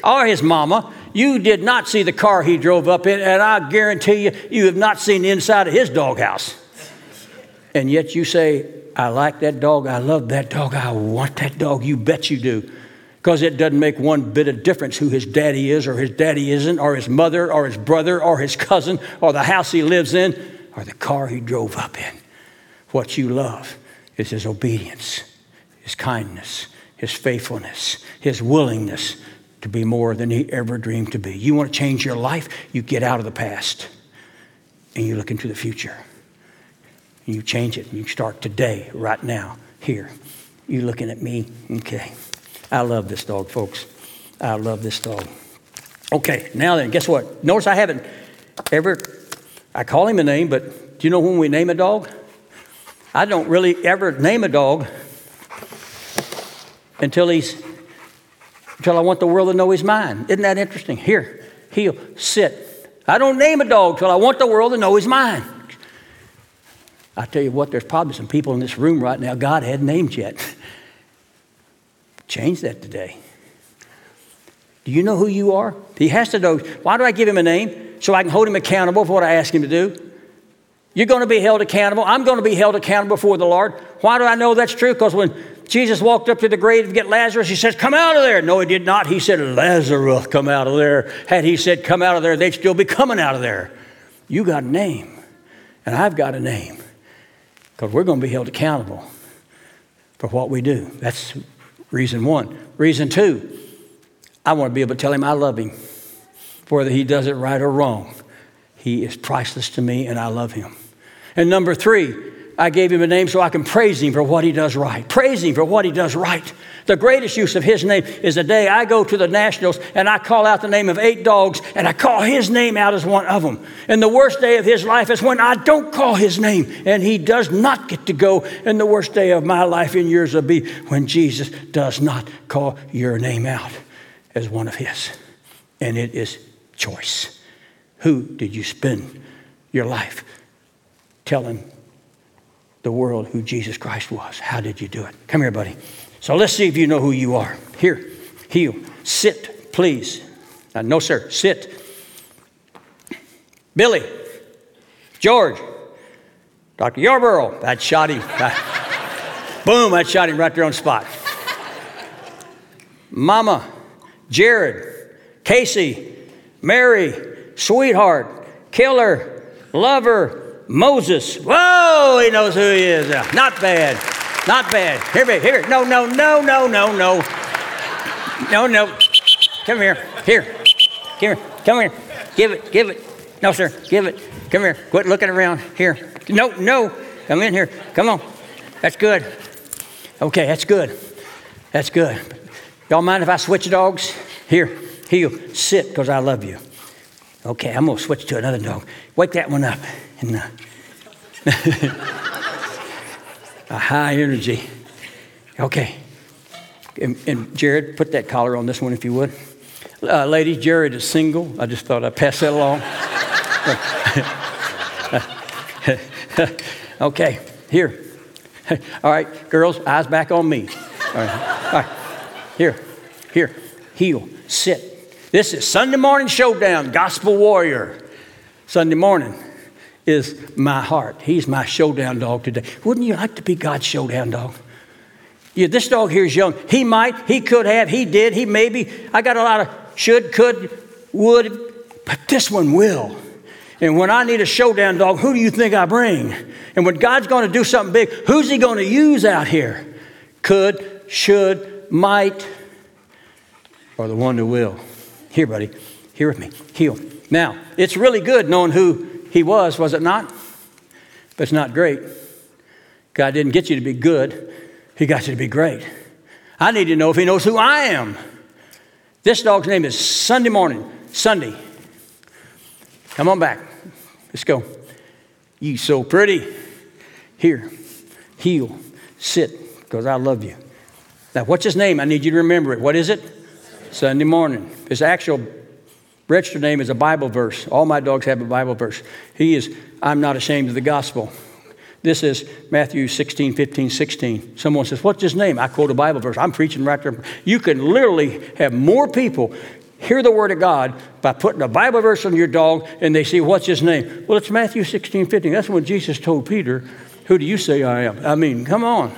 or 0.03 0.25
his 0.25 0.41
mama. 0.41 0.91
You 1.13 1.37
did 1.37 1.61
not 1.61 1.87
see 1.87 2.01
the 2.01 2.11
car 2.11 2.41
he 2.41 2.57
drove 2.57 2.87
up 2.87 3.05
in, 3.05 3.19
and 3.19 3.41
I 3.41 3.69
guarantee 3.69 4.25
you, 4.25 4.31
you 4.49 4.65
have 4.65 4.75
not 4.75 4.99
seen 4.99 5.21
the 5.21 5.29
inside 5.29 5.67
of 5.67 5.73
his 5.73 5.89
doghouse. 5.89 6.55
And 7.75 7.89
yet 7.89 8.15
you 8.15 8.25
say, 8.25 8.72
I 8.95 9.07
like 9.07 9.39
that 9.39 9.59
dog, 9.59 9.87
I 9.87 9.97
love 9.97 10.29
that 10.29 10.49
dog, 10.49 10.73
I 10.73 10.91
want 10.91 11.37
that 11.37 11.57
dog. 11.57 11.83
You 11.83 11.97
bet 11.97 12.29
you 12.29 12.37
do. 12.37 12.71
Because 13.17 13.41
it 13.41 13.57
doesn't 13.57 13.79
make 13.79 13.97
one 13.97 14.33
bit 14.33 14.47
of 14.47 14.63
difference 14.63 14.97
who 14.97 15.09
his 15.09 15.25
daddy 15.25 15.71
is, 15.71 15.87
or 15.87 15.95
his 15.95 16.09
daddy 16.09 16.51
isn't, 16.51 16.77
or 16.77 16.95
his 16.95 17.07
mother, 17.07 17.51
or 17.51 17.65
his 17.65 17.77
brother, 17.77 18.21
or 18.21 18.37
his 18.37 18.55
cousin, 18.55 18.99
or 19.21 19.31
the 19.31 19.43
house 19.43 19.71
he 19.71 19.81
lives 19.81 20.13
in, 20.13 20.35
or 20.75 20.83
the 20.83 20.93
car 20.93 21.27
he 21.27 21.39
drove 21.39 21.77
up 21.77 21.97
in. 21.97 22.13
What 22.91 23.17
you 23.17 23.29
love 23.29 23.77
is 24.17 24.29
his 24.29 24.45
obedience, 24.45 25.23
his 25.81 25.95
kindness, 25.95 26.67
his 26.97 27.11
faithfulness, 27.11 28.03
his 28.19 28.41
willingness 28.41 29.17
to 29.61 29.69
be 29.69 29.85
more 29.85 30.13
than 30.15 30.29
he 30.29 30.51
ever 30.51 30.77
dreamed 30.77 31.13
to 31.13 31.19
be. 31.19 31.37
You 31.37 31.55
want 31.55 31.73
to 31.73 31.77
change 31.79 32.05
your 32.05 32.17
life? 32.17 32.49
You 32.73 32.81
get 32.81 33.01
out 33.03 33.19
of 33.19 33.25
the 33.25 33.31
past 33.31 33.87
and 34.95 35.05
you 35.05 35.15
look 35.15 35.31
into 35.31 35.47
the 35.47 35.55
future. 35.55 35.95
You 37.26 37.41
change 37.41 37.78
it. 37.78 37.93
You 37.93 38.05
start 38.05 38.41
today, 38.41 38.89
right 38.93 39.21
now, 39.24 39.57
here. 39.80 40.09
You 40.67 40.82
looking 40.82 41.09
at 41.09 41.21
me? 41.21 41.45
Okay. 41.69 42.11
I 42.71 42.82
love 42.82 43.07
this 43.07 43.24
dog, 43.24 43.49
folks. 43.49 43.86
I 44.41 44.55
love 44.55 44.84
this 44.84 44.99
dog. 44.99 45.28
Okay, 46.11 46.51
now 46.53 46.76
then, 46.76 46.91
guess 46.91 47.07
what? 47.07 47.43
Notice 47.43 47.67
I 47.67 47.76
haven't 47.76 48.03
ever, 48.71 48.97
I 49.74 49.84
call 49.84 50.07
him 50.07 50.19
a 50.19 50.24
name, 50.24 50.47
but 50.47 50.99
do 50.99 51.07
you 51.07 51.09
know 51.09 51.19
when 51.19 51.38
we 51.38 51.47
name 51.47 51.69
a 51.69 51.74
dog? 51.74 52.09
I 53.13 53.26
don't 53.26 53.47
really 53.47 53.86
ever 53.86 54.11
name 54.11 54.43
a 54.43 54.49
dog 54.49 54.88
until 56.99 57.30
he's 57.30 57.61
until 58.78 58.97
I 58.97 59.01
want 59.01 59.19
the 59.19 59.28
world 59.28 59.49
to 59.49 59.53
know 59.55 59.69
he's 59.69 59.84
mine. 59.84 60.26
Isn't 60.28 60.41
that 60.41 60.57
interesting? 60.57 60.97
Here, 60.97 61.45
he'll 61.71 61.95
sit. 62.17 63.01
I 63.07 63.17
don't 63.17 63.38
name 63.38 63.61
a 63.61 63.65
dog 63.65 63.97
till 63.97 64.09
I 64.09 64.15
want 64.15 64.39
the 64.39 64.47
world 64.47 64.74
to 64.74 64.78
know 64.78 64.95
he's 64.95 65.07
mine. 65.07 65.43
I 67.16 67.26
tell 67.26 67.41
you 67.43 67.51
what, 67.51 67.72
there's 67.72 67.84
probably 67.84 68.14
some 68.14 68.28
people 68.28 68.53
in 68.53 68.59
this 68.59 68.78
room 68.78 69.03
right 69.03 69.20
now 69.20 69.36
God 69.36 69.64
hadn't 69.64 69.86
named 69.86 70.16
yet. 70.16 70.55
Change 72.28 72.61
that 72.61 72.82
today. 72.82 73.18
Do 74.86 74.91
you 74.91 75.03
know 75.03 75.16
who 75.16 75.28
you 75.28 75.53
are? 75.53 75.76
He 75.97 76.09
has 76.09 76.30
to 76.30 76.39
know. 76.39 76.57
Why 76.57 76.97
do 76.97 77.03
I 77.03 77.11
give 77.11 77.28
him 77.28 77.38
a 77.38 77.43
name? 77.43 78.01
So 78.01 78.14
I 78.14 78.24
can 78.24 78.32
hold 78.32 78.47
him 78.47 78.55
accountable 78.55 79.05
for 79.05 79.14
what 79.14 79.24
I 79.24 79.36
ask 79.36 79.53
him 79.53 79.61
to 79.61 79.68
do. 79.68 80.11
You're 80.93 81.05
going 81.05 81.22
to 81.22 81.28
be 81.28 81.39
held 81.39 81.61
accountable. 81.61 82.03
I'm 82.03 82.24
going 82.24 82.38
to 82.38 82.43
be 82.43 82.55
held 82.55 82.76
accountable 82.76 83.16
before 83.16 83.38
the 83.38 83.45
Lord. 83.45 83.74
Why 84.01 84.18
do 84.18 84.26
I 84.26 84.36
know 84.36 84.53
that's 84.53 84.76
true? 84.76 84.93
Because 84.93 85.16
when 85.16 85.34
Jesus 85.68 86.01
walked 86.01 86.30
up 86.30 86.39
to 86.39 86.49
the 86.49 86.57
grave 86.57 86.88
to 86.88 86.93
get 86.93 87.07
Lazarus. 87.07 87.47
He 87.47 87.55
says, 87.55 87.76
Come 87.76 87.93
out 87.93 88.16
of 88.16 88.22
there. 88.22 88.41
No, 88.41 88.59
he 88.59 88.66
did 88.68 88.86
not. 88.86 89.07
He 89.07 89.20
said, 89.20 89.39
Lazarus, 89.39 90.28
come 90.28 90.47
out 90.47 90.68
of 90.68 90.78
there. 90.78 91.11
Had 91.28 91.45
he 91.45 91.57
said, 91.57 91.84
Come 91.84 92.01
out 92.01 92.16
of 92.16 92.22
there, 92.22 92.38
they'd 92.38 92.51
still 92.51 92.74
be 92.74 92.86
coming 92.86 93.20
out 93.20 93.34
of 93.34 93.41
there. 93.41 93.72
You 94.28 94.43
got 94.43 94.64
a 94.64 94.68
name, 94.68 95.18
and 95.86 95.95
I've 95.95 96.16
got 96.16 96.36
a 96.36 96.39
name, 96.39 96.82
because 97.76 97.91
we're 97.91 98.03
going 98.03 98.19
to 98.19 98.28
be 98.28 98.32
held 98.32 98.47
accountable 98.47 99.03
for 100.17 100.28
what 100.28 100.49
we 100.49 100.61
do. 100.61 100.86
That's 100.99 101.34
reason 101.91 102.24
one. 102.26 102.57
Reason 102.78 103.09
two, 103.09 103.59
I 104.45 104.53
want 104.53 104.71
to 104.71 104.74
be 104.74 104.82
able 104.82 104.95
to 104.95 105.01
tell 105.01 105.13
him 105.13 105.24
I 105.24 105.34
love 105.34 105.57
him, 105.57 105.71
whether 106.69 106.89
he 106.89 107.03
does 107.03 107.28
it 107.28 107.34
right 107.34 107.61
or 107.61 107.71
wrong. 107.71 108.15
He 108.78 109.05
is 109.05 109.15
priceless 109.15 109.69
to 109.71 109.82
me, 109.82 110.07
and 110.07 110.19
I 110.19 110.28
love 110.28 110.53
him. 110.53 110.76
And 111.36 111.49
number 111.49 111.74
three, 111.76 112.32
I 112.57 112.69
gave 112.69 112.91
him 112.91 113.01
a 113.01 113.07
name 113.07 113.27
so 113.27 113.41
I 113.41 113.49
can 113.49 113.63
praise 113.63 114.01
him 114.01 114.13
for 114.13 114.21
what 114.21 114.43
he 114.43 114.51
does 114.51 114.75
right. 114.75 115.07
Praise 115.07 115.43
him 115.43 115.55
for 115.55 115.65
what 115.65 115.85
he 115.85 115.91
does 115.91 116.15
right. 116.15 116.53
The 116.85 116.95
greatest 116.95 117.37
use 117.37 117.55
of 117.55 117.63
his 117.63 117.83
name 117.83 118.03
is 118.03 118.35
the 118.35 118.43
day 118.43 118.67
I 118.67 118.85
go 118.85 119.03
to 119.03 119.17
the 119.17 119.27
Nationals 119.27 119.79
and 119.95 120.07
I 120.07 120.19
call 120.19 120.45
out 120.45 120.61
the 120.61 120.67
name 120.67 120.89
of 120.89 120.99
eight 120.99 121.23
dogs 121.23 121.61
and 121.75 121.87
I 121.87 121.93
call 121.93 122.21
his 122.21 122.49
name 122.49 122.77
out 122.77 122.93
as 122.93 123.05
one 123.05 123.25
of 123.25 123.41
them. 123.41 123.65
And 123.87 124.03
the 124.03 124.09
worst 124.09 124.39
day 124.41 124.57
of 124.57 124.65
his 124.65 124.85
life 124.85 125.09
is 125.09 125.21
when 125.21 125.39
I 125.39 125.55
don't 125.55 125.91
call 125.93 126.15
his 126.15 126.39
name 126.39 126.71
and 126.85 127.01
he 127.01 127.17
does 127.17 127.49
not 127.49 127.87
get 127.87 128.05
to 128.07 128.13
go. 128.13 128.43
And 128.65 128.79
the 128.79 128.85
worst 128.85 129.13
day 129.13 129.31
of 129.31 129.45
my 129.45 129.63
life 129.63 129.95
and 129.95 130.09
yours 130.09 130.33
will 130.33 130.41
be 130.41 130.71
when 130.83 131.07
Jesus 131.07 131.49
does 131.49 132.01
not 132.01 132.29
call 132.47 132.77
your 132.91 133.17
name 133.17 133.45
out 133.45 133.71
as 134.35 134.49
one 134.49 134.67
of 134.67 134.75
his. 134.75 135.09
And 135.79 135.97
it 135.97 136.13
is 136.13 136.37
choice. 136.75 137.39
Who 137.99 138.23
did 138.23 138.53
you 138.53 138.63
spend 138.63 139.23
your 139.71 139.85
life 139.85 140.23
telling 141.25 141.71
the 142.84 142.91
world 142.91 143.27
who 143.27 143.41
Jesus 143.41 143.77
Christ 143.77 144.11
was. 144.11 144.39
How 144.39 144.61
did 144.61 144.79
you 144.79 144.88
do 144.88 145.05
it? 145.05 145.15
Come 145.27 145.41
here, 145.41 145.51
buddy. 145.51 145.75
So 146.19 146.36
let's 146.36 146.53
see 146.53 146.67
if 146.67 146.77
you 146.77 146.86
know 146.86 146.99
who 146.99 147.11
you 147.11 147.36
are. 147.36 147.57
Here, 147.79 148.09
heel, 148.49 148.75
sit, 149.03 149.73
please. 149.73 150.21
Uh, 150.75 150.81
no, 150.81 150.99
sir, 150.99 151.29
sit. 151.29 151.81
Billy, 153.75 154.03
George, 155.19 155.57
Dr. 156.77 157.01
Yarbrough. 157.01 157.61
That 157.61 157.81
shot 157.81 158.09
him. 158.09 158.19
boom, 159.65 159.91
that 159.93 160.07
shot 160.07 160.29
him 160.29 160.38
right 160.38 160.53
there 160.53 160.65
on 160.65 160.73
spot. 160.73 161.05
Mama, 163.09 163.65
Jared, 164.29 165.17
Casey, 165.43 166.15
Mary, 166.61 167.53
sweetheart, 167.55 168.47
killer, 168.71 169.53
lover, 169.71 170.42
Moses. 170.68 171.38
Whoa, 171.38 172.22
he 172.24 172.32
knows 172.32 172.55
who 172.55 172.61
he 172.61 172.84
is. 172.84 173.09
Not 173.34 173.59
bad. 173.59 173.95
Not 174.47 174.72
bad. 174.72 175.01
Here, 175.14 175.26
here, 175.26 175.39
here. 175.39 175.68
No, 175.68 175.84
no, 175.84 176.05
no, 176.05 176.41
no, 176.41 176.68
no, 176.68 176.95
no. 176.95 177.24
No, 178.51 178.68
no. 178.68 178.97
Come 179.66 179.80
here. 179.80 180.05
Here. 180.26 180.43
Come 180.43 181.20
here. 181.20 181.38
Come 181.66 181.80
here. 181.80 181.91
Give 182.36 182.51
it. 182.51 182.72
Give 182.72 182.89
it. 182.89 183.01
No, 183.41 183.51
sir. 183.51 183.70
Give 183.89 184.05
it. 184.05 184.20
Come 184.49 184.64
here. 184.64 184.78
Quit 184.89 185.05
looking 185.05 185.30
around. 185.30 185.59
Here. 185.78 186.11
No, 186.30 186.49
no. 186.49 186.91
Come 187.28 187.41
in 187.41 187.53
here. 187.53 187.68
Come 187.93 188.09
on. 188.09 188.22
That's 188.82 188.95
good. 188.95 189.26
Okay, 190.22 190.45
that's 190.45 190.66
good. 190.66 190.97
That's 191.72 191.89
good. 191.89 192.22
Y'all 192.89 193.01
mind 193.01 193.24
if 193.24 193.30
I 193.30 193.38
switch 193.38 193.70
dogs? 193.70 194.14
Here, 194.47 194.78
heel, 195.09 195.32
sit, 195.53 195.89
because 195.89 196.09
I 196.09 196.20
love 196.20 196.43
you. 196.43 196.59
Okay, 197.45 197.73
I'm 197.73 197.85
going 197.85 197.97
to 197.97 198.03
switch 198.03 198.25
to 198.27 198.37
another 198.37 198.57
dog. 198.57 198.87
Wake 199.17 199.33
that 199.33 199.49
one 199.49 199.65
up. 199.65 199.79
And, 200.21 200.37
uh, 200.37 200.47
a 203.69 203.77
high 203.77 204.15
energy. 204.15 204.63
Okay. 205.59 205.95
And, 207.01 207.17
and, 207.27 207.57
Jared, 207.57 207.97
put 207.97 208.13
that 208.13 208.29
collar 208.29 208.55
on 208.55 208.65
this 208.65 208.81
one 208.81 208.93
if 208.93 209.03
you 209.03 209.13
would. 209.13 209.33
Uh, 210.01 210.25
ladies, 210.25 210.63
Jared 210.63 210.93
is 210.93 211.07
single. 211.07 211.53
I 211.59 211.65
just 211.65 211.85
thought 211.85 212.05
I'd 212.05 212.15
pass 212.15 212.39
that 212.39 212.53
along. 212.53 212.81
okay, 217.01 217.39
here. 217.69 217.99
All 219.03 219.11
right, 219.11 219.49
girls, 219.49 219.79
eyes 219.81 220.07
back 220.07 220.31
on 220.31 220.47
me. 220.47 220.69
All 221.07 221.13
right. 221.15 221.65
All 221.65 221.81
right. 221.81 221.89
Here, 222.57 222.79
here, 223.33 223.55
heel, 223.95 224.29
sit. 224.47 224.92
This 225.34 225.51
is 225.55 225.67
Sunday 225.67 225.97
morning 225.97 226.27
showdown, 226.27 226.91
gospel 226.91 227.36
warrior. 227.36 228.07
Sunday 228.67 228.93
morning 228.93 229.34
is 230.05 230.55
my 230.55 230.79
heart. 230.79 231.23
He's 231.23 231.47
my 231.47 231.65
showdown 231.65 232.19
dog 232.19 232.43
today. 232.43 232.63
Wouldn't 232.84 233.03
you 233.03 233.15
like 233.15 233.38
to 233.38 233.41
be 233.41 233.55
God's 233.55 233.84
showdown 233.84 234.29
dog? 234.29 234.53
Yeah, 235.55 235.65
this 235.65 235.88
dog 235.88 236.11
here 236.11 236.23
is 236.23 236.36
young. 236.36 236.53
He 236.69 236.84
might, 236.84 237.27
he 237.27 237.41
could 237.41 237.65
have, 237.65 237.89
he 237.89 238.05
did, 238.05 238.34
he 238.34 238.45
maybe. 238.45 238.91
I 239.11 239.23
got 239.23 239.36
a 239.36 239.41
lot 239.41 239.61
of 239.61 239.69
should, 239.95 240.34
could, 240.34 240.69
would, 241.13 241.73
but 242.05 242.19
this 242.27 242.51
one 242.51 242.73
will. 242.73 243.17
And 243.81 243.97
when 243.97 244.11
I 244.11 244.25
need 244.25 244.39
a 244.39 244.45
showdown 244.45 244.99
dog, 244.99 245.17
who 245.17 245.34
do 245.34 245.39
you 245.39 245.49
think 245.49 245.73
I 245.73 245.88
bring? 245.88 246.31
And 246.75 246.86
when 246.86 246.97
God's 246.97 247.25
going 247.25 247.47
to 247.47 247.51
do 247.51 247.63
something 247.63 247.91
big, 247.91 248.09
who's 248.27 248.51
he 248.51 248.59
going 248.59 248.77
to 248.77 248.86
use 248.86 249.25
out 249.25 249.47
here? 249.47 249.95
Could, 250.43 251.01
should, 251.07 251.88
might, 251.89 252.47
or 253.97 254.07
the 254.07 254.15
one 254.15 254.38
who 254.38 254.45
will. 254.45 254.79
Here, 255.34 255.47
buddy. 255.47 255.71
Here 256.13 256.27
with 256.27 256.38
me. 256.38 256.51
heel. 256.75 256.95
Now, 257.31 257.57
it's 257.75 257.97
really 257.97 258.21
good 258.21 258.47
knowing 258.47 258.71
who 258.71 259.25
he 259.31 259.41
was, 259.41 259.79
was 259.79 259.95
it 259.95 260.01
not? 260.03 260.31
But 261.36 261.43
it's 261.43 261.51
not 261.51 261.73
great. 261.73 262.01
God 263.15 263.34
didn't 263.34 263.51
get 263.51 263.67
you 263.67 263.75
to 263.75 263.81
be 263.81 263.93
good, 263.93 264.53
He 264.95 265.07
got 265.07 265.27
you 265.27 265.34
to 265.34 265.36
be 265.36 265.47
great. 265.47 265.84
I 266.59 266.71
need 266.71 266.86
to 266.86 266.95
know 266.95 267.09
if 267.09 267.17
He 267.17 267.25
knows 267.25 267.43
who 267.43 267.57
I 267.57 267.79
am. 267.86 268.15
This 269.23 269.41
dog's 269.41 269.67
name 269.67 269.86
is 269.86 269.97
Sunday 269.97 270.49
Morning. 270.49 270.88
Sunday. 271.11 271.55
Come 273.15 273.27
on 273.27 273.39
back. 273.39 273.59
Let's 274.27 274.43
go. 274.43 274.63
You 275.59 275.77
so 275.77 276.03
pretty. 276.03 276.45
Here, 277.38 277.71
heel, 278.38 278.77
sit, 279.17 279.79
because 279.79 280.05
I 280.05 280.13
love 280.13 280.43
you. 280.43 280.57
Now, 281.34 281.45
what's 281.45 281.63
his 281.63 281.75
name? 281.75 281.99
I 281.99 282.05
need 282.05 282.23
you 282.23 282.29
to 282.29 282.38
remember 282.38 282.71
it. 282.71 282.79
What 282.79 282.95
is 282.95 283.09
it? 283.09 283.19
Sunday 283.89 284.25
morning. 284.25 284.69
His 284.93 285.01
actual 285.01 285.41
Registered 286.27 286.61
name 286.61 286.79
is 286.79 286.91
a 286.91 286.93
Bible 286.93 287.27
verse. 287.27 287.67
All 287.67 287.87
my 287.87 287.99
dogs 287.99 288.27
have 288.27 288.39
a 288.41 288.45
Bible 288.45 288.75
verse. 288.75 289.01
He 289.35 289.55
is, 289.55 289.75
I'm 290.03 290.21
not 290.21 290.35
ashamed 290.35 290.69
of 290.69 290.75
the 290.75 290.81
gospel. 290.81 291.31
This 292.03 292.21
is 292.21 292.47
Matthew 292.69 293.07
16, 293.07 293.55
15, 293.55 293.89
16. 293.89 294.55
Someone 294.57 294.85
says, 294.85 295.03
What's 295.03 295.23
his 295.23 295.33
name? 295.35 295.57
I 295.57 295.67
quote 295.67 295.89
a 295.89 295.95
Bible 295.95 296.19
verse. 296.19 296.37
I'm 296.37 296.51
preaching 296.51 296.85
right 296.85 297.01
there. 297.01 297.23
You 297.43 297.57
can 297.57 297.83
literally 297.83 298.39
have 298.57 298.71
more 298.71 299.07
people 299.07 299.55
hear 299.97 300.21
the 300.21 300.29
word 300.29 300.51
of 300.51 300.59
God 300.59 300.93
by 301.23 301.33
putting 301.33 301.63
a 301.63 301.67
Bible 301.67 302.01
verse 302.01 302.23
on 302.23 302.35
your 302.35 302.45
dog 302.45 302.87
and 303.01 303.15
they 303.15 303.23
say, 303.23 303.41
What's 303.41 303.65
his 303.65 303.81
name? 303.81 304.25
Well, 304.27 304.37
it's 304.37 304.51
Matthew 304.51 304.83
16, 304.83 305.25
15. 305.25 305.53
That's 305.53 305.69
when 305.69 305.85
Jesus 305.85 306.19
told 306.19 306.45
Peter, 306.47 306.83
Who 307.25 307.39
do 307.39 307.45
you 307.45 307.57
say 307.57 307.81
I 307.81 308.03
am? 308.03 308.23
I 308.23 308.35
mean, 308.35 308.63
come 308.63 308.83
on. 308.83 309.11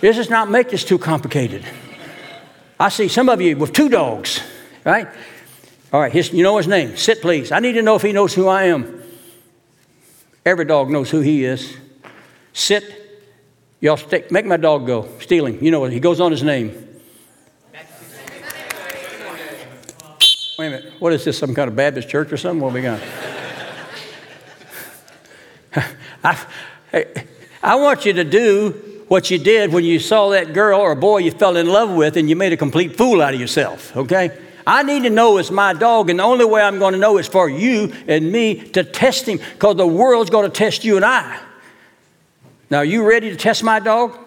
This 0.00 0.16
does 0.16 0.30
not 0.30 0.50
make 0.50 0.70
this 0.70 0.82
too 0.82 0.98
complicated. 0.98 1.62
I 2.80 2.88
see 2.88 3.08
some 3.08 3.28
of 3.28 3.42
you 3.42 3.54
with 3.56 3.74
two 3.74 3.90
dogs, 3.90 4.40
right? 4.92 5.08
All 5.92 6.00
right, 6.00 6.12
his, 6.12 6.32
you 6.32 6.42
know 6.42 6.56
his 6.56 6.66
name. 6.66 6.96
Sit, 6.96 7.20
please. 7.22 7.52
I 7.52 7.60
need 7.60 7.72
to 7.72 7.82
know 7.82 7.96
if 7.96 8.02
he 8.02 8.12
knows 8.12 8.34
who 8.34 8.48
I 8.48 8.64
am. 8.64 9.02
Every 10.44 10.64
dog 10.64 10.90
knows 10.90 11.10
who 11.10 11.20
he 11.20 11.44
is. 11.44 11.76
Sit. 12.52 12.84
Y'all 13.80 13.96
stick, 13.96 14.30
make 14.30 14.44
my 14.44 14.56
dog 14.56 14.86
go. 14.86 15.08
Stealing. 15.20 15.62
You 15.64 15.70
know 15.70 15.80
what? 15.80 15.92
He 15.92 16.00
goes 16.00 16.20
on 16.20 16.30
his 16.30 16.42
name. 16.42 16.84
Wait 20.58 20.66
a 20.66 20.70
minute. 20.70 20.92
What 20.98 21.12
is 21.12 21.24
this? 21.24 21.38
Some 21.38 21.54
kind 21.54 21.68
of 21.68 21.76
Baptist 21.76 22.08
church 22.08 22.32
or 22.32 22.36
something? 22.36 22.60
What 22.60 22.72
we 22.72 22.82
got? 22.82 23.00
I, 26.24 26.44
I 27.62 27.76
want 27.76 28.04
you 28.04 28.14
to 28.14 28.24
do 28.24 29.04
what 29.06 29.30
you 29.30 29.38
did 29.38 29.72
when 29.72 29.84
you 29.84 30.00
saw 30.00 30.30
that 30.30 30.52
girl 30.52 30.80
or 30.80 30.94
boy 30.96 31.18
you 31.18 31.30
fell 31.30 31.56
in 31.56 31.68
love 31.68 31.90
with 31.90 32.16
and 32.16 32.28
you 32.28 32.34
made 32.34 32.52
a 32.52 32.56
complete 32.56 32.96
fool 32.96 33.22
out 33.22 33.34
of 33.34 33.40
yourself, 33.40 33.96
okay? 33.96 34.47
I 34.68 34.82
need 34.82 35.04
to 35.04 35.10
know 35.10 35.38
it's 35.38 35.50
my 35.50 35.72
dog, 35.72 36.10
and 36.10 36.18
the 36.18 36.24
only 36.24 36.44
way 36.44 36.60
I'm 36.60 36.78
going 36.78 36.92
to 36.92 36.98
know 36.98 37.16
is 37.16 37.26
for 37.26 37.48
you 37.48 37.90
and 38.06 38.30
me 38.30 38.68
to 38.72 38.84
test 38.84 39.26
him 39.26 39.38
because 39.38 39.76
the 39.76 39.86
world's 39.86 40.28
going 40.28 40.44
to 40.44 40.54
test 40.54 40.84
you 40.84 40.96
and 40.96 41.06
I. 41.06 41.40
Now, 42.68 42.76
are 42.78 42.84
you 42.84 43.02
ready 43.02 43.30
to 43.30 43.36
test 43.36 43.64
my 43.64 43.80
dog? 43.80 44.18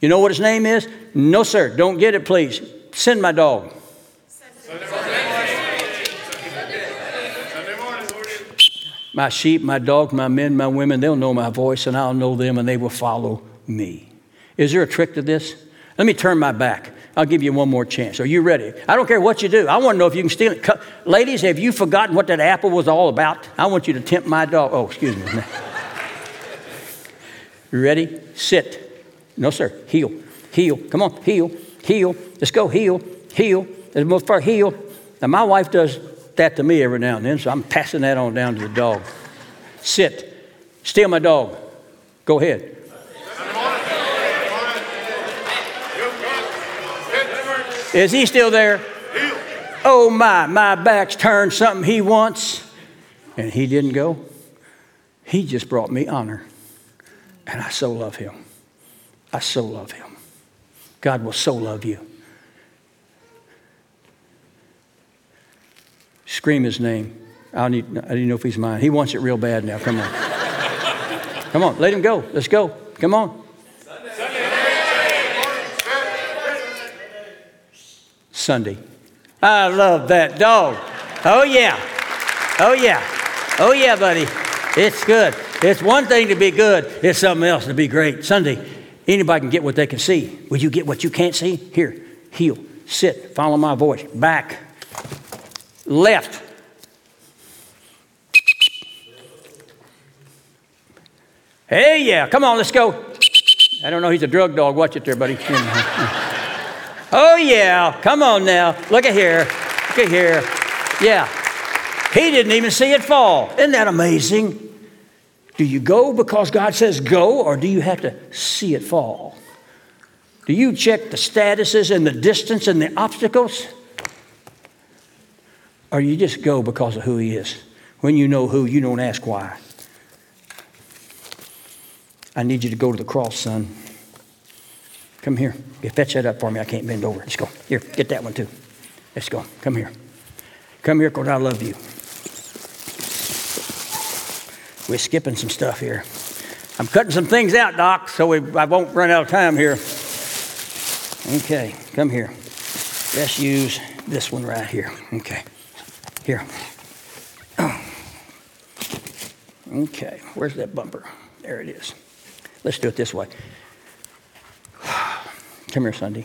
You 0.00 0.08
know 0.08 0.18
what 0.18 0.32
his 0.32 0.40
name 0.40 0.66
is? 0.66 0.88
No, 1.14 1.44
sir. 1.44 1.74
Don't 1.76 1.98
get 1.98 2.16
it, 2.16 2.24
please. 2.24 2.60
Send 2.94 3.22
my 3.22 3.30
dog. 3.30 3.72
My 9.14 9.28
sheep, 9.28 9.62
my 9.62 9.78
dogs, 9.78 10.12
my 10.12 10.26
men, 10.26 10.56
my 10.56 10.66
women, 10.66 10.98
they'll 10.98 11.14
know 11.14 11.32
my 11.32 11.50
voice, 11.50 11.86
and 11.86 11.96
I'll 11.96 12.12
know 12.12 12.34
them, 12.34 12.58
and 12.58 12.68
they 12.68 12.76
will 12.76 12.90
follow 12.90 13.40
me. 13.68 14.08
Is 14.56 14.72
there 14.72 14.82
a 14.82 14.88
trick 14.88 15.14
to 15.14 15.22
this? 15.22 15.54
Let 15.96 16.08
me 16.08 16.12
turn 16.12 16.40
my 16.40 16.50
back. 16.50 16.90
I'll 17.16 17.24
give 17.24 17.42
you 17.42 17.52
one 17.52 17.68
more 17.68 17.84
chance. 17.84 18.18
Are 18.18 18.26
you 18.26 18.42
ready? 18.42 18.72
I 18.88 18.96
don't 18.96 19.06
care 19.06 19.20
what 19.20 19.42
you 19.42 19.48
do. 19.48 19.68
I 19.68 19.76
want 19.76 19.94
to 19.94 19.98
know 19.98 20.06
if 20.06 20.14
you 20.14 20.22
can 20.22 20.30
steal 20.30 20.52
it. 20.52 20.68
Ladies, 21.04 21.42
have 21.42 21.58
you 21.58 21.70
forgotten 21.70 22.16
what 22.16 22.26
that 22.26 22.40
apple 22.40 22.70
was 22.70 22.88
all 22.88 23.08
about? 23.08 23.48
I 23.56 23.66
want 23.66 23.86
you 23.86 23.94
to 23.94 24.00
tempt 24.00 24.26
my 24.26 24.46
dog. 24.46 24.72
Oh, 24.72 24.86
excuse 24.86 25.16
me. 25.16 25.24
Ready? 27.70 28.20
Sit. 28.34 29.06
No, 29.36 29.50
sir. 29.50 29.72
Heel. 29.88 30.12
Heel. 30.52 30.76
Come 30.76 31.02
on. 31.02 31.22
Heel. 31.22 31.50
Heel. 31.84 32.16
Let's 32.40 32.50
go. 32.50 32.68
Heel. 32.68 33.00
Heel. 33.32 33.66
Let's 33.94 34.06
move 34.06 34.26
far. 34.26 34.40
Heel. 34.40 34.74
Now, 35.20 35.28
my 35.28 35.44
wife 35.44 35.70
does 35.70 35.98
that 36.36 36.56
to 36.56 36.62
me 36.62 36.82
every 36.82 36.98
now 36.98 37.16
and 37.16 37.26
then, 37.26 37.38
so 37.38 37.50
I'm 37.50 37.62
passing 37.62 38.00
that 38.00 38.16
on 38.16 38.34
down 38.34 38.56
to 38.56 38.68
the 38.68 38.74
dog. 38.74 39.02
Sit. 39.80 40.30
Steal 40.82 41.08
my 41.08 41.18
dog. 41.18 41.56
Go 42.24 42.40
ahead. 42.40 42.73
Is 47.94 48.10
he 48.10 48.26
still 48.26 48.50
there? 48.50 48.80
Oh 49.84 50.10
my, 50.10 50.46
my 50.46 50.74
back's 50.74 51.14
turned 51.14 51.52
something 51.52 51.84
he 51.84 52.00
wants. 52.00 52.68
And 53.36 53.52
he 53.52 53.66
didn't 53.66 53.92
go. 53.92 54.24
He 55.24 55.46
just 55.46 55.68
brought 55.68 55.90
me 55.90 56.08
honor. 56.08 56.44
And 57.46 57.62
I 57.62 57.70
so 57.70 57.92
love 57.92 58.16
him. 58.16 58.44
I 59.32 59.38
so 59.38 59.64
love 59.64 59.92
him. 59.92 60.16
God 61.00 61.22
will 61.22 61.32
so 61.32 61.54
love 61.54 61.84
you. 61.84 62.04
Scream 66.26 66.64
his 66.64 66.80
name. 66.80 67.20
I 67.52 67.68
need, 67.68 67.84
I 67.96 68.08
didn't 68.08 68.26
know 68.26 68.34
if 68.34 68.42
he's 68.42 68.58
mine. 68.58 68.80
He 68.80 68.90
wants 68.90 69.14
it 69.14 69.18
real 69.18 69.36
bad 69.36 69.64
now. 69.64 69.78
Come 69.78 70.00
on. 70.00 70.12
Come 71.52 71.62
on, 71.62 71.78
let 71.78 71.92
him 71.92 72.02
go. 72.02 72.24
Let's 72.32 72.48
go. 72.48 72.68
Come 72.94 73.14
on. 73.14 73.43
Sunday. 78.34 78.76
I 79.40 79.68
love 79.68 80.08
that 80.08 80.38
dog. 80.38 80.76
Oh, 81.24 81.44
yeah. 81.44 81.78
Oh, 82.58 82.74
yeah. 82.74 83.02
Oh, 83.58 83.72
yeah, 83.72 83.96
buddy. 83.96 84.26
It's 84.76 85.04
good. 85.04 85.34
It's 85.62 85.80
one 85.80 86.06
thing 86.06 86.28
to 86.28 86.34
be 86.34 86.50
good, 86.50 86.84
it's 87.02 87.20
something 87.20 87.48
else 87.48 87.64
to 87.66 87.72
be 87.74 87.88
great. 87.88 88.22
Sunday, 88.22 88.62
anybody 89.08 89.40
can 89.40 89.50
get 89.50 89.62
what 89.62 89.76
they 89.76 89.86
can 89.86 89.98
see. 89.98 90.46
Will 90.50 90.58
you 90.58 90.68
get 90.68 90.86
what 90.86 91.02
you 91.02 91.08
can't 91.08 91.34
see? 91.34 91.56
Here, 91.56 92.04
heel, 92.32 92.58
sit, 92.84 93.34
follow 93.34 93.56
my 93.56 93.74
voice. 93.74 94.02
Back, 94.14 94.58
left. 95.86 96.42
Hey, 101.66 102.04
yeah, 102.04 102.28
come 102.28 102.44
on, 102.44 102.58
let's 102.58 102.72
go. 102.72 102.92
I 103.82 103.88
don't 103.88 104.02
know, 104.02 104.10
he's 104.10 104.22
a 104.22 104.26
drug 104.26 104.54
dog. 104.54 104.76
Watch 104.76 104.96
it 104.96 105.04
there, 105.06 105.16
buddy. 105.16 105.38
oh, 107.14 107.36
yeah, 107.36 108.00
come 108.02 108.22
on 108.22 108.44
now. 108.44 108.76
Look 108.90 109.06
at 109.06 109.14
here. 109.14 109.46
Look 109.90 109.98
at 109.98 110.08
here. 110.08 110.42
Yeah. 111.00 111.28
He 112.12 112.30
didn't 112.30 112.52
even 112.52 112.70
see 112.70 112.92
it 112.92 113.02
fall. 113.02 113.50
Isn't 113.58 113.72
that 113.72 113.88
amazing? 113.88 114.60
Do 115.56 115.64
you 115.64 115.80
go 115.80 116.12
because 116.12 116.50
God 116.50 116.74
says 116.74 117.00
go, 117.00 117.42
or 117.42 117.56
do 117.56 117.68
you 117.68 117.80
have 117.80 118.00
to 118.02 118.14
see 118.32 118.74
it 118.74 118.82
fall? 118.82 119.36
Do 120.46 120.52
you 120.52 120.74
check 120.74 121.10
the 121.10 121.16
statuses 121.16 121.94
and 121.94 122.06
the 122.06 122.12
distance 122.12 122.66
and 122.66 122.82
the 122.82 122.92
obstacles? 122.96 123.66
Or 125.90 126.00
you 126.00 126.16
just 126.16 126.42
go 126.42 126.62
because 126.62 126.96
of 126.96 127.04
who 127.04 127.18
He 127.18 127.36
is? 127.36 127.62
When 128.00 128.16
you 128.16 128.28
know 128.28 128.48
who, 128.48 128.64
you 128.64 128.80
don't 128.80 129.00
ask 129.00 129.26
why. 129.26 129.56
I 132.36 132.42
need 132.42 132.64
you 132.64 132.70
to 132.70 132.76
go 132.76 132.90
to 132.90 132.98
the 132.98 133.04
cross, 133.04 133.36
son. 133.36 133.68
Come 135.24 135.38
here. 135.38 135.54
You 135.82 135.88
fetch 135.88 136.12
that 136.12 136.26
up 136.26 136.38
for 136.38 136.50
me. 136.50 136.60
I 136.60 136.66
can't 136.66 136.86
bend 136.86 137.02
over. 137.02 137.20
Let's 137.20 137.36
go. 137.36 137.48
Here, 137.66 137.78
get 137.78 138.10
that 138.10 138.22
one 138.22 138.34
too. 138.34 138.46
Let's 139.16 139.30
go. 139.30 139.42
Come 139.62 139.74
here. 139.74 139.90
Come 140.82 141.00
here 141.00 141.08
because 141.08 141.28
I 141.28 141.36
love 141.36 141.62
you. 141.62 141.72
We're 144.86 144.98
skipping 144.98 145.34
some 145.34 145.48
stuff 145.48 145.80
here. 145.80 146.04
I'm 146.78 146.86
cutting 146.86 147.10
some 147.10 147.24
things 147.24 147.54
out, 147.54 147.74
Doc, 147.74 148.10
so 148.10 148.26
we, 148.26 148.36
I 148.54 148.66
won't 148.66 148.94
run 148.94 149.10
out 149.10 149.22
of 149.22 149.28
time 149.28 149.56
here. 149.56 149.78
Okay, 151.36 151.74
come 151.94 152.10
here. 152.10 152.28
Let's 153.16 153.38
use 153.38 153.80
this 154.06 154.30
one 154.30 154.44
right 154.44 154.66
here. 154.66 154.92
Okay, 155.10 155.42
here. 156.26 156.44
Okay, 159.72 160.20
where's 160.34 160.54
that 160.56 160.74
bumper? 160.74 161.08
There 161.40 161.62
it 161.62 161.70
is. 161.70 161.94
Let's 162.62 162.78
do 162.78 162.88
it 162.88 162.96
this 162.96 163.14
way. 163.14 163.28
Come 165.74 165.82
here, 165.82 165.92
Sunday. 165.92 166.24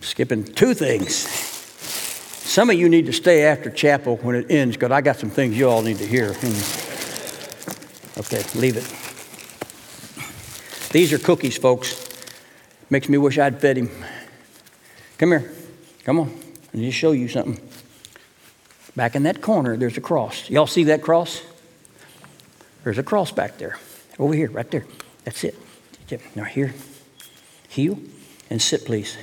Skipping 0.00 0.44
two 0.44 0.74
things. 0.74 1.14
Some 1.14 2.68
of 2.68 2.76
you 2.76 2.90
need 2.90 3.06
to 3.06 3.12
stay 3.14 3.46
after 3.46 3.70
chapel 3.70 4.18
when 4.18 4.36
it 4.36 4.50
ends 4.50 4.76
because 4.76 4.90
I 4.90 5.00
got 5.00 5.16
some 5.16 5.30
things 5.30 5.56
you 5.56 5.66
all 5.66 5.80
need 5.80 5.96
to 5.96 6.06
hear. 6.06 6.34
Hmm. 6.34 8.20
Okay, 8.20 8.44
leave 8.54 8.76
it. 8.76 8.84
These 10.92 11.14
are 11.14 11.18
cookies, 11.18 11.56
folks. 11.56 12.06
Makes 12.90 13.08
me 13.08 13.16
wish 13.16 13.38
I'd 13.38 13.62
fed 13.62 13.78
him. 13.78 13.88
Come 15.16 15.30
here. 15.30 15.50
Come 16.04 16.20
on. 16.20 16.28
Let 16.28 16.74
me 16.74 16.84
just 16.88 16.98
show 16.98 17.12
you 17.12 17.28
something. 17.28 17.66
Back 18.94 19.16
in 19.16 19.22
that 19.22 19.40
corner, 19.40 19.78
there's 19.78 19.96
a 19.96 20.02
cross. 20.02 20.50
Y'all 20.50 20.66
see 20.66 20.84
that 20.84 21.00
cross? 21.00 21.42
There's 22.84 22.98
a 22.98 23.02
cross 23.02 23.32
back 23.32 23.56
there. 23.56 23.78
Over 24.18 24.34
here, 24.34 24.50
right 24.50 24.70
there. 24.70 24.84
That's 25.24 25.44
it. 25.44 25.56
Now 26.36 26.44
here, 26.44 26.74
heel 27.68 27.98
and 28.50 28.60
sit, 28.60 28.84
please. 28.84 29.16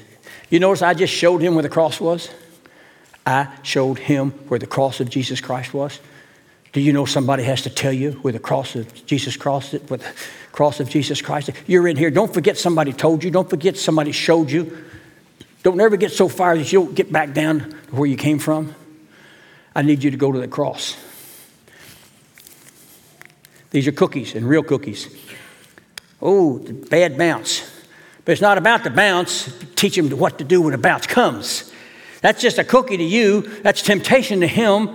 You 0.50 0.60
notice 0.60 0.82
I 0.82 0.94
just 0.94 1.14
showed 1.14 1.42
him 1.42 1.56
where 1.56 1.64
the 1.64 1.70
cross 1.70 2.00
was? 2.00 2.30
I 3.26 3.48
showed 3.64 4.00
him 4.00 4.32
where 4.48 4.60
the 4.60 4.68
cross 4.68 5.00
of 5.00 5.10
Jesus 5.10 5.42
Christ 5.42 5.74
was. 5.74 6.00
Do 6.72 6.82
you 6.82 6.94
know 6.94 7.06
somebody 7.06 7.44
has 7.44 7.62
to 7.64 7.70
tell 7.70 7.94
you 7.94 8.12
where 8.22 8.34
the 8.34 8.40
cross 8.40 8.76
of 8.76 9.06
Jesus 9.06 9.38
Christ, 9.38 9.74
where 9.88 9.98
the 9.98 10.14
cross 10.52 10.80
of 10.80 10.90
Jesus 10.90 11.22
Christ? 11.22 11.50
You're 11.68 11.88
in 11.88 11.98
here. 11.98 12.12
Don't 12.12 12.34
forget 12.34 12.58
somebody 12.58 12.94
told 12.94 13.24
you. 13.24 13.32
Don't 13.32 13.50
forget 13.50 13.78
somebody 13.78 14.12
showed 14.12 14.52
you. 14.52 14.78
Don't 15.64 15.80
ever 15.82 15.98
get 15.98 16.12
so 16.12 16.28
far 16.28 16.58
that 16.58 16.72
you 16.72 16.84
don't 16.84 16.94
get 16.94 17.12
back 17.12 17.34
down 17.34 17.60
to 17.60 17.96
where 17.96 18.08
you 18.08 18.18
came 18.18 18.40
from. 18.40 18.76
I 19.74 19.82
need 19.82 20.04
you 20.04 20.12
to 20.12 20.18
go 20.18 20.32
to 20.32 20.40
the 20.40 20.48
cross. 20.48 20.96
These 23.72 23.88
are 23.88 23.92
cookies 23.92 24.36
and 24.36 24.48
real 24.48 24.64
cookies. 24.64 25.10
Oh, 26.22 26.60
the 26.60 26.74
bad 26.74 27.18
bounce. 27.18 27.75
But 28.26 28.32
it's 28.32 28.42
not 28.42 28.58
about 28.58 28.84
the 28.84 28.90
bounce. 28.90 29.54
Teach 29.76 29.98
him 29.98 30.10
what 30.10 30.40
to 30.40 30.44
do 30.44 30.62
when 30.62 30.72
the 30.72 30.80
bounce 30.80 31.06
comes. 31.06 31.72
That's 32.22 32.42
just 32.42 32.58
a 32.58 32.64
cookie 32.64 32.98
to 32.98 33.04
you. 33.04 33.42
That's 33.62 33.84
temptation 33.84 34.40
to 34.40 34.48
him. 34.48 34.90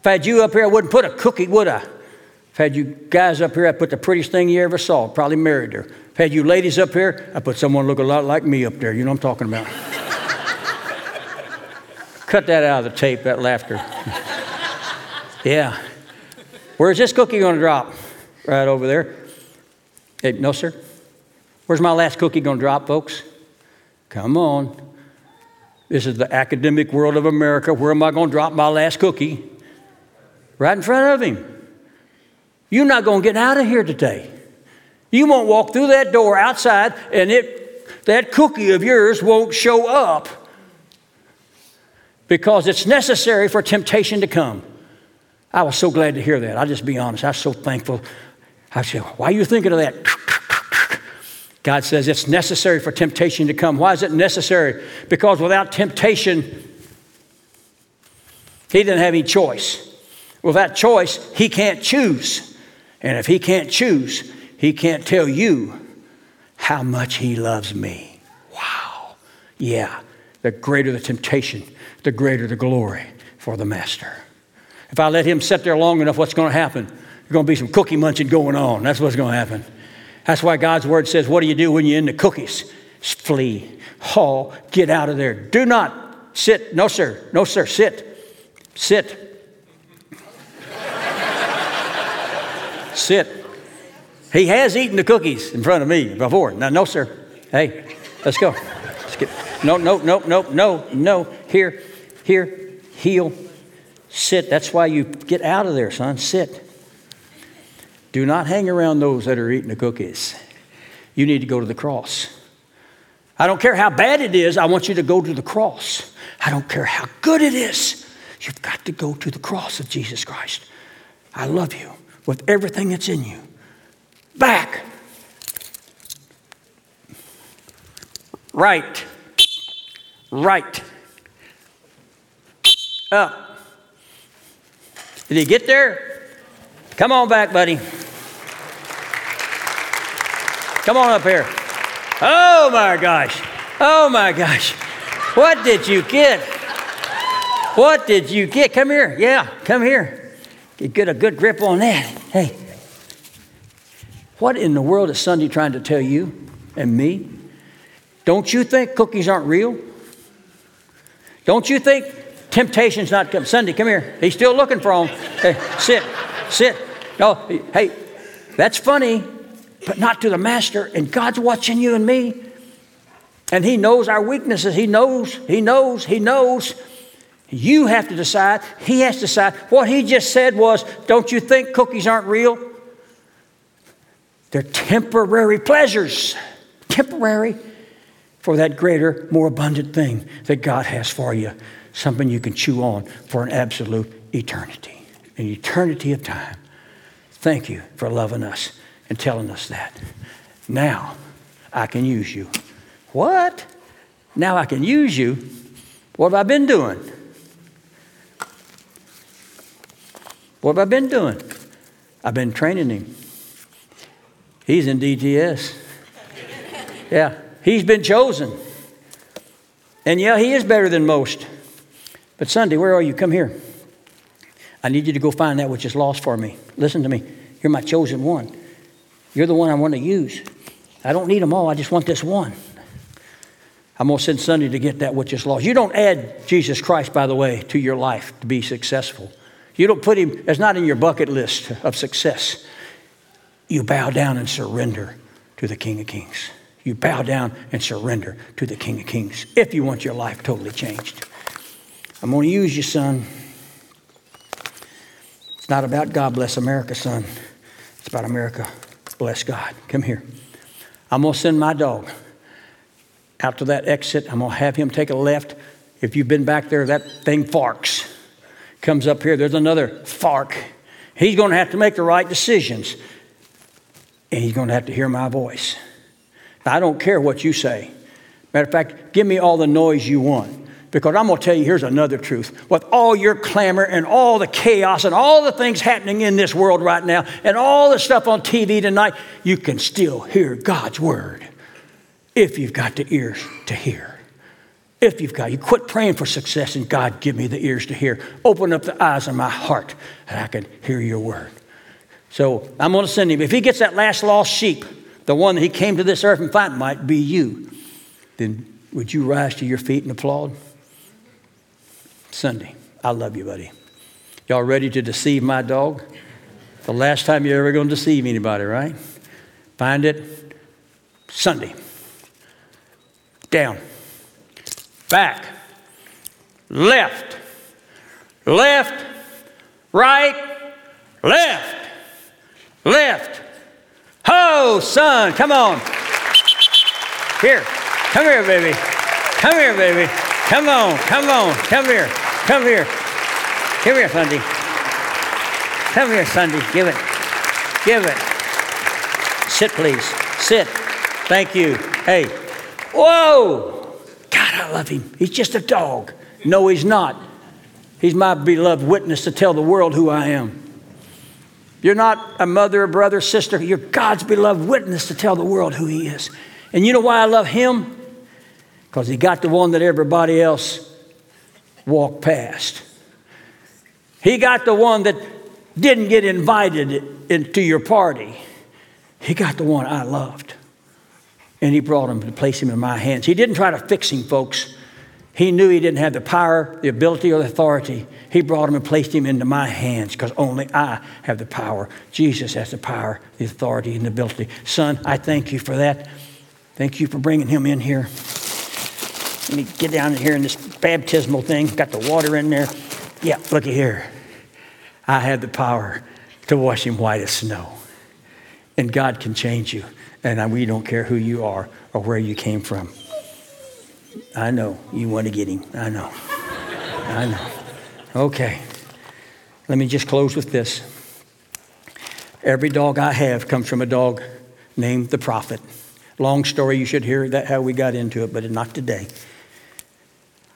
If 0.00 0.06
I 0.06 0.12
had 0.12 0.26
you 0.26 0.42
up 0.42 0.52
here, 0.52 0.64
I 0.64 0.66
wouldn't 0.66 0.90
put 0.90 1.04
a 1.04 1.10
cookie, 1.10 1.46
would 1.46 1.68
I? 1.68 1.78
If 1.78 2.58
I 2.58 2.64
had 2.64 2.74
you 2.74 2.84
guys 2.84 3.40
up 3.40 3.54
here, 3.54 3.68
I 3.68 3.72
put 3.72 3.90
the 3.90 3.96
prettiest 3.96 4.32
thing 4.32 4.48
you 4.48 4.60
ever 4.62 4.76
saw. 4.76 5.06
Probably 5.06 5.36
married 5.36 5.72
her. 5.72 5.82
If 5.82 6.18
I 6.18 6.24
had 6.24 6.32
you 6.32 6.42
ladies 6.42 6.80
up 6.80 6.92
here, 6.92 7.30
I 7.32 7.38
put 7.38 7.56
someone 7.56 7.86
look 7.86 8.00
a 8.00 8.02
lot 8.02 8.24
like 8.24 8.42
me 8.42 8.64
up 8.64 8.74
there. 8.74 8.92
You 8.92 9.04
know 9.04 9.12
what 9.12 9.24
I'm 9.24 9.36
talking 9.36 9.46
about. 9.46 9.66
Cut 12.26 12.48
that 12.48 12.64
out 12.64 12.84
of 12.84 12.92
the 12.92 12.98
tape, 12.98 13.22
that 13.22 13.40
laughter. 13.40 13.76
yeah. 15.44 15.80
Where's 16.76 16.98
this 16.98 17.12
cookie 17.12 17.38
going 17.38 17.54
to 17.54 17.60
drop? 17.60 17.94
Right 18.46 18.66
over 18.66 18.88
there. 18.88 19.14
Hey, 20.20 20.32
no, 20.32 20.50
sir. 20.50 20.74
Where's 21.68 21.82
my 21.82 21.92
last 21.92 22.18
cookie 22.18 22.40
going 22.40 22.56
to 22.56 22.60
drop, 22.60 22.86
folks? 22.86 23.22
Come 24.08 24.38
on. 24.38 24.74
This 25.90 26.06
is 26.06 26.16
the 26.16 26.32
academic 26.34 26.94
world 26.94 27.14
of 27.18 27.26
America. 27.26 27.74
Where 27.74 27.90
am 27.90 28.02
I 28.02 28.10
going 28.10 28.30
to 28.30 28.32
drop 28.32 28.54
my 28.54 28.68
last 28.68 28.98
cookie? 28.98 29.44
Right 30.56 30.78
in 30.78 30.82
front 30.82 31.12
of 31.12 31.20
him. 31.20 31.68
You're 32.70 32.86
not 32.86 33.04
going 33.04 33.20
to 33.20 33.22
get 33.22 33.36
out 33.36 33.58
of 33.58 33.66
here 33.66 33.84
today. 33.84 34.30
You 35.10 35.26
won't 35.26 35.46
walk 35.46 35.74
through 35.74 35.88
that 35.88 36.10
door 36.10 36.38
outside 36.38 36.94
and 37.12 37.30
it, 37.30 38.06
that 38.06 38.32
cookie 38.32 38.70
of 38.70 38.82
yours 38.82 39.22
won't 39.22 39.52
show 39.52 39.90
up 39.90 40.26
because 42.28 42.66
it's 42.66 42.86
necessary 42.86 43.46
for 43.46 43.60
temptation 43.60 44.22
to 44.22 44.26
come. 44.26 44.62
I 45.52 45.64
was 45.64 45.76
so 45.76 45.90
glad 45.90 46.14
to 46.14 46.22
hear 46.22 46.40
that. 46.40 46.56
I'll 46.56 46.66
just 46.66 46.86
be 46.86 46.96
honest. 46.96 47.24
I 47.24 47.28
was 47.28 47.36
so 47.36 47.52
thankful. 47.52 48.00
I 48.74 48.80
said, 48.80 49.02
Why 49.02 49.26
are 49.26 49.32
you 49.32 49.44
thinking 49.44 49.72
of 49.72 49.78
that? 49.80 50.37
God 51.68 51.84
says 51.84 52.08
it's 52.08 52.26
necessary 52.26 52.80
for 52.80 52.90
temptation 52.90 53.48
to 53.48 53.52
come. 53.52 53.76
Why 53.76 53.92
is 53.92 54.02
it 54.02 54.10
necessary? 54.10 54.82
Because 55.10 55.38
without 55.38 55.70
temptation, 55.70 56.44
he 58.72 58.78
didn't 58.78 59.00
have 59.00 59.08
any 59.08 59.22
choice. 59.22 59.94
Without 60.40 60.74
choice, 60.74 61.30
he 61.34 61.50
can't 61.50 61.82
choose. 61.82 62.56
And 63.02 63.18
if 63.18 63.26
he 63.26 63.38
can't 63.38 63.70
choose, 63.70 64.32
he 64.56 64.72
can't 64.72 65.06
tell 65.06 65.28
you 65.28 65.78
how 66.56 66.82
much 66.82 67.16
he 67.16 67.36
loves 67.36 67.74
me. 67.74 68.18
Wow. 68.54 69.16
Yeah. 69.58 70.00
The 70.40 70.52
greater 70.52 70.90
the 70.90 71.00
temptation, 71.00 71.64
the 72.02 72.12
greater 72.12 72.46
the 72.46 72.56
glory 72.56 73.04
for 73.36 73.58
the 73.58 73.66
master. 73.66 74.16
If 74.88 74.98
I 74.98 75.10
let 75.10 75.26
him 75.26 75.42
sit 75.42 75.64
there 75.64 75.76
long 75.76 76.00
enough, 76.00 76.16
what's 76.16 76.32
going 76.32 76.50
to 76.50 76.58
happen? 76.58 76.86
There's 76.86 77.32
going 77.32 77.44
to 77.44 77.50
be 77.50 77.56
some 77.56 77.68
cookie 77.68 77.96
munching 77.96 78.28
going 78.28 78.56
on. 78.56 78.84
That's 78.84 79.00
what's 79.00 79.16
going 79.16 79.32
to 79.32 79.36
happen. 79.36 79.66
That's 80.28 80.42
why 80.42 80.58
God's 80.58 80.86
word 80.86 81.08
says, 81.08 81.26
What 81.26 81.40
do 81.40 81.46
you 81.46 81.54
do 81.54 81.72
when 81.72 81.86
you're 81.86 81.98
in 81.98 82.04
the 82.04 82.12
cookies? 82.12 82.70
Flee, 83.00 83.66
haul, 83.98 84.52
get 84.70 84.90
out 84.90 85.08
of 85.08 85.16
there. 85.16 85.32
Do 85.32 85.64
not 85.64 86.36
sit. 86.36 86.74
No, 86.74 86.86
sir. 86.86 87.26
No, 87.32 87.44
sir. 87.44 87.64
Sit. 87.64 88.04
Sit. 88.74 89.06
sit. 92.94 93.46
He 94.30 94.48
has 94.48 94.76
eaten 94.76 94.96
the 94.96 95.04
cookies 95.04 95.54
in 95.54 95.62
front 95.62 95.82
of 95.82 95.88
me 95.88 96.12
before. 96.12 96.52
Now, 96.52 96.68
no, 96.68 96.84
sir. 96.84 97.08
Hey, 97.50 97.96
let's 98.22 98.36
go. 98.36 98.50
Let's 98.50 99.16
get, 99.16 99.30
no, 99.64 99.78
no, 99.78 99.96
no, 99.96 100.18
no, 100.18 100.42
no, 100.42 100.86
no. 100.92 101.24
Here, 101.46 101.82
here, 102.24 102.72
heel, 102.96 103.32
sit. 104.10 104.50
That's 104.50 104.74
why 104.74 104.86
you 104.86 105.04
get 105.04 105.40
out 105.40 105.64
of 105.64 105.74
there, 105.74 105.90
son. 105.90 106.18
Sit. 106.18 106.67
Do 108.12 108.24
not 108.24 108.46
hang 108.46 108.68
around 108.68 109.00
those 109.00 109.26
that 109.26 109.38
are 109.38 109.50
eating 109.50 109.68
the 109.68 109.76
cookies. 109.76 110.34
You 111.14 111.26
need 111.26 111.40
to 111.40 111.46
go 111.46 111.60
to 111.60 111.66
the 111.66 111.74
cross. 111.74 112.28
I 113.38 113.46
don't 113.46 113.60
care 113.60 113.74
how 113.74 113.90
bad 113.90 114.20
it 114.20 114.34
is, 114.34 114.56
I 114.56 114.64
want 114.66 114.88
you 114.88 114.94
to 114.94 115.02
go 115.02 115.20
to 115.20 115.32
the 115.32 115.42
cross. 115.42 116.12
I 116.44 116.50
don't 116.50 116.68
care 116.68 116.84
how 116.84 117.06
good 117.20 117.40
it 117.40 117.54
is, 117.54 118.04
you've 118.40 118.60
got 118.62 118.84
to 118.86 118.92
go 118.92 119.14
to 119.14 119.30
the 119.30 119.38
cross 119.38 119.80
of 119.80 119.88
Jesus 119.88 120.24
Christ. 120.24 120.64
I 121.34 121.46
love 121.46 121.74
you 121.74 121.92
with 122.26 122.42
everything 122.48 122.88
that's 122.88 123.08
in 123.08 123.24
you. 123.24 123.38
Back. 124.36 124.84
Right. 128.52 129.04
Right. 130.30 130.82
Up. 133.12 133.58
Did 135.28 135.36
he 135.36 135.44
get 135.44 135.66
there? 135.66 136.17
Come 136.98 137.12
on 137.12 137.28
back, 137.28 137.52
buddy. 137.52 137.76
Come 140.84 140.96
on 140.96 141.10
up 141.10 141.22
here. 141.22 141.46
Oh 142.20 142.70
my 142.72 142.98
gosh. 143.00 143.40
Oh 143.78 144.08
my 144.08 144.32
gosh. 144.32 144.72
What 145.36 145.64
did 145.64 145.86
you 145.86 146.02
get? 146.02 146.40
What 147.76 148.08
did 148.08 148.28
you 148.32 148.48
get? 148.48 148.72
Come 148.72 148.90
here. 148.90 149.16
Yeah, 149.16 149.48
come 149.64 149.82
here. 149.82 150.34
Get 150.78 151.08
a 151.08 151.14
good 151.14 151.36
grip 151.36 151.62
on 151.62 151.78
that. 151.78 152.04
Hey. 152.32 152.56
What 154.40 154.56
in 154.56 154.74
the 154.74 154.82
world 154.82 155.08
is 155.08 155.20
Sunday 155.20 155.46
trying 155.46 155.72
to 155.74 155.80
tell 155.80 156.00
you 156.00 156.48
and 156.74 156.96
me? 156.96 157.30
Don't 158.24 158.52
you 158.52 158.64
think 158.64 158.96
cookies 158.96 159.28
aren't 159.28 159.46
real? 159.46 159.78
Don't 161.44 161.70
you 161.70 161.78
think 161.78 162.06
temptation's 162.50 163.12
not 163.12 163.30
come? 163.30 163.44
Sunday, 163.44 163.72
come 163.72 163.86
here. 163.86 164.16
He's 164.20 164.34
still 164.34 164.56
looking 164.56 164.80
for 164.80 165.06
them. 165.06 165.16
Hey, 165.36 165.56
sit, 165.78 166.02
sit. 166.48 166.76
No, 167.18 167.34
hey, 167.72 167.90
that's 168.56 168.78
funny, 168.78 169.24
but 169.86 169.98
not 169.98 170.22
to 170.22 170.30
the 170.30 170.38
master. 170.38 170.84
And 170.84 171.10
God's 171.10 171.38
watching 171.38 171.78
you 171.78 171.94
and 171.94 172.06
me. 172.06 172.42
And 173.50 173.64
He 173.64 173.76
knows 173.76 174.08
our 174.08 174.22
weaknesses. 174.22 174.74
He 174.74 174.86
knows, 174.86 175.34
He 175.34 175.60
knows, 175.60 176.04
He 176.04 176.20
knows. 176.20 176.74
You 177.50 177.86
have 177.86 178.08
to 178.08 178.16
decide. 178.16 178.60
He 178.80 179.00
has 179.00 179.16
to 179.16 179.20
decide. 179.22 179.54
What 179.70 179.88
He 179.88 180.02
just 180.02 180.32
said 180.32 180.56
was, 180.56 180.84
Don't 181.06 181.32
you 181.32 181.40
think 181.40 181.72
cookies 181.72 182.06
aren't 182.06 182.26
real? 182.26 182.58
They're 184.50 184.62
temporary 184.62 185.58
pleasures, 185.58 186.34
temporary 186.88 187.56
for 188.38 188.56
that 188.56 188.76
greater, 188.76 189.28
more 189.30 189.46
abundant 189.46 189.92
thing 189.92 190.26
that 190.44 190.56
God 190.56 190.86
has 190.86 191.10
for 191.10 191.34
you, 191.34 191.52
something 191.92 192.28
you 192.28 192.40
can 192.40 192.54
chew 192.54 192.82
on 192.82 193.04
for 193.04 193.42
an 193.42 193.50
absolute 193.50 194.10
eternity, 194.34 195.06
an 195.36 195.46
eternity 195.46 196.12
of 196.12 196.22
time. 196.22 196.56
Thank 197.40 197.68
you 197.68 197.82
for 197.96 198.10
loving 198.10 198.42
us 198.42 198.72
and 199.08 199.18
telling 199.18 199.50
us 199.50 199.68
that. 199.68 200.00
Now 200.68 201.16
I 201.72 201.86
can 201.86 202.04
use 202.04 202.34
you. 202.34 202.50
What? 203.12 203.64
Now 204.34 204.56
I 204.56 204.66
can 204.66 204.82
use 204.82 205.16
you? 205.16 205.38
What 206.16 206.32
have 206.32 206.40
I 206.40 206.42
been 206.42 206.66
doing? 206.66 206.98
What 210.60 210.76
have 210.76 210.86
I 210.86 210.90
been 210.90 211.08
doing? 211.08 211.40
I've 212.24 212.34
been 212.34 212.52
training 212.52 212.90
him. 212.90 213.14
He's 214.66 214.86
in 214.86 214.98
DTS. 215.00 215.74
Yeah, 217.10 217.38
he's 217.62 217.84
been 217.84 218.02
chosen. 218.02 218.52
And 220.04 220.20
yeah, 220.20 220.36
he 220.36 220.52
is 220.52 220.62
better 220.62 220.90
than 220.90 221.06
most. 221.06 221.46
But 222.36 222.48
Sunday, 222.48 222.76
where 222.76 222.94
are 222.94 223.00
you? 223.00 223.14
Come 223.14 223.32
here. 223.32 223.58
I 224.82 224.88
need 224.88 225.06
you 225.06 225.12
to 225.12 225.18
go 225.18 225.30
find 225.30 225.58
that 225.58 225.70
which 225.70 225.84
is 225.84 225.94
lost 225.94 226.22
for 226.22 226.36
me. 226.36 226.56
Listen 226.76 227.02
to 227.02 227.08
me. 227.08 227.22
You're 227.62 227.70
my 227.70 227.80
chosen 227.80 228.22
one. 228.22 228.56
You're 229.34 229.46
the 229.46 229.54
one 229.54 229.70
I 229.70 229.74
want 229.74 229.94
to 229.94 230.00
use. 230.00 230.40
I 231.04 231.12
don't 231.12 231.26
need 231.26 231.42
them 231.42 231.52
all. 231.52 231.68
I 231.68 231.74
just 231.74 231.90
want 231.90 232.06
this 232.06 232.22
one. 232.22 232.52
I'm 233.98 234.06
going 234.06 234.18
to 234.18 234.24
send 234.24 234.40
Sunday 234.40 234.68
to 234.68 234.78
get 234.78 235.00
that 235.00 235.14
which 235.14 235.32
is 235.32 235.44
lost. 235.44 235.64
You 235.64 235.74
don't 235.74 235.94
add 235.94 236.46
Jesus 236.46 236.80
Christ, 236.80 237.12
by 237.12 237.26
the 237.26 237.34
way, 237.34 237.62
to 237.62 237.78
your 237.78 237.96
life 237.96 238.32
to 238.40 238.46
be 238.46 238.62
successful. 238.62 239.32
You 239.74 239.88
don't 239.88 240.02
put 240.02 240.18
him, 240.18 240.44
it's 240.46 240.58
not 240.58 240.76
in 240.76 240.84
your 240.84 240.96
bucket 240.96 241.28
list 241.28 241.72
of 241.82 241.96
success 241.96 242.64
you 243.68 243.82
bow 243.82 244.10
down 244.10 244.38
and 244.38 244.48
surrender 244.48 245.16
to 245.58 245.68
the 245.68 245.76
King 245.76 246.00
of 246.00 246.06
Kings. 246.06 246.50
You 246.84 246.94
bow 246.94 247.22
down 247.22 247.52
and 247.70 247.82
surrender 247.82 248.38
to 248.56 248.66
the 248.66 248.76
King 248.76 249.00
of 249.00 249.06
Kings 249.06 249.46
if 249.56 249.74
you 249.74 249.84
want 249.84 250.04
your 250.04 250.14
life 250.14 250.42
totally 250.42 250.70
changed. 250.70 251.26
I'm 252.22 252.30
going 252.30 252.48
to 252.48 252.52
use 252.52 252.76
you, 252.76 252.82
son. 252.82 253.26
It's 255.68 255.70
not 255.70 255.84
about 255.84 256.14
God 256.14 256.32
bless 256.32 256.56
America, 256.56 256.94
son. 256.94 257.26
It's 257.98 258.08
about 258.08 258.24
America 258.24 258.66
bless 259.18 259.42
God. 259.42 259.74
Come 259.86 260.00
here. 260.00 260.22
I'm 261.10 261.20
going 261.20 261.34
to 261.34 261.38
send 261.38 261.60
my 261.60 261.74
dog 261.74 262.08
out 263.38 263.58
to 263.58 263.66
that 263.66 263.86
exit. 263.86 264.32
I'm 264.32 264.38
going 264.38 264.52
to 264.52 264.56
have 264.56 264.76
him 264.76 264.88
take 264.88 265.10
a 265.10 265.14
left. 265.14 265.56
If 266.00 266.16
you've 266.16 266.26
been 266.26 266.46
back 266.46 266.70
there, 266.70 266.86
that 266.86 267.22
thing 267.22 267.44
farks. 267.44 268.10
Comes 268.80 269.06
up 269.06 269.22
here, 269.22 269.36
there's 269.36 269.52
another 269.52 270.02
fark. 270.06 270.56
He's 271.14 271.36
going 271.36 271.50
to 271.50 271.56
have 271.58 271.72
to 271.72 271.76
make 271.76 271.96
the 271.96 272.02
right 272.02 272.26
decisions 272.26 272.96
and 274.32 274.42
he's 274.42 274.54
going 274.54 274.68
to 274.68 274.74
have 274.74 274.86
to 274.86 274.94
hear 274.94 275.10
my 275.10 275.28
voice. 275.28 275.76
I 276.64 276.80
don't 276.80 276.98
care 276.98 277.20
what 277.20 277.44
you 277.44 277.52
say. 277.52 277.90
Matter 278.54 278.64
of 278.64 278.72
fact, 278.72 279.12
give 279.12 279.26
me 279.26 279.36
all 279.36 279.58
the 279.58 279.66
noise 279.66 280.08
you 280.08 280.20
want. 280.22 280.57
Because 280.90 281.14
I'm 281.14 281.26
going 281.26 281.38
to 281.38 281.44
tell 281.44 281.54
you, 281.54 281.64
here's 281.64 281.82
another 281.82 282.16
truth. 282.16 282.70
With 282.70 282.84
all 282.84 283.14
your 283.14 283.34
clamor 283.34 283.84
and 283.84 284.06
all 284.06 284.38
the 284.38 284.46
chaos 284.46 285.04
and 285.04 285.14
all 285.14 285.42
the 285.42 285.52
things 285.52 285.80
happening 285.80 286.22
in 286.22 286.36
this 286.36 286.54
world 286.54 286.80
right 286.80 287.04
now 287.04 287.26
and 287.44 287.56
all 287.56 287.90
the 287.90 287.98
stuff 287.98 288.26
on 288.26 288.40
TV 288.40 288.80
tonight, 288.80 289.14
you 289.44 289.58
can 289.58 289.78
still 289.78 290.20
hear 290.20 290.54
God's 290.54 290.98
word 290.98 291.46
if 292.34 292.58
you've 292.58 292.72
got 292.72 292.96
the 292.96 293.06
ears 293.12 293.38
to 293.66 293.74
hear. 293.74 294.18
If 295.00 295.20
you've 295.20 295.34
got, 295.34 295.52
you 295.52 295.58
quit 295.58 295.86
praying 295.86 296.14
for 296.14 296.26
success 296.26 296.74
and 296.74 296.88
God, 296.88 297.20
give 297.20 297.36
me 297.36 297.46
the 297.46 297.64
ears 297.64 297.86
to 297.86 297.94
hear. 297.94 298.20
Open 298.44 298.72
up 298.72 298.82
the 298.82 299.00
eyes 299.02 299.28
of 299.28 299.34
my 299.34 299.48
heart 299.48 299.94
that 300.26 300.42
I 300.42 300.46
can 300.48 300.66
hear 300.82 301.00
your 301.00 301.20
word. 301.20 301.50
So 302.30 302.68
I'm 302.80 302.92
going 302.92 303.04
to 303.04 303.10
send 303.10 303.30
him. 303.30 303.40
If 303.40 303.50
he 303.50 303.60
gets 303.60 303.78
that 303.78 303.94
last 303.94 304.22
lost 304.22 304.52
sheep, 304.52 304.84
the 305.26 305.34
one 305.34 305.54
that 305.54 305.60
he 305.60 305.68
came 305.68 305.98
to 305.98 306.04
this 306.04 306.24
earth 306.24 306.40
and 306.40 306.50
find 306.50 306.76
might 306.78 307.06
be 307.06 307.16
you, 307.16 307.70
then 308.38 308.80
would 308.92 309.12
you 309.12 309.24
rise 309.24 309.54
to 309.56 309.66
your 309.66 309.78
feet 309.78 310.02
and 310.02 310.10
applaud? 310.10 310.56
Sunday. 312.30 312.74
I 313.02 313.10
love 313.10 313.36
you, 313.36 313.44
buddy. 313.44 313.70
Y'all 314.48 314.62
ready 314.62 314.88
to 314.90 315.02
deceive 315.02 315.42
my 315.42 315.62
dog? 315.62 316.02
The 316.84 316.92
last 316.92 317.26
time 317.26 317.44
you're 317.44 317.58
ever 317.58 317.72
going 317.72 317.88
to 317.88 317.94
deceive 317.94 318.26
anybody, 318.26 318.64
right? 318.64 318.96
Find 319.76 320.04
it 320.04 320.56
Sunday. 321.28 321.74
Down. 323.50 323.78
Back. 325.08 325.44
Left. 326.70 327.36
Left. 328.46 329.06
Right. 329.92 330.34
Left. 331.22 331.76
Left. 332.84 333.42
Ho, 334.26 334.80
son, 334.80 335.32
come 335.32 335.52
on. 335.52 335.80
Here. 337.40 337.62
Come 338.12 338.24
here, 338.24 338.42
baby. 338.42 338.76
Come 338.76 339.54
here, 339.54 339.74
baby. 339.74 340.27
Come 340.48 340.68
on, 340.68 340.96
come 340.96 341.28
on, 341.28 341.54
come 341.54 341.84
here. 341.84 342.08
Come 342.48 342.62
here. 342.62 342.86
Come 342.86 343.96
here, 343.96 344.08
Sunday. 344.08 344.38
Come 345.92 346.08
here, 346.08 346.24
Sunday. 346.24 346.60
Give 346.72 346.86
it. 346.86 346.96
Give 347.84 348.06
it. 348.06 348.16
Sit, 349.50 349.70
please. 349.72 350.02
Sit. 350.38 350.66
Thank 351.26 351.54
you. 351.54 351.74
Hey. 352.06 352.24
Whoa. 352.94 353.94
God, 354.30 354.54
I 354.54 354.72
love 354.72 354.88
him. 354.88 355.12
He's 355.18 355.28
just 355.28 355.54
a 355.54 355.60
dog. 355.60 356.14
No, 356.46 356.68
he's 356.68 356.86
not. 356.86 357.20
He's 358.00 358.14
my 358.14 358.32
beloved 358.32 358.88
witness 358.88 359.24
to 359.24 359.32
tell 359.32 359.52
the 359.52 359.60
world 359.60 359.94
who 359.94 360.08
I 360.08 360.28
am. 360.28 360.62
You're 361.82 361.94
not 361.94 362.36
a 362.40 362.46
mother, 362.46 362.82
a 362.84 362.88
brother, 362.88 363.20
sister. 363.20 363.62
You're 363.62 363.76
God's 363.76 364.22
beloved 364.22 364.66
witness 364.66 365.08
to 365.08 365.14
tell 365.14 365.36
the 365.36 365.44
world 365.44 365.74
who 365.74 365.84
He 365.84 366.08
is. 366.08 366.30
And 366.72 366.86
you 366.86 366.94
know 366.94 367.00
why 367.00 367.18
I 367.18 367.26
love 367.26 367.48
Him? 367.48 367.97
Because 368.90 369.08
He 369.08 369.16
got 369.16 369.42
the 369.42 369.48
one 369.48 369.72
that 369.72 369.82
everybody 369.82 370.40
else 370.40 370.92
walked 371.86 372.22
past. 372.22 372.82
He 374.22 374.38
got 374.38 374.64
the 374.64 374.74
one 374.74 375.04
that 375.04 375.16
didn't 375.78 376.08
get 376.08 376.24
invited 376.24 377.30
into 377.30 377.60
your 377.60 377.80
party. 377.80 378.36
He 379.20 379.34
got 379.34 379.56
the 379.56 379.64
one 379.64 379.86
I 379.86 380.02
loved. 380.02 380.54
And 381.60 381.74
He 381.74 381.80
brought 381.80 382.10
him 382.10 382.20
to 382.20 382.32
place 382.32 382.60
him 382.60 382.70
in 382.70 382.78
my 382.78 382.96
hands. 382.96 383.26
He 383.26 383.34
didn't 383.34 383.54
try 383.56 383.70
to 383.70 383.78
fix 383.78 384.10
him, 384.10 384.22
folks. 384.22 384.74
He 385.38 385.52
knew 385.52 385.68
he 385.68 385.78
didn't 385.78 385.98
have 385.98 386.14
the 386.14 386.20
power, 386.20 386.80
the 386.82 386.88
ability, 386.88 387.32
or 387.32 387.38
the 387.38 387.44
authority. 387.44 388.08
He 388.28 388.40
brought 388.40 388.68
him 388.68 388.74
and 388.74 388.84
placed 388.84 389.14
him 389.14 389.24
into 389.24 389.44
my 389.44 389.68
hands 389.68 390.10
because 390.10 390.32
only 390.36 390.68
I 390.74 391.00
have 391.22 391.38
the 391.38 391.46
power. 391.46 391.88
Jesus 392.10 392.54
has 392.54 392.72
the 392.72 392.76
power, 392.76 393.20
the 393.36 393.44
authority, 393.44 393.94
and 393.94 394.04
the 394.04 394.08
ability. 394.08 394.48
Son, 394.64 394.98
I 395.04 395.16
thank 395.16 395.52
you 395.52 395.60
for 395.60 395.76
that. 395.76 396.08
Thank 396.74 396.98
you 396.98 397.06
for 397.06 397.18
bringing 397.18 397.46
him 397.46 397.66
in 397.66 397.78
here. 397.78 398.08
Let 399.48 399.56
me 399.56 399.66
get 399.78 399.92
down 399.92 400.14
here 400.14 400.36
in 400.36 400.42
this 400.42 400.56
baptismal 400.56 401.40
thing. 401.40 401.68
Got 401.68 401.90
the 401.90 402.10
water 402.10 402.36
in 402.36 402.50
there. 402.50 402.68
Yeah, 403.22 403.38
looky 403.50 403.72
here. 403.72 404.10
I 405.06 405.20
have 405.20 405.40
the 405.40 405.48
power 405.48 406.02
to 406.48 406.56
wash 406.56 406.86
him 406.86 406.98
white 406.98 407.22
as 407.22 407.30
snow. 407.30 407.72
And 408.76 408.92
God 408.92 409.20
can 409.20 409.32
change 409.32 409.72
you. 409.72 409.84
And 410.22 410.52
we 410.52 410.66
don't 410.66 410.84
care 410.84 411.04
who 411.04 411.14
you 411.14 411.44
are 411.44 411.70
or 411.94 412.02
where 412.02 412.18
you 412.18 412.34
came 412.34 412.60
from. 412.60 412.90
I 414.36 414.50
know. 414.50 414.78
You 414.92 415.08
want 415.08 415.26
to 415.26 415.30
get 415.30 415.48
him. 415.48 415.64
I 415.72 415.88
know. 415.88 416.10
I 416.12 417.26
know. 417.26 417.50
Okay. 418.14 418.60
Let 419.66 419.78
me 419.78 419.86
just 419.86 420.08
close 420.08 420.36
with 420.36 420.52
this. 420.52 420.82
Every 422.42 422.68
dog 422.68 422.98
I 422.98 423.12
have 423.12 423.48
comes 423.48 423.68
from 423.68 423.80
a 423.80 423.86
dog 423.86 424.22
named 424.76 425.08
the 425.08 425.18
prophet. 425.18 425.60
Long 426.18 426.44
story, 426.44 426.76
you 426.76 426.84
should 426.84 427.04
hear 427.04 427.28
that 427.30 427.46
how 427.46 427.62
we 427.62 427.72
got 427.72 427.94
into 427.94 428.24
it, 428.24 428.32
but 428.32 428.50
not 428.50 428.74
today. 428.74 429.06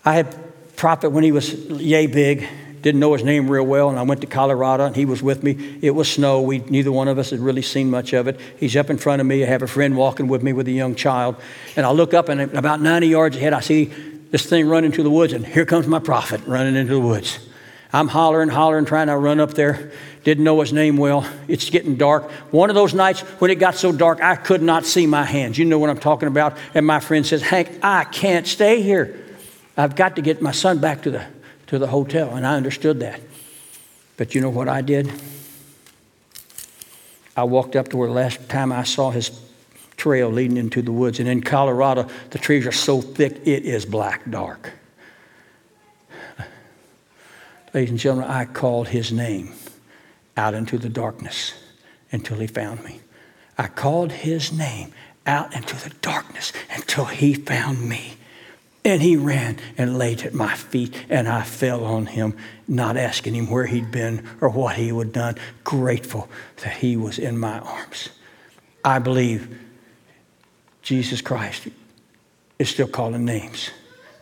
I 0.04 0.14
had 0.14 0.36
prophet 0.76 1.10
when 1.10 1.22
he 1.22 1.32
was 1.32 1.52
yay 1.54 2.06
big, 2.06 2.48
didn't 2.80 3.00
know 3.00 3.12
his 3.12 3.22
name 3.22 3.48
real 3.48 3.64
well, 3.64 3.88
and 3.88 3.98
I 3.98 4.02
went 4.02 4.20
to 4.22 4.26
Colorado, 4.26 4.84
and 4.84 4.96
he 4.96 5.04
was 5.04 5.22
with 5.22 5.44
me. 5.44 5.78
It 5.80 5.92
was 5.92 6.10
snow. 6.10 6.42
We 6.42 6.58
neither 6.58 6.90
one 6.90 7.06
of 7.06 7.18
us 7.18 7.30
had 7.30 7.38
really 7.38 7.62
seen 7.62 7.90
much 7.90 8.12
of 8.12 8.26
it. 8.26 8.40
He's 8.58 8.76
up 8.76 8.90
in 8.90 8.98
front 8.98 9.20
of 9.20 9.26
me. 9.26 9.44
I 9.44 9.46
have 9.46 9.62
a 9.62 9.68
friend 9.68 9.96
walking 9.96 10.26
with 10.26 10.42
me 10.42 10.52
with 10.52 10.66
a 10.66 10.72
young 10.72 10.96
child, 10.96 11.36
and 11.76 11.86
I 11.86 11.92
look 11.92 12.14
up, 12.14 12.28
and 12.28 12.40
about 12.40 12.80
90 12.80 13.06
yards 13.06 13.36
ahead, 13.36 13.52
I 13.52 13.60
see 13.60 13.84
this 14.32 14.44
thing 14.44 14.66
running 14.66 14.90
into 14.90 15.04
the 15.04 15.10
woods, 15.10 15.32
and 15.32 15.46
here 15.46 15.64
comes 15.64 15.86
my 15.86 16.00
prophet 16.00 16.40
running 16.46 16.74
into 16.74 16.94
the 16.94 17.00
woods. 17.00 17.38
I'm 17.92 18.08
hollering, 18.08 18.48
hollering, 18.48 18.86
trying 18.86 19.08
to 19.08 19.16
run 19.16 19.38
up 19.38 19.52
there. 19.52 19.92
Didn't 20.24 20.44
know 20.44 20.60
his 20.60 20.72
name 20.72 20.96
well. 20.96 21.28
It's 21.46 21.68
getting 21.68 21.96
dark. 21.96 22.30
One 22.50 22.70
of 22.70 22.74
those 22.74 22.94
nights 22.94 23.20
when 23.20 23.50
it 23.50 23.56
got 23.56 23.74
so 23.74 23.92
dark, 23.92 24.22
I 24.22 24.34
could 24.34 24.62
not 24.62 24.86
see 24.86 25.06
my 25.06 25.24
hands. 25.24 25.58
You 25.58 25.66
know 25.66 25.78
what 25.78 25.90
I'm 25.90 25.98
talking 25.98 26.26
about. 26.26 26.56
And 26.74 26.86
my 26.86 27.00
friend 27.00 27.26
says, 27.26 27.42
Hank, 27.42 27.80
I 27.82 28.04
can't 28.04 28.46
stay 28.46 28.80
here. 28.80 29.21
I've 29.76 29.96
got 29.96 30.16
to 30.16 30.22
get 30.22 30.42
my 30.42 30.52
son 30.52 30.78
back 30.78 31.02
to 31.02 31.10
the 31.10 31.26
to 31.68 31.78
the 31.78 31.86
hotel, 31.86 32.36
and 32.36 32.46
I 32.46 32.56
understood 32.56 33.00
that. 33.00 33.18
But 34.18 34.34
you 34.34 34.42
know 34.42 34.50
what 34.50 34.68
I 34.68 34.82
did? 34.82 35.10
I 37.34 37.44
walked 37.44 37.76
up 37.76 37.88
to 37.88 37.96
where 37.96 38.08
the 38.08 38.14
last 38.14 38.46
time 38.50 38.72
I 38.72 38.82
saw 38.82 39.10
his 39.10 39.30
trail 39.96 40.28
leading 40.28 40.58
into 40.58 40.82
the 40.82 40.92
woods. 40.92 41.18
And 41.18 41.28
in 41.28 41.40
Colorado, 41.40 42.08
the 42.28 42.38
trees 42.38 42.66
are 42.66 42.72
so 42.72 43.00
thick, 43.00 43.40
it 43.46 43.64
is 43.64 43.86
black 43.86 44.28
dark. 44.30 44.72
Ladies 47.72 47.90
and 47.90 47.98
gentlemen, 47.98 48.30
I 48.30 48.44
called 48.44 48.88
his 48.88 49.10
name 49.10 49.54
out 50.36 50.52
into 50.52 50.76
the 50.76 50.90
darkness 50.90 51.54
until 52.10 52.36
he 52.36 52.46
found 52.46 52.84
me. 52.84 53.00
I 53.56 53.68
called 53.68 54.12
his 54.12 54.52
name 54.52 54.92
out 55.26 55.54
into 55.54 55.76
the 55.76 55.94
darkness 56.02 56.52
until 56.70 57.06
he 57.06 57.32
found 57.32 57.88
me. 57.88 58.18
And 58.84 59.00
he 59.00 59.16
ran 59.16 59.58
and 59.78 59.96
laid 59.96 60.22
at 60.22 60.34
my 60.34 60.54
feet, 60.56 61.04
and 61.08 61.28
I 61.28 61.42
fell 61.42 61.84
on 61.84 62.06
him, 62.06 62.36
not 62.66 62.96
asking 62.96 63.34
him 63.34 63.48
where 63.48 63.66
he'd 63.66 63.92
been 63.92 64.28
or 64.40 64.48
what 64.48 64.74
he 64.74 64.88
had 64.88 65.12
done, 65.12 65.36
grateful 65.62 66.28
that 66.62 66.74
he 66.74 66.96
was 66.96 67.18
in 67.18 67.38
my 67.38 67.60
arms. 67.60 68.08
I 68.84 68.98
believe 68.98 69.56
Jesus 70.82 71.20
Christ 71.20 71.68
is 72.58 72.70
still 72.70 72.88
calling 72.88 73.24
names 73.24 73.70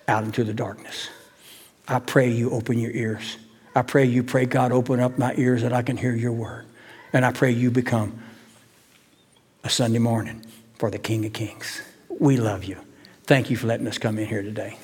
out 0.07 0.25
into 0.25 0.45
the 0.45 0.53
darkness. 0.53 1.09
I 1.89 1.99
pray 1.99 2.31
you 2.31 2.51
open 2.51 2.79
your 2.79 2.93
ears. 2.93 3.39
I 3.75 3.83
pray 3.83 4.05
you 4.05 4.23
pray, 4.23 4.45
God, 4.45 4.73
open 4.73 5.01
up 5.01 5.17
my 5.17 5.35
ears 5.37 5.63
that 5.63 5.73
I 5.73 5.81
can 5.83 5.97
hear 5.97 6.15
your 6.15 6.33
word. 6.33 6.67
And 7.13 7.25
I 7.25 7.33
pray 7.33 7.51
you 7.51 7.71
become 7.71 8.21
a 9.65 9.71
Sunday 9.71 9.99
morning 9.99 10.45
for 10.75 10.91
the 10.91 10.99
King 10.99 11.25
of 11.25 11.33
Kings. 11.33 11.81
We 12.09 12.37
love 12.37 12.65
you. 12.65 12.77
Thank 13.31 13.49
you 13.49 13.57
for 13.57 13.69
letting 13.69 13.87
us 13.87 13.97
come 13.97 14.19
in 14.19 14.27
here 14.27 14.43
today. 14.43 14.77